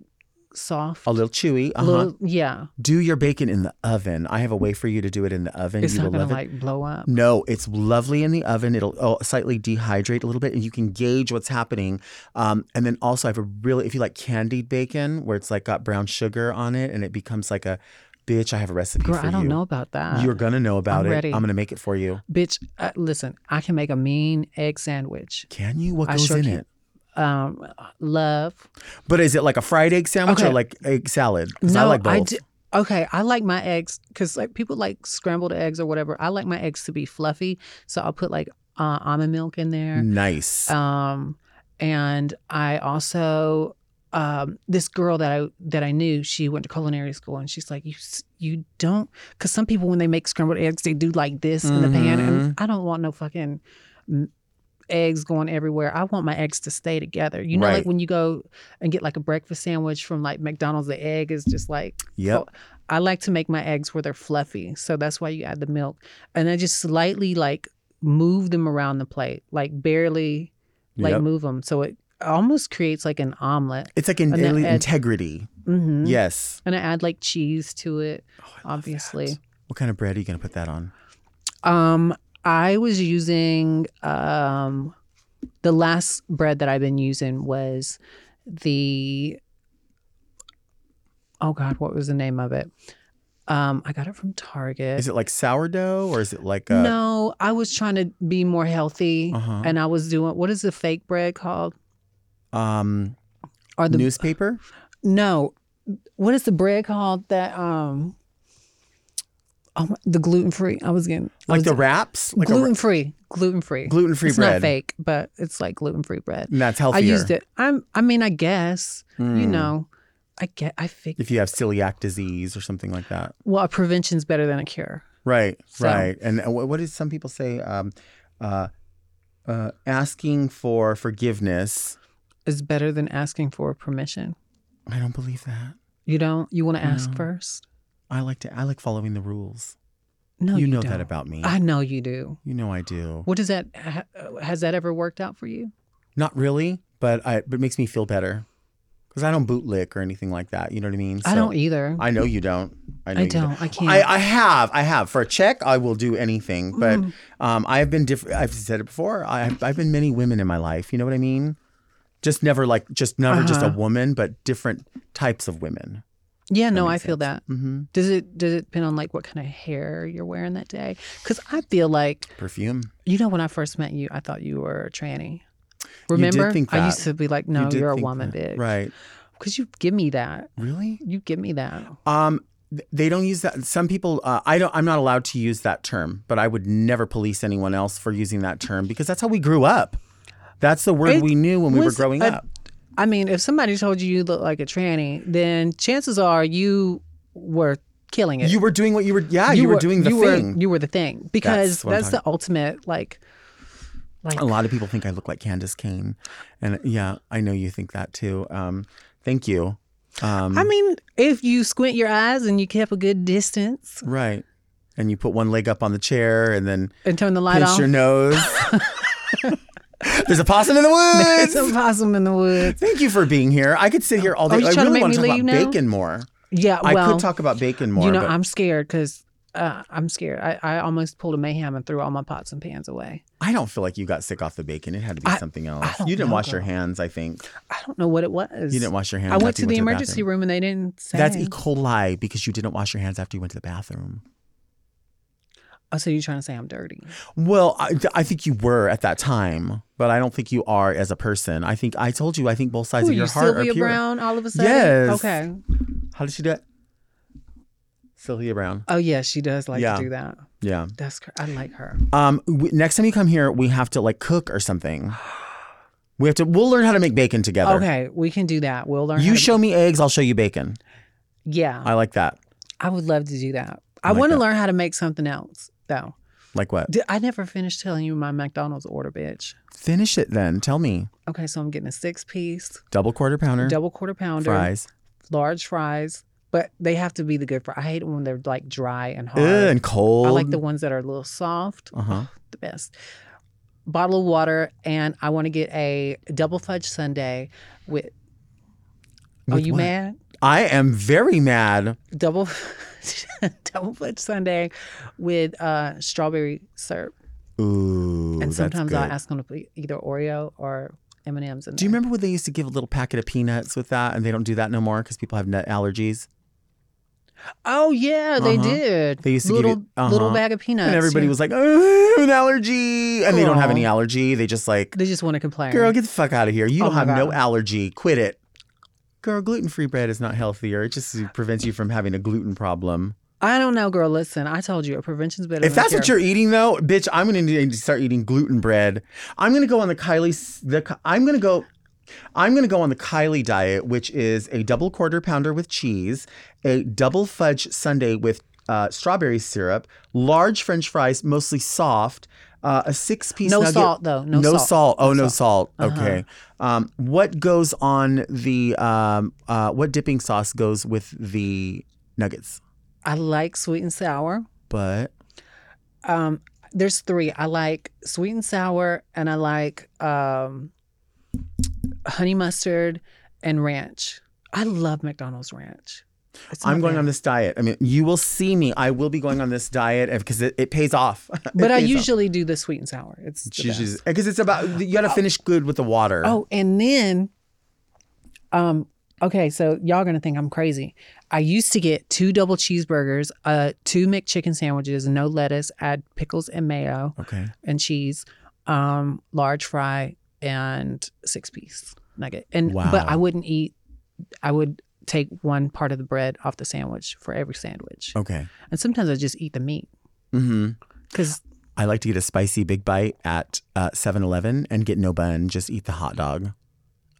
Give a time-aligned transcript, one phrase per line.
[0.53, 1.05] soft.
[1.07, 1.71] A little chewy.
[1.71, 1.91] A Uh-huh.
[1.91, 2.67] little, yeah.
[2.81, 4.27] Do your bacon in the oven.
[4.27, 5.83] I have a way for you to do it in the oven.
[5.83, 6.33] It's you not will gonna it.
[6.33, 7.07] like blow up.
[7.07, 8.75] No, it's lovely in the oven.
[8.75, 12.01] It'll oh, slightly dehydrate a little bit, and you can gauge what's happening.
[12.35, 15.51] Um, and then also, I have a really, if you like candied bacon, where it's
[15.51, 17.77] like got brown sugar on it, and it becomes like a
[18.25, 18.53] bitch.
[18.53, 19.27] I have a recipe Girl, for you.
[19.29, 19.49] I don't you.
[19.49, 20.23] know about that.
[20.23, 21.15] You're gonna know about I'm it.
[21.15, 21.33] ready.
[21.33, 22.21] I'm gonna make it for you.
[22.31, 25.45] Bitch, uh, listen, I can make a mean egg sandwich.
[25.49, 25.93] Can you?
[25.95, 26.53] What goes sure in can.
[26.59, 26.67] it?
[27.19, 27.65] Um,
[27.99, 28.53] love.
[29.07, 31.49] But is it like a fried egg sandwich or like egg salad?
[31.61, 32.27] no, I like both.
[32.29, 32.37] do.
[32.73, 36.15] Okay, I like my eggs because like people like scrambled eggs or whatever.
[36.21, 38.47] I like my eggs to be fluffy, so I'll put like
[38.77, 40.01] uh, almond milk in there.
[40.03, 40.69] Nice.
[40.69, 41.37] Um,
[41.79, 43.75] and I also
[44.13, 47.69] um this girl that I that I knew, she went to culinary school, and she's
[47.71, 47.95] like, you
[48.37, 51.81] you don't because some people when they make scrambled eggs, they do like this in
[51.81, 52.61] the pan, and Mhm.
[52.61, 53.59] I don't want no fucking
[54.89, 55.95] eggs going everywhere.
[55.95, 57.41] I want my eggs to stay together.
[57.41, 58.43] You know, like when you go
[58.81, 62.49] and get like a breakfast sandwich from like McDonald's, the egg is just like Yep.
[62.89, 65.67] I like to make my eggs where they're fluffy, so that's why you add the
[65.67, 65.97] milk,
[66.33, 67.67] and I just slightly like
[68.01, 70.51] move them around the plate, like barely
[70.97, 71.21] like Yep.
[71.21, 73.89] move them, so it almost creates like an omelet.
[73.95, 75.47] It's like an add- integrity.
[75.67, 76.07] Mhm.
[76.07, 76.61] Yes.
[76.65, 79.37] and I add like cheese to it, Oh, obviously.
[79.67, 80.91] What kind of bread are you gonna put that on?
[81.63, 84.95] Um, I was using um,
[85.61, 87.99] the last bread that I've been using was
[88.45, 89.39] the
[91.41, 92.69] oh god, what was the name of it?
[93.47, 94.99] Um, I got it from Target.
[94.99, 98.43] Is it like sourdough or is it like a no, I was trying to be
[98.43, 99.63] more healthy, Uh-huh.
[99.65, 101.73] and I was doing what is the fake bread called?
[102.53, 103.15] um
[103.77, 104.59] Or the newspaper?
[105.03, 105.53] no,
[106.15, 108.15] what is the bread called that um?
[109.79, 110.77] Oh, my- the gluten free.
[110.83, 112.33] I was getting I Like was- the wraps?
[112.35, 114.53] Like gluten free, gluten free, Gluten-free It's bread.
[114.53, 116.49] not fake, but it's like gluten free bread.
[116.51, 117.43] And that's I used it.
[117.57, 117.83] I'm.
[117.95, 119.47] I mean, I guess you Mm.
[119.49, 119.87] know,
[120.41, 120.73] I get.
[120.77, 121.21] I figured.
[121.21, 123.35] if you have celiac disease or something like that.
[123.45, 125.03] Well, a prevention's better than a cure.
[125.25, 126.17] Right, So- right.
[126.21, 127.59] And uh, what, what did some people say?
[127.61, 127.91] Um,
[128.41, 128.69] uh,
[129.47, 131.97] uh, asking for forgiveness.
[132.45, 134.35] Is better than asking for permission.
[134.87, 135.73] I don't believe that.
[136.05, 136.51] You don't.
[136.51, 137.15] You want to ask No.
[137.17, 137.67] first.
[138.09, 138.55] I like to.
[138.57, 139.77] I like following the rules.
[140.39, 140.91] No, you you, know don't.
[140.91, 141.41] that about me.
[141.43, 142.37] I know you do.
[142.45, 143.23] You know I do.
[143.25, 143.67] What does that?
[143.75, 144.03] ha-
[144.41, 145.71] Has that ever worked out for you?
[146.15, 147.41] Not really, but I.
[147.41, 148.45] But it makes me feel better
[149.09, 150.71] because I don't bootlick or anything like that.
[150.71, 151.21] You know what I mean?
[151.25, 151.97] I don't either.
[151.99, 152.75] I know you don't.
[153.05, 153.61] I know I you don't.
[153.61, 153.89] I can't.
[153.91, 154.69] I, I have.
[154.73, 155.09] I have.
[155.09, 156.79] For a check, I will do anything.
[156.79, 157.13] But Mm.
[157.39, 158.37] um, I have been different.
[158.37, 159.25] I've said it before.
[159.25, 160.91] I've, I've been many women in my life.
[160.93, 161.57] You know what I mean?
[162.21, 163.77] Just never like, just never just a Uh-huh.
[163.77, 166.03] woman, but different types of women.
[166.51, 167.43] Yeah, no, I makes feel that.
[167.47, 167.83] Mm-hmm.
[167.93, 170.97] Does it does it depend on like what kind of hair you're wearing that day?
[171.23, 172.81] Because I feel like Perfume.
[173.05, 175.41] you know when I first met you, I thought you were a tranny.
[176.09, 176.51] Remember?
[176.71, 178.55] I used to be like, no, you are a woman, that.
[178.55, 178.57] bitch.
[178.57, 178.91] Right.
[179.37, 180.49] Because you give me that.
[180.57, 180.99] Really?
[181.05, 181.83] You give me that.
[182.05, 182.41] Um,
[182.91, 183.63] they don't use that.
[183.63, 184.75] Some people, uh, I don't.
[184.75, 188.11] I'm not allowed to use that term, but I would never police anyone else for
[188.11, 189.97] using that term because that's how we grew up.
[190.59, 192.47] That's the word It we knew when we were growing a- up.
[192.99, 197.01] I mean, if somebody told you you look like a tranny, then chances are you
[197.33, 197.77] were
[198.11, 198.49] killing it.
[198.49, 199.21] You were doing what you were.
[199.21, 200.55] Yeah, you, were, doing the you thing.
[200.55, 203.21] Were, you were the thing because That's that's, the ultimate like.
[204.21, 206.17] Like a lot of people think I look like Candis Cayne,
[206.61, 208.45] and yeah, I know you think that too.
[208.49, 208.85] Um,
[209.23, 209.77] thank you.
[210.21, 214.43] Um, I mean, if you squint your eyes and you kept a good distance right.
[214.97, 217.59] And you put one leg up on the chair, and then and turn the light
[217.59, 218.35] pinch off, your nose.
[220.27, 220.89] There's a possum in the
[221.37, 221.53] woods.
[221.53, 222.79] There's a possum in the woods.
[222.79, 223.75] Thank you for being here.
[223.79, 224.59] I could sit here all Oh, day.
[224.59, 225.65] you I to really make want me to talk about now?
[225.65, 226.21] bacon more.
[226.51, 228.05] Yeah, I could talk about bacon more.
[228.05, 229.23] you know, but I'm scared because
[229.55, 230.39] uh, I'm scared.
[230.39, 233.23] I, I almost pulled a mayhem and threw all my pots and pans away.
[233.41, 234.95] I don't feel like you got sick off the bacon.
[234.95, 235.99] It had to be I- something else.
[236.01, 236.99] You didn't know, wash your hands.
[236.99, 238.73] I think I don't know what it was.
[238.73, 239.33] you didn't wash your hands.
[239.33, 240.27] I went to the went to emergency bathroom.
[240.29, 241.17] room and they didn't say.
[241.17, 241.45] That's E.
[241.47, 244.21] coli because you didn't wash your hands after you went to the bathroom.
[245.91, 247.01] Oh, so you're trying to say I'm dirty?
[247.35, 250.93] Well, I, I think you were at that time, but I don't think you are
[250.93, 251.63] as a person.
[251.63, 252.47] I think I told you.
[252.47, 253.87] I think both sides Who of your you, heart Sylvia are pure.
[253.87, 254.19] Browne?
[254.19, 255.09] All of a sudden, Yes.
[255.15, 255.51] Okay.
[256.13, 256.63] How did she do it?
[258.15, 258.83] Sylvia Browne.
[258.87, 259.95] Oh yeah, she does like Yeah.
[259.95, 260.37] to do that.
[260.61, 260.87] Yeah.
[260.97, 261.97] That's I like her.
[262.13, 262.41] Um.
[262.45, 265.13] We, next time you come here, we have to like cook or something.
[266.17, 266.45] We have to.
[266.45, 267.75] We'll learn how to make bacon together.
[267.75, 268.87] Okay, we can do that.
[268.87, 269.21] We'll learn.
[269.21, 269.99] You how to- show me eggs.
[270.01, 270.75] I'll show you bacon.
[271.45, 272.37] Yeah, I like that.
[272.79, 273.81] I would love to do that.
[274.03, 276.15] I, I like want to learn how to make something else though.
[276.55, 276.89] Like what?
[276.89, 279.53] Did, I never finished telling you my McDonald's order, bitch.
[279.75, 280.61] Finish it then.
[280.61, 281.07] Tell me.
[281.27, 283.67] Okay, so I'm getting a six piece, Double quarter pounder.
[283.67, 284.87] double quarter pounder, fries.
[285.29, 287.75] large fries, but they have to be the good fries.
[287.77, 289.45] I hate when they're like dry and hard.
[289.45, 290.25] Ugh, and cold.
[290.27, 291.91] I like the ones that are a little soft.
[291.93, 292.23] Uh huh.
[292.51, 292.95] the best.
[293.85, 297.49] Bottle of water, and I want to get a double fudge sundae
[297.87, 298.07] with.
[299.51, 299.79] Are you what?
[299.79, 300.15] mad?
[300.41, 301.97] I am very mad.
[302.15, 302.47] Double,
[303.73, 304.69] double fudge sundae
[305.17, 307.15] with uh, strawberry syrup,
[307.59, 308.39] Ooh.
[308.41, 310.95] and sometimes I'll ask them to put either Oreo or
[311.25, 311.77] M and M's in there.
[311.77, 314.15] Do you remember when they used to give a little packet of peanuts with that,
[314.15, 316.27] and they don't do that no more because people have nut allergies?
[317.65, 318.69] Oh yeah, they Uh-huh.
[318.69, 319.19] did.
[319.19, 320.35] They used to little give you little uh-huh.
[320.35, 321.29] bag of peanuts, and everybody yeah.
[321.29, 324.35] was like, "Oh, an allergy," and they don't have any allergy.
[324.35, 325.71] They just like, They just want to complain.
[325.71, 326.65] "Girl, get the fuck out of here!
[326.67, 327.91] You Oh don't have no allergy.
[327.91, 328.39] Quit it."
[329.21, 330.83] Girl, gluten-free bread is not healthier.
[330.83, 333.15] It just prevents you from having a gluten problem.
[333.41, 334.09] I don't know, girl.
[334.09, 335.65] Listen, I told you, a prevention's better.
[335.65, 336.17] If that's what cure.
[336.17, 339.01] you're eating, though, bitch, I'm gonna need to start eating gluten bread.
[339.37, 340.61] I'm gonna go on the Kylie.
[340.61, 341.65] The I'm gonna go.
[342.35, 346.27] I'm gonna go on the Kylie diet, which is a double quarter pounder with cheese,
[346.63, 352.27] a double fudge sundae with uh, strawberry syrup, large French fries, mostly soft,
[352.63, 353.51] uh, a six piece.
[353.51, 353.73] No nugget.
[353.73, 354.23] salt, though.
[354.23, 354.67] No no salt.
[354.67, 354.95] salt.
[354.99, 355.71] Oh, No no salt.
[355.77, 355.91] salt.
[355.91, 356.01] Uh-huh.
[356.01, 356.25] Okay.
[356.59, 358.75] Um, what goes on the?
[358.77, 361.85] Um, uh, what dipping sauce goes with the
[362.17, 362.61] nuggets?
[363.05, 364.43] I like sweet and sour.
[364.67, 365.11] But
[366.03, 366.41] Um,
[366.73, 367.31] there's three.
[367.31, 370.71] I like sweet and sour, and I like um,
[372.05, 373.01] honey mustard
[373.41, 374.21] and ranch.
[374.53, 376.03] I love McDonald's ranch.
[376.63, 377.55] I'm going on this diet.
[377.57, 378.73] I mean, you will see me.
[378.75, 381.29] I will be going on this diet because it, it pays off.
[381.45, 381.89] It But I pays off.
[381.89, 383.17] usually do the sweet and sour.
[383.23, 386.23] It's because it's about you got to finish good with the water.
[386.25, 387.29] Oh, and then,
[388.51, 388.87] um,
[389.21, 390.95] okay, so y'all gonna think I'm crazy.
[391.31, 396.49] I used to get two double cheeseburgers, uh, two McChicken sandwiches, no lettuce, add pickles
[396.49, 397.47] and mayo okay.
[397.63, 398.25] and cheese,
[398.67, 402.47] um, large fry, and six piece nugget.
[402.51, 403.73] And but I wouldn't eat.
[404.43, 408.47] I would take one part of the bread off the sandwich for every sandwich, Okay.
[408.71, 409.87] and sometimes I just eat the meat
[410.33, 410.71] Mm-hmm.
[411.09, 411.41] because
[411.75, 415.47] I like to get a spicy big bite at uh, 7-Eleven and get no bun.
[415.49, 416.51] Just eat the hot dog.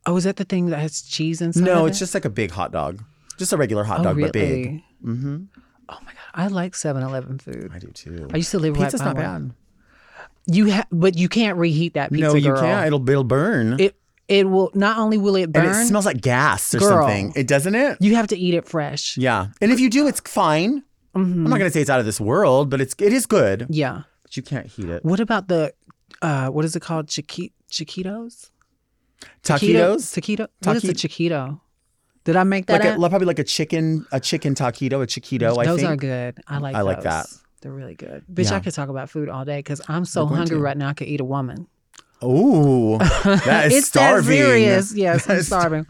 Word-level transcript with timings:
oh, 0.06 0.16
is 0.18 0.26
that 0.26 0.36
the 0.38 0.44
thing 0.46 0.68
that 0.68 0.78
has 0.80 1.02
cheese 1.02 1.42
inside? 1.42 1.64
no, 1.64 1.86
it's 1.88 1.98
it? 1.98 2.00
just 2.00 2.14
like 2.14 2.26
a 2.26 2.30
big 2.30 2.52
hot 2.52 2.72
dog, 2.72 3.04
just 3.38 3.52
a 3.54 3.58
regular 3.58 3.84
hot 3.84 4.02
Oh, 4.02 4.04
dog, 4.04 4.22
but 4.22 4.32
big. 4.34 4.82
Mm-hmm. 5.04 5.44
Oh 5.90 5.98
my 6.06 6.12
God. 6.14 6.16
I 6.36 6.48
like 6.48 6.74
7-Eleven 6.74 7.40
food. 7.40 7.72
I 7.74 7.80
do 7.80 7.88
too. 7.88 8.28
I 8.34 8.38
used 8.38 8.52
to 8.52 8.60
live 8.60 8.76
Pizza's 8.76 9.02
right 9.02 9.16
by 9.16 9.22
not 9.24 9.32
one. 9.32 9.48
bad. 9.48 9.56
You 10.56 10.72
ha- 10.72 10.88
but 10.92 11.18
you 11.18 11.30
can't 11.30 11.58
reheat 11.58 11.94
that 11.96 12.12
pizza. 12.12 12.28
no, 12.28 12.36
you 12.36 12.52
girl. 12.52 12.62
can't. 12.62 12.86
It'll 12.88 13.08
it'll 13.10 13.24
burn. 13.24 13.80
It 13.80 13.96
it 14.30 14.50
will 14.50 14.72
not 14.74 14.98
only 14.98 15.18
will 15.18 15.36
it 15.36 15.52
burn. 15.52 15.66
and 15.66 15.76
it 15.76 15.86
smells 15.88 16.06
like 16.06 16.22
gas 16.22 16.74
or 16.74 16.80
Girl. 16.80 16.90
something. 16.90 17.34
It 17.36 17.48
doesn't 17.48 17.76
it? 17.76 17.98
You 18.00 18.16
have 18.16 18.28
to 18.28 18.38
eat 18.38 18.54
it 18.54 18.68
fresh. 18.68 19.18
Yeah. 19.18 19.48
And 19.62 19.72
if 19.72 19.80
you 19.80 19.90
do, 19.90 20.08
it's 20.08 20.22
fine. 20.22 20.84
I'm 21.16 21.44
not 21.44 21.58
gonna 21.58 21.72
say 21.72 21.82
it's 21.82 21.90
out 21.90 22.00
of 22.00 22.06
this 22.06 22.22
world, 22.22 22.70
but 22.70 22.80
it's 22.80 22.96
it 23.00 23.12
is 23.12 23.26
good. 23.26 23.66
Yeah. 23.70 24.04
But 24.24 24.38
you 24.38 24.44
can't 24.44 24.68
heat 24.68 24.88
it. 24.90 25.04
What 25.04 25.20
about 25.20 25.48
the 25.50 25.74
uh 26.22 26.48
what 26.50 26.64
is 26.66 26.76
it 26.76 26.82
called? 26.82 27.08
Chiqui- 27.08 27.52
Chiquitos? 27.70 28.52
Taquitos? 29.44 30.14
Taquito? 30.16 30.48
What 30.64 30.78
is 30.78 30.84
a 30.86 30.94
Chiquito? 30.94 31.62
Did 32.26 32.36
I 32.36 32.44
make 32.44 32.68
that 32.68 32.84
Like 32.84 32.96
a, 32.98 33.10
probably 33.10 33.26
like 33.26 33.40
a 33.40 33.44
chicken, 33.44 34.06
a 34.12 34.20
chicken 34.20 34.54
taquito, 34.54 35.02
a 35.02 35.08
chiquito. 35.08 35.58
I 35.58 35.66
those 35.66 35.80
think. 35.80 35.92
are 35.92 35.96
good. 35.96 36.38
I 36.48 36.58
like 36.60 36.76
I 36.76 36.82
like 36.82 37.02
that. 37.02 37.26
They're 37.62 37.72
really 37.72 37.96
good. 37.96 38.24
Bitch, 38.32 38.52
Yeah. 38.52 38.58
I 38.58 38.60
could 38.60 38.74
talk 38.74 38.90
about 38.90 39.10
food 39.10 39.30
all 39.30 39.46
day 39.46 39.58
because 39.60 39.82
I'm 39.88 40.06
so 40.06 40.26
hungry 40.26 40.58
to. 40.58 40.62
right 40.62 40.78
now 40.78 40.90
I 40.90 40.94
could 40.94 41.08
eat 41.08 41.20
a 41.22 41.26
woman. 41.26 41.68
Ooh, 42.24 42.69
that 43.46 43.68
is 43.68 43.78
it's 43.78 43.88
starving. 43.88 44.30
that 44.38 44.46
serious. 44.46 44.94
Yes, 44.94 45.24
I'm 45.30 45.36
That 45.36 45.40
is- 45.40 45.48
starving. 45.48 45.88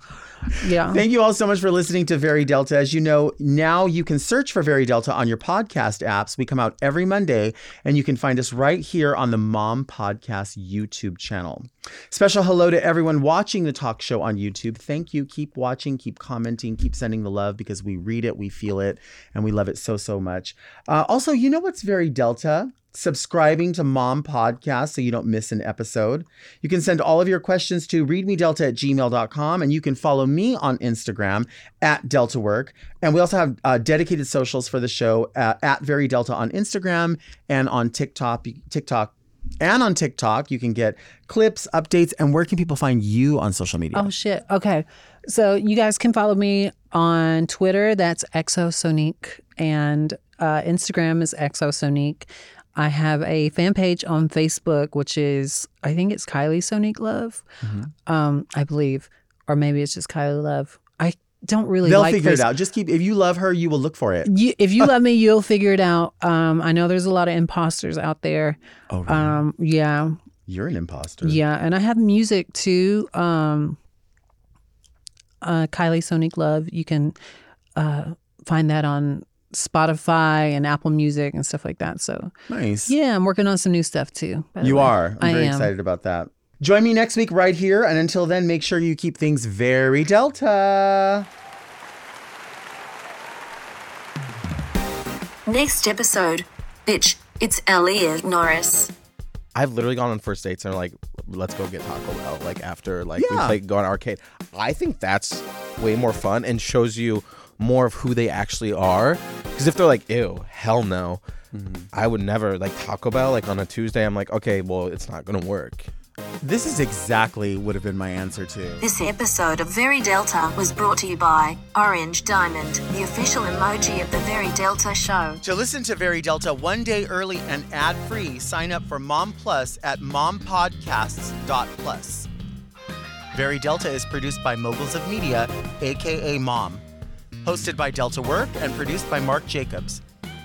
Yeah. 0.65 0.93
Thank 0.93 1.11
you 1.11 1.21
all 1.21 1.33
so 1.33 1.45
much 1.45 1.59
for 1.59 1.69
listening 1.69 2.05
to 2.05 2.17
Very 2.17 2.45
Delta. 2.45 2.77
As 2.77 2.93
you 2.93 3.01
know, 3.01 3.33
now 3.39 3.85
you 3.85 4.05
can 4.05 4.17
search 4.19 4.53
for 4.53 4.63
Very 4.63 4.85
Delta 4.85 5.13
on 5.13 5.27
your 5.27 5.35
podcast 5.37 6.01
apps. 6.07 6.37
We 6.37 6.45
come 6.45 6.61
out 6.61 6.77
every 6.81 7.03
Monday, 7.05 7.53
and 7.83 7.97
you 7.97 8.05
can 8.05 8.15
find 8.15 8.39
us 8.39 8.53
right 8.53 8.79
here 8.79 9.13
on 9.13 9.31
the 9.31 9.37
Mom 9.37 9.83
Podcast 9.83 10.57
YouTube 10.57 11.17
channel. 11.17 11.65
Special 12.09 12.43
hello 12.43 12.69
to 12.69 12.81
everyone 12.81 13.21
watching 13.21 13.65
the 13.65 13.73
talk 13.73 14.01
show 14.01 14.21
on 14.21 14.37
YouTube. 14.37 14.77
Thank 14.77 15.13
you. 15.13 15.25
Keep 15.25 15.57
watching, 15.57 15.97
keep 15.97 16.19
commenting, 16.19 16.77
keep 16.77 16.95
sending 16.95 17.23
the 17.23 17.31
love 17.31 17.57
because 17.57 17.83
we 17.83 17.97
read 17.97 18.23
it, 18.23 18.37
we 18.37 18.47
feel 18.47 18.79
it, 18.79 18.97
and 19.35 19.43
we 19.43 19.51
love 19.51 19.67
it 19.67 19.77
so, 19.77 19.97
so 19.97 20.21
much. 20.21 20.55
Uh, 20.87 21.03
also, 21.09 21.33
you 21.33 21.49
know 21.49 21.59
what's 21.59 21.81
very 21.81 22.09
Delta? 22.09 22.71
Subscribing 22.93 23.73
to 23.73 23.83
Mom 23.83 24.23
Podcast 24.23 24.93
so 24.93 25.01
you 25.01 25.11
don't 25.11 25.27
miss 25.27 25.51
an 25.51 25.61
episode. 25.61 26.25
You 26.61 26.69
can 26.69 26.81
send 26.81 27.01
all 27.01 27.21
of 27.21 27.27
your 27.27 27.39
questions 27.39 27.85
to 27.87 28.05
readmedelta 28.05 28.69
at 28.69 28.75
gmail.com 28.75 29.61
and 29.61 29.71
you 29.71 29.81
can 29.81 29.95
follow 29.95 30.25
me 30.25 30.55
on 30.55 30.77
Instagram 30.79 31.47
at 31.81 32.07
DeltaWork. 32.07 32.69
And 33.01 33.13
we 33.13 33.19
also 33.19 33.37
have 33.37 33.57
uh, 33.63 33.77
dedicated 33.77 34.27
socials 34.27 34.67
for 34.67 34.79
the 34.79 34.87
show 34.87 35.31
at, 35.35 35.59
at 35.63 35.81
Very 35.81 36.07
Delta 36.07 36.33
on 36.33 36.49
Instagram 36.51 37.17
and 37.47 37.69
on 37.69 37.89
TikTok. 37.89 38.47
TikTok 38.69 39.13
and 39.59 39.81
on 39.81 39.93
TikTok, 39.93 40.51
you 40.51 40.59
can 40.59 40.73
get 40.73 40.95
clips, 41.27 41.67
updates, 41.73 42.13
and 42.19 42.33
where 42.33 42.45
can 42.45 42.57
people 42.57 42.75
find 42.75 43.01
you 43.01 43.39
on 43.39 43.53
social 43.53 43.79
media? 43.79 43.97
Oh 43.99 44.09
shit. 44.09 44.43
Okay. 44.49 44.85
So 45.27 45.55
you 45.55 45.75
guys 45.75 45.97
can 45.97 46.13
follow 46.13 46.35
me 46.35 46.71
on 46.91 47.47
Twitter. 47.47 47.95
That's 47.95 48.23
Exosonique, 48.33 49.39
and 49.57 50.13
uh, 50.39 50.61
Instagram 50.61 51.21
is 51.21 51.35
Exosonique. 51.37 52.23
I 52.75 52.87
have 52.89 53.21
a 53.23 53.49
fan 53.49 53.73
page 53.73 54.05
on 54.05 54.29
Facebook, 54.29 54.95
which 54.95 55.17
is 55.17 55.67
I 55.83 55.93
think 55.95 56.11
it's 56.13 56.25
Kylie 56.25 56.59
Sonique 56.59 56.99
Love, 56.99 57.43
Mm-hmm. 57.61 58.11
um, 58.13 58.47
I 58.55 58.63
believe, 58.63 59.09
or 59.47 59.55
maybe 59.55 59.81
it's 59.81 59.93
just 59.93 60.07
Kylie 60.07 60.41
Love. 60.41 60.79
I 60.99 61.13
don't 61.45 61.67
really. 61.67 61.89
They'll 61.89 62.01
like 62.01 62.13
figure 62.13 62.31
it 62.31 62.39
out. 62.39 62.55
Just 62.55 62.73
keep, 62.73 62.87
if 62.89 63.01
you 63.01 63.15
love 63.15 63.37
her, 63.37 63.51
you 63.53 63.69
will 63.69 63.79
look 63.79 63.95
for 63.95 64.13
it. 64.13 64.27
You, 64.33 64.53
if 64.59 64.71
you 64.71 64.85
love 64.91 65.01
me, 65.01 65.11
you'll 65.13 65.41
figure 65.41 65.73
it 65.73 65.79
out. 65.79 66.13
Um, 66.21 66.61
I 66.61 66.71
know 66.71 66.87
there's 66.87 67.05
a 67.05 67.13
lot 67.13 67.27
of 67.27 67.35
imposters 67.35 67.97
out 67.97 68.21
there. 68.21 68.57
Oh, 68.89 68.99
really? 69.01 69.13
Um, 69.17 69.55
yeah, 69.57 70.11
You're 70.45 70.67
an 70.67 70.75
imposter. 70.75 71.27
yeah, 71.27 71.57
and 71.59 71.73
I 71.75 71.79
have 71.79 71.97
music 71.97 72.51
too. 72.53 73.07
Um, 73.13 73.77
uh, 75.41 75.67
Kylie 75.67 75.99
Sonique 76.03 76.37
Love. 76.37 76.67
You 76.71 76.83
can 76.85 77.13
uh, 77.75 78.13
find 78.45 78.69
that 78.69 78.83
on 78.85 79.23
Spotify 79.53 80.51
and 80.51 80.65
Apple 80.67 80.91
Music 80.91 81.33
and 81.33 81.45
stuff 81.45 81.65
like 81.65 81.79
that. 81.79 82.01
So 82.01 82.31
Nice. 82.49 82.89
yeah, 82.89 83.15
I'm 83.15 83.25
working 83.25 83.47
on 83.47 83.57
some 83.57 83.71
new 83.71 83.83
stuff 83.83 84.11
too. 84.11 84.43
You 84.61 84.75
way. 84.75 84.81
are. 84.83 85.05
I'm 85.21 85.29
I 85.29 85.33
very 85.33 85.47
am. 85.47 85.53
excited 85.53 85.79
about 85.79 86.03
that. 86.03 86.29
Join 86.61 86.83
me 86.83 86.93
next 86.93 87.15
week 87.15 87.31
right 87.31 87.55
here. 87.55 87.83
And 87.83 87.97
until 87.97 88.25
then, 88.25 88.45
make 88.45 88.61
sure 88.63 88.79
you 88.79 88.95
keep 88.95 89.17
things 89.17 89.45
very 89.45 90.03
Delta. 90.03 91.25
Next 95.47 95.87
episode. 95.87 96.45
Bitch, 96.85 97.15
it's 97.39 97.61
Aaliyah 97.61 98.23
Norris. 98.23 98.91
I've 99.55 99.73
literally 99.73 99.95
gone 99.95 100.11
on 100.11 100.19
first 100.19 100.43
dates 100.43 100.63
and 100.63 100.73
they're 100.73 100.79
like, 100.79 100.93
let's 101.27 101.53
go 101.55 101.65
get 101.67 101.81
Taco 101.81 102.13
Bell. 102.13 102.39
Like 102.43 102.61
after 102.61 103.03
like 103.03 103.23
we 103.29 103.35
Yeah. 103.35 103.47
play 103.47 103.59
go 103.59 103.77
on 103.77 103.85
arcade. 103.85 104.19
I 104.57 104.73
think 104.73 104.99
that's 104.99 105.41
way 105.79 105.95
more 105.95 106.13
fun 106.13 106.45
and 106.45 106.61
shows 106.61 106.97
you 106.97 107.23
more 107.59 107.85
of 107.85 107.93
who 107.93 108.15
they 108.15 108.29
actually 108.29 108.73
are. 108.73 109.17
Because 109.43 109.67
if 109.67 109.75
they're 109.75 109.85
like, 109.85 110.09
ew, 110.09 110.43
hell 110.49 110.83
no, 110.83 111.21
Mm-hmm. 111.55 111.83
I 111.93 112.05
would 112.07 112.21
never 112.21 112.59
like 112.59 112.71
Taco 112.85 113.11
Bell. 113.11 113.31
Like 113.31 113.49
on 113.49 113.59
a 113.59 113.65
Tuesday, 113.65 114.05
I'm 114.05 114.15
like, 114.15 114.31
okay, 114.31 114.61
well, 114.61 114.87
it's 114.87 115.09
not 115.09 115.25
gonna 115.25 115.45
work. 115.45 115.83
This 116.43 116.65
is 116.65 116.81
exactly 116.81 117.55
would 117.57 117.75
have 117.75 117.83
been 117.83 117.97
my 117.97 118.09
answer 118.09 118.45
too. 118.45 118.69
This 118.81 118.99
episode 119.01 119.61
of 119.61 119.69
Very 119.69 120.01
Delta 120.01 120.51
was 120.57 120.71
brought 120.71 120.97
to 120.99 121.07
you 121.07 121.17
by 121.17 121.57
Orange 121.75 122.23
Diamond, 122.25 122.75
the 122.93 123.01
official 123.03 123.43
emoji 123.43 124.01
of 124.01 124.11
the 124.11 124.19
Very 124.19 124.49
Delta 124.49 124.93
show. 124.93 125.35
To 125.43 125.55
listen 125.55 125.81
to 125.83 125.95
Very 125.95 126.21
Delta 126.21 126.53
one 126.53 126.83
day 126.83 127.05
early 127.05 127.37
and 127.47 127.63
ad 127.73 127.95
free, 128.07 128.37
sign 128.37 128.71
up 128.71 128.83
for 128.83 128.99
Mom 128.99 129.33
Plus 129.33 129.79
at 129.83 129.99
mompodcasts.plus. 129.99 132.27
Very 133.35 133.59
Delta 133.59 133.89
is 133.89 134.05
produced 134.05 134.43
by 134.43 134.55
Moguls 134.55 134.93
of 134.95 135.09
Media, 135.09 135.47
aka 135.81 136.37
Mom. 136.37 136.79
Hosted 137.45 137.75
by 137.75 137.89
Delta 137.89 138.21
Work 138.21 138.49
and 138.57 138.73
produced 138.73 139.09
by 139.09 139.19
Mark 139.19 139.45
Jacobs. 139.47 140.01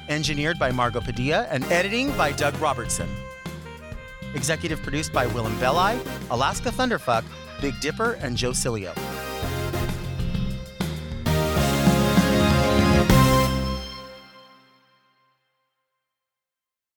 Engineered 0.09 0.59
by 0.59 0.71
Margot 0.71 1.01
Padilla 1.01 1.47
and 1.51 1.65
editing 1.65 2.17
by 2.17 2.33
Doug 2.33 2.55
Robertson. 2.61 3.09
Executive 4.35 4.83
produced 4.83 5.13
by 5.13 5.27
Willam 5.27 5.59
Belli, 5.61 6.01
Alaska 6.31 6.71
Thunderfuck, 6.71 7.25
Big 7.61 7.79
Dipper, 7.81 8.13
and 8.21 8.37
Joe 8.37 8.51
Cilio. 8.51 8.95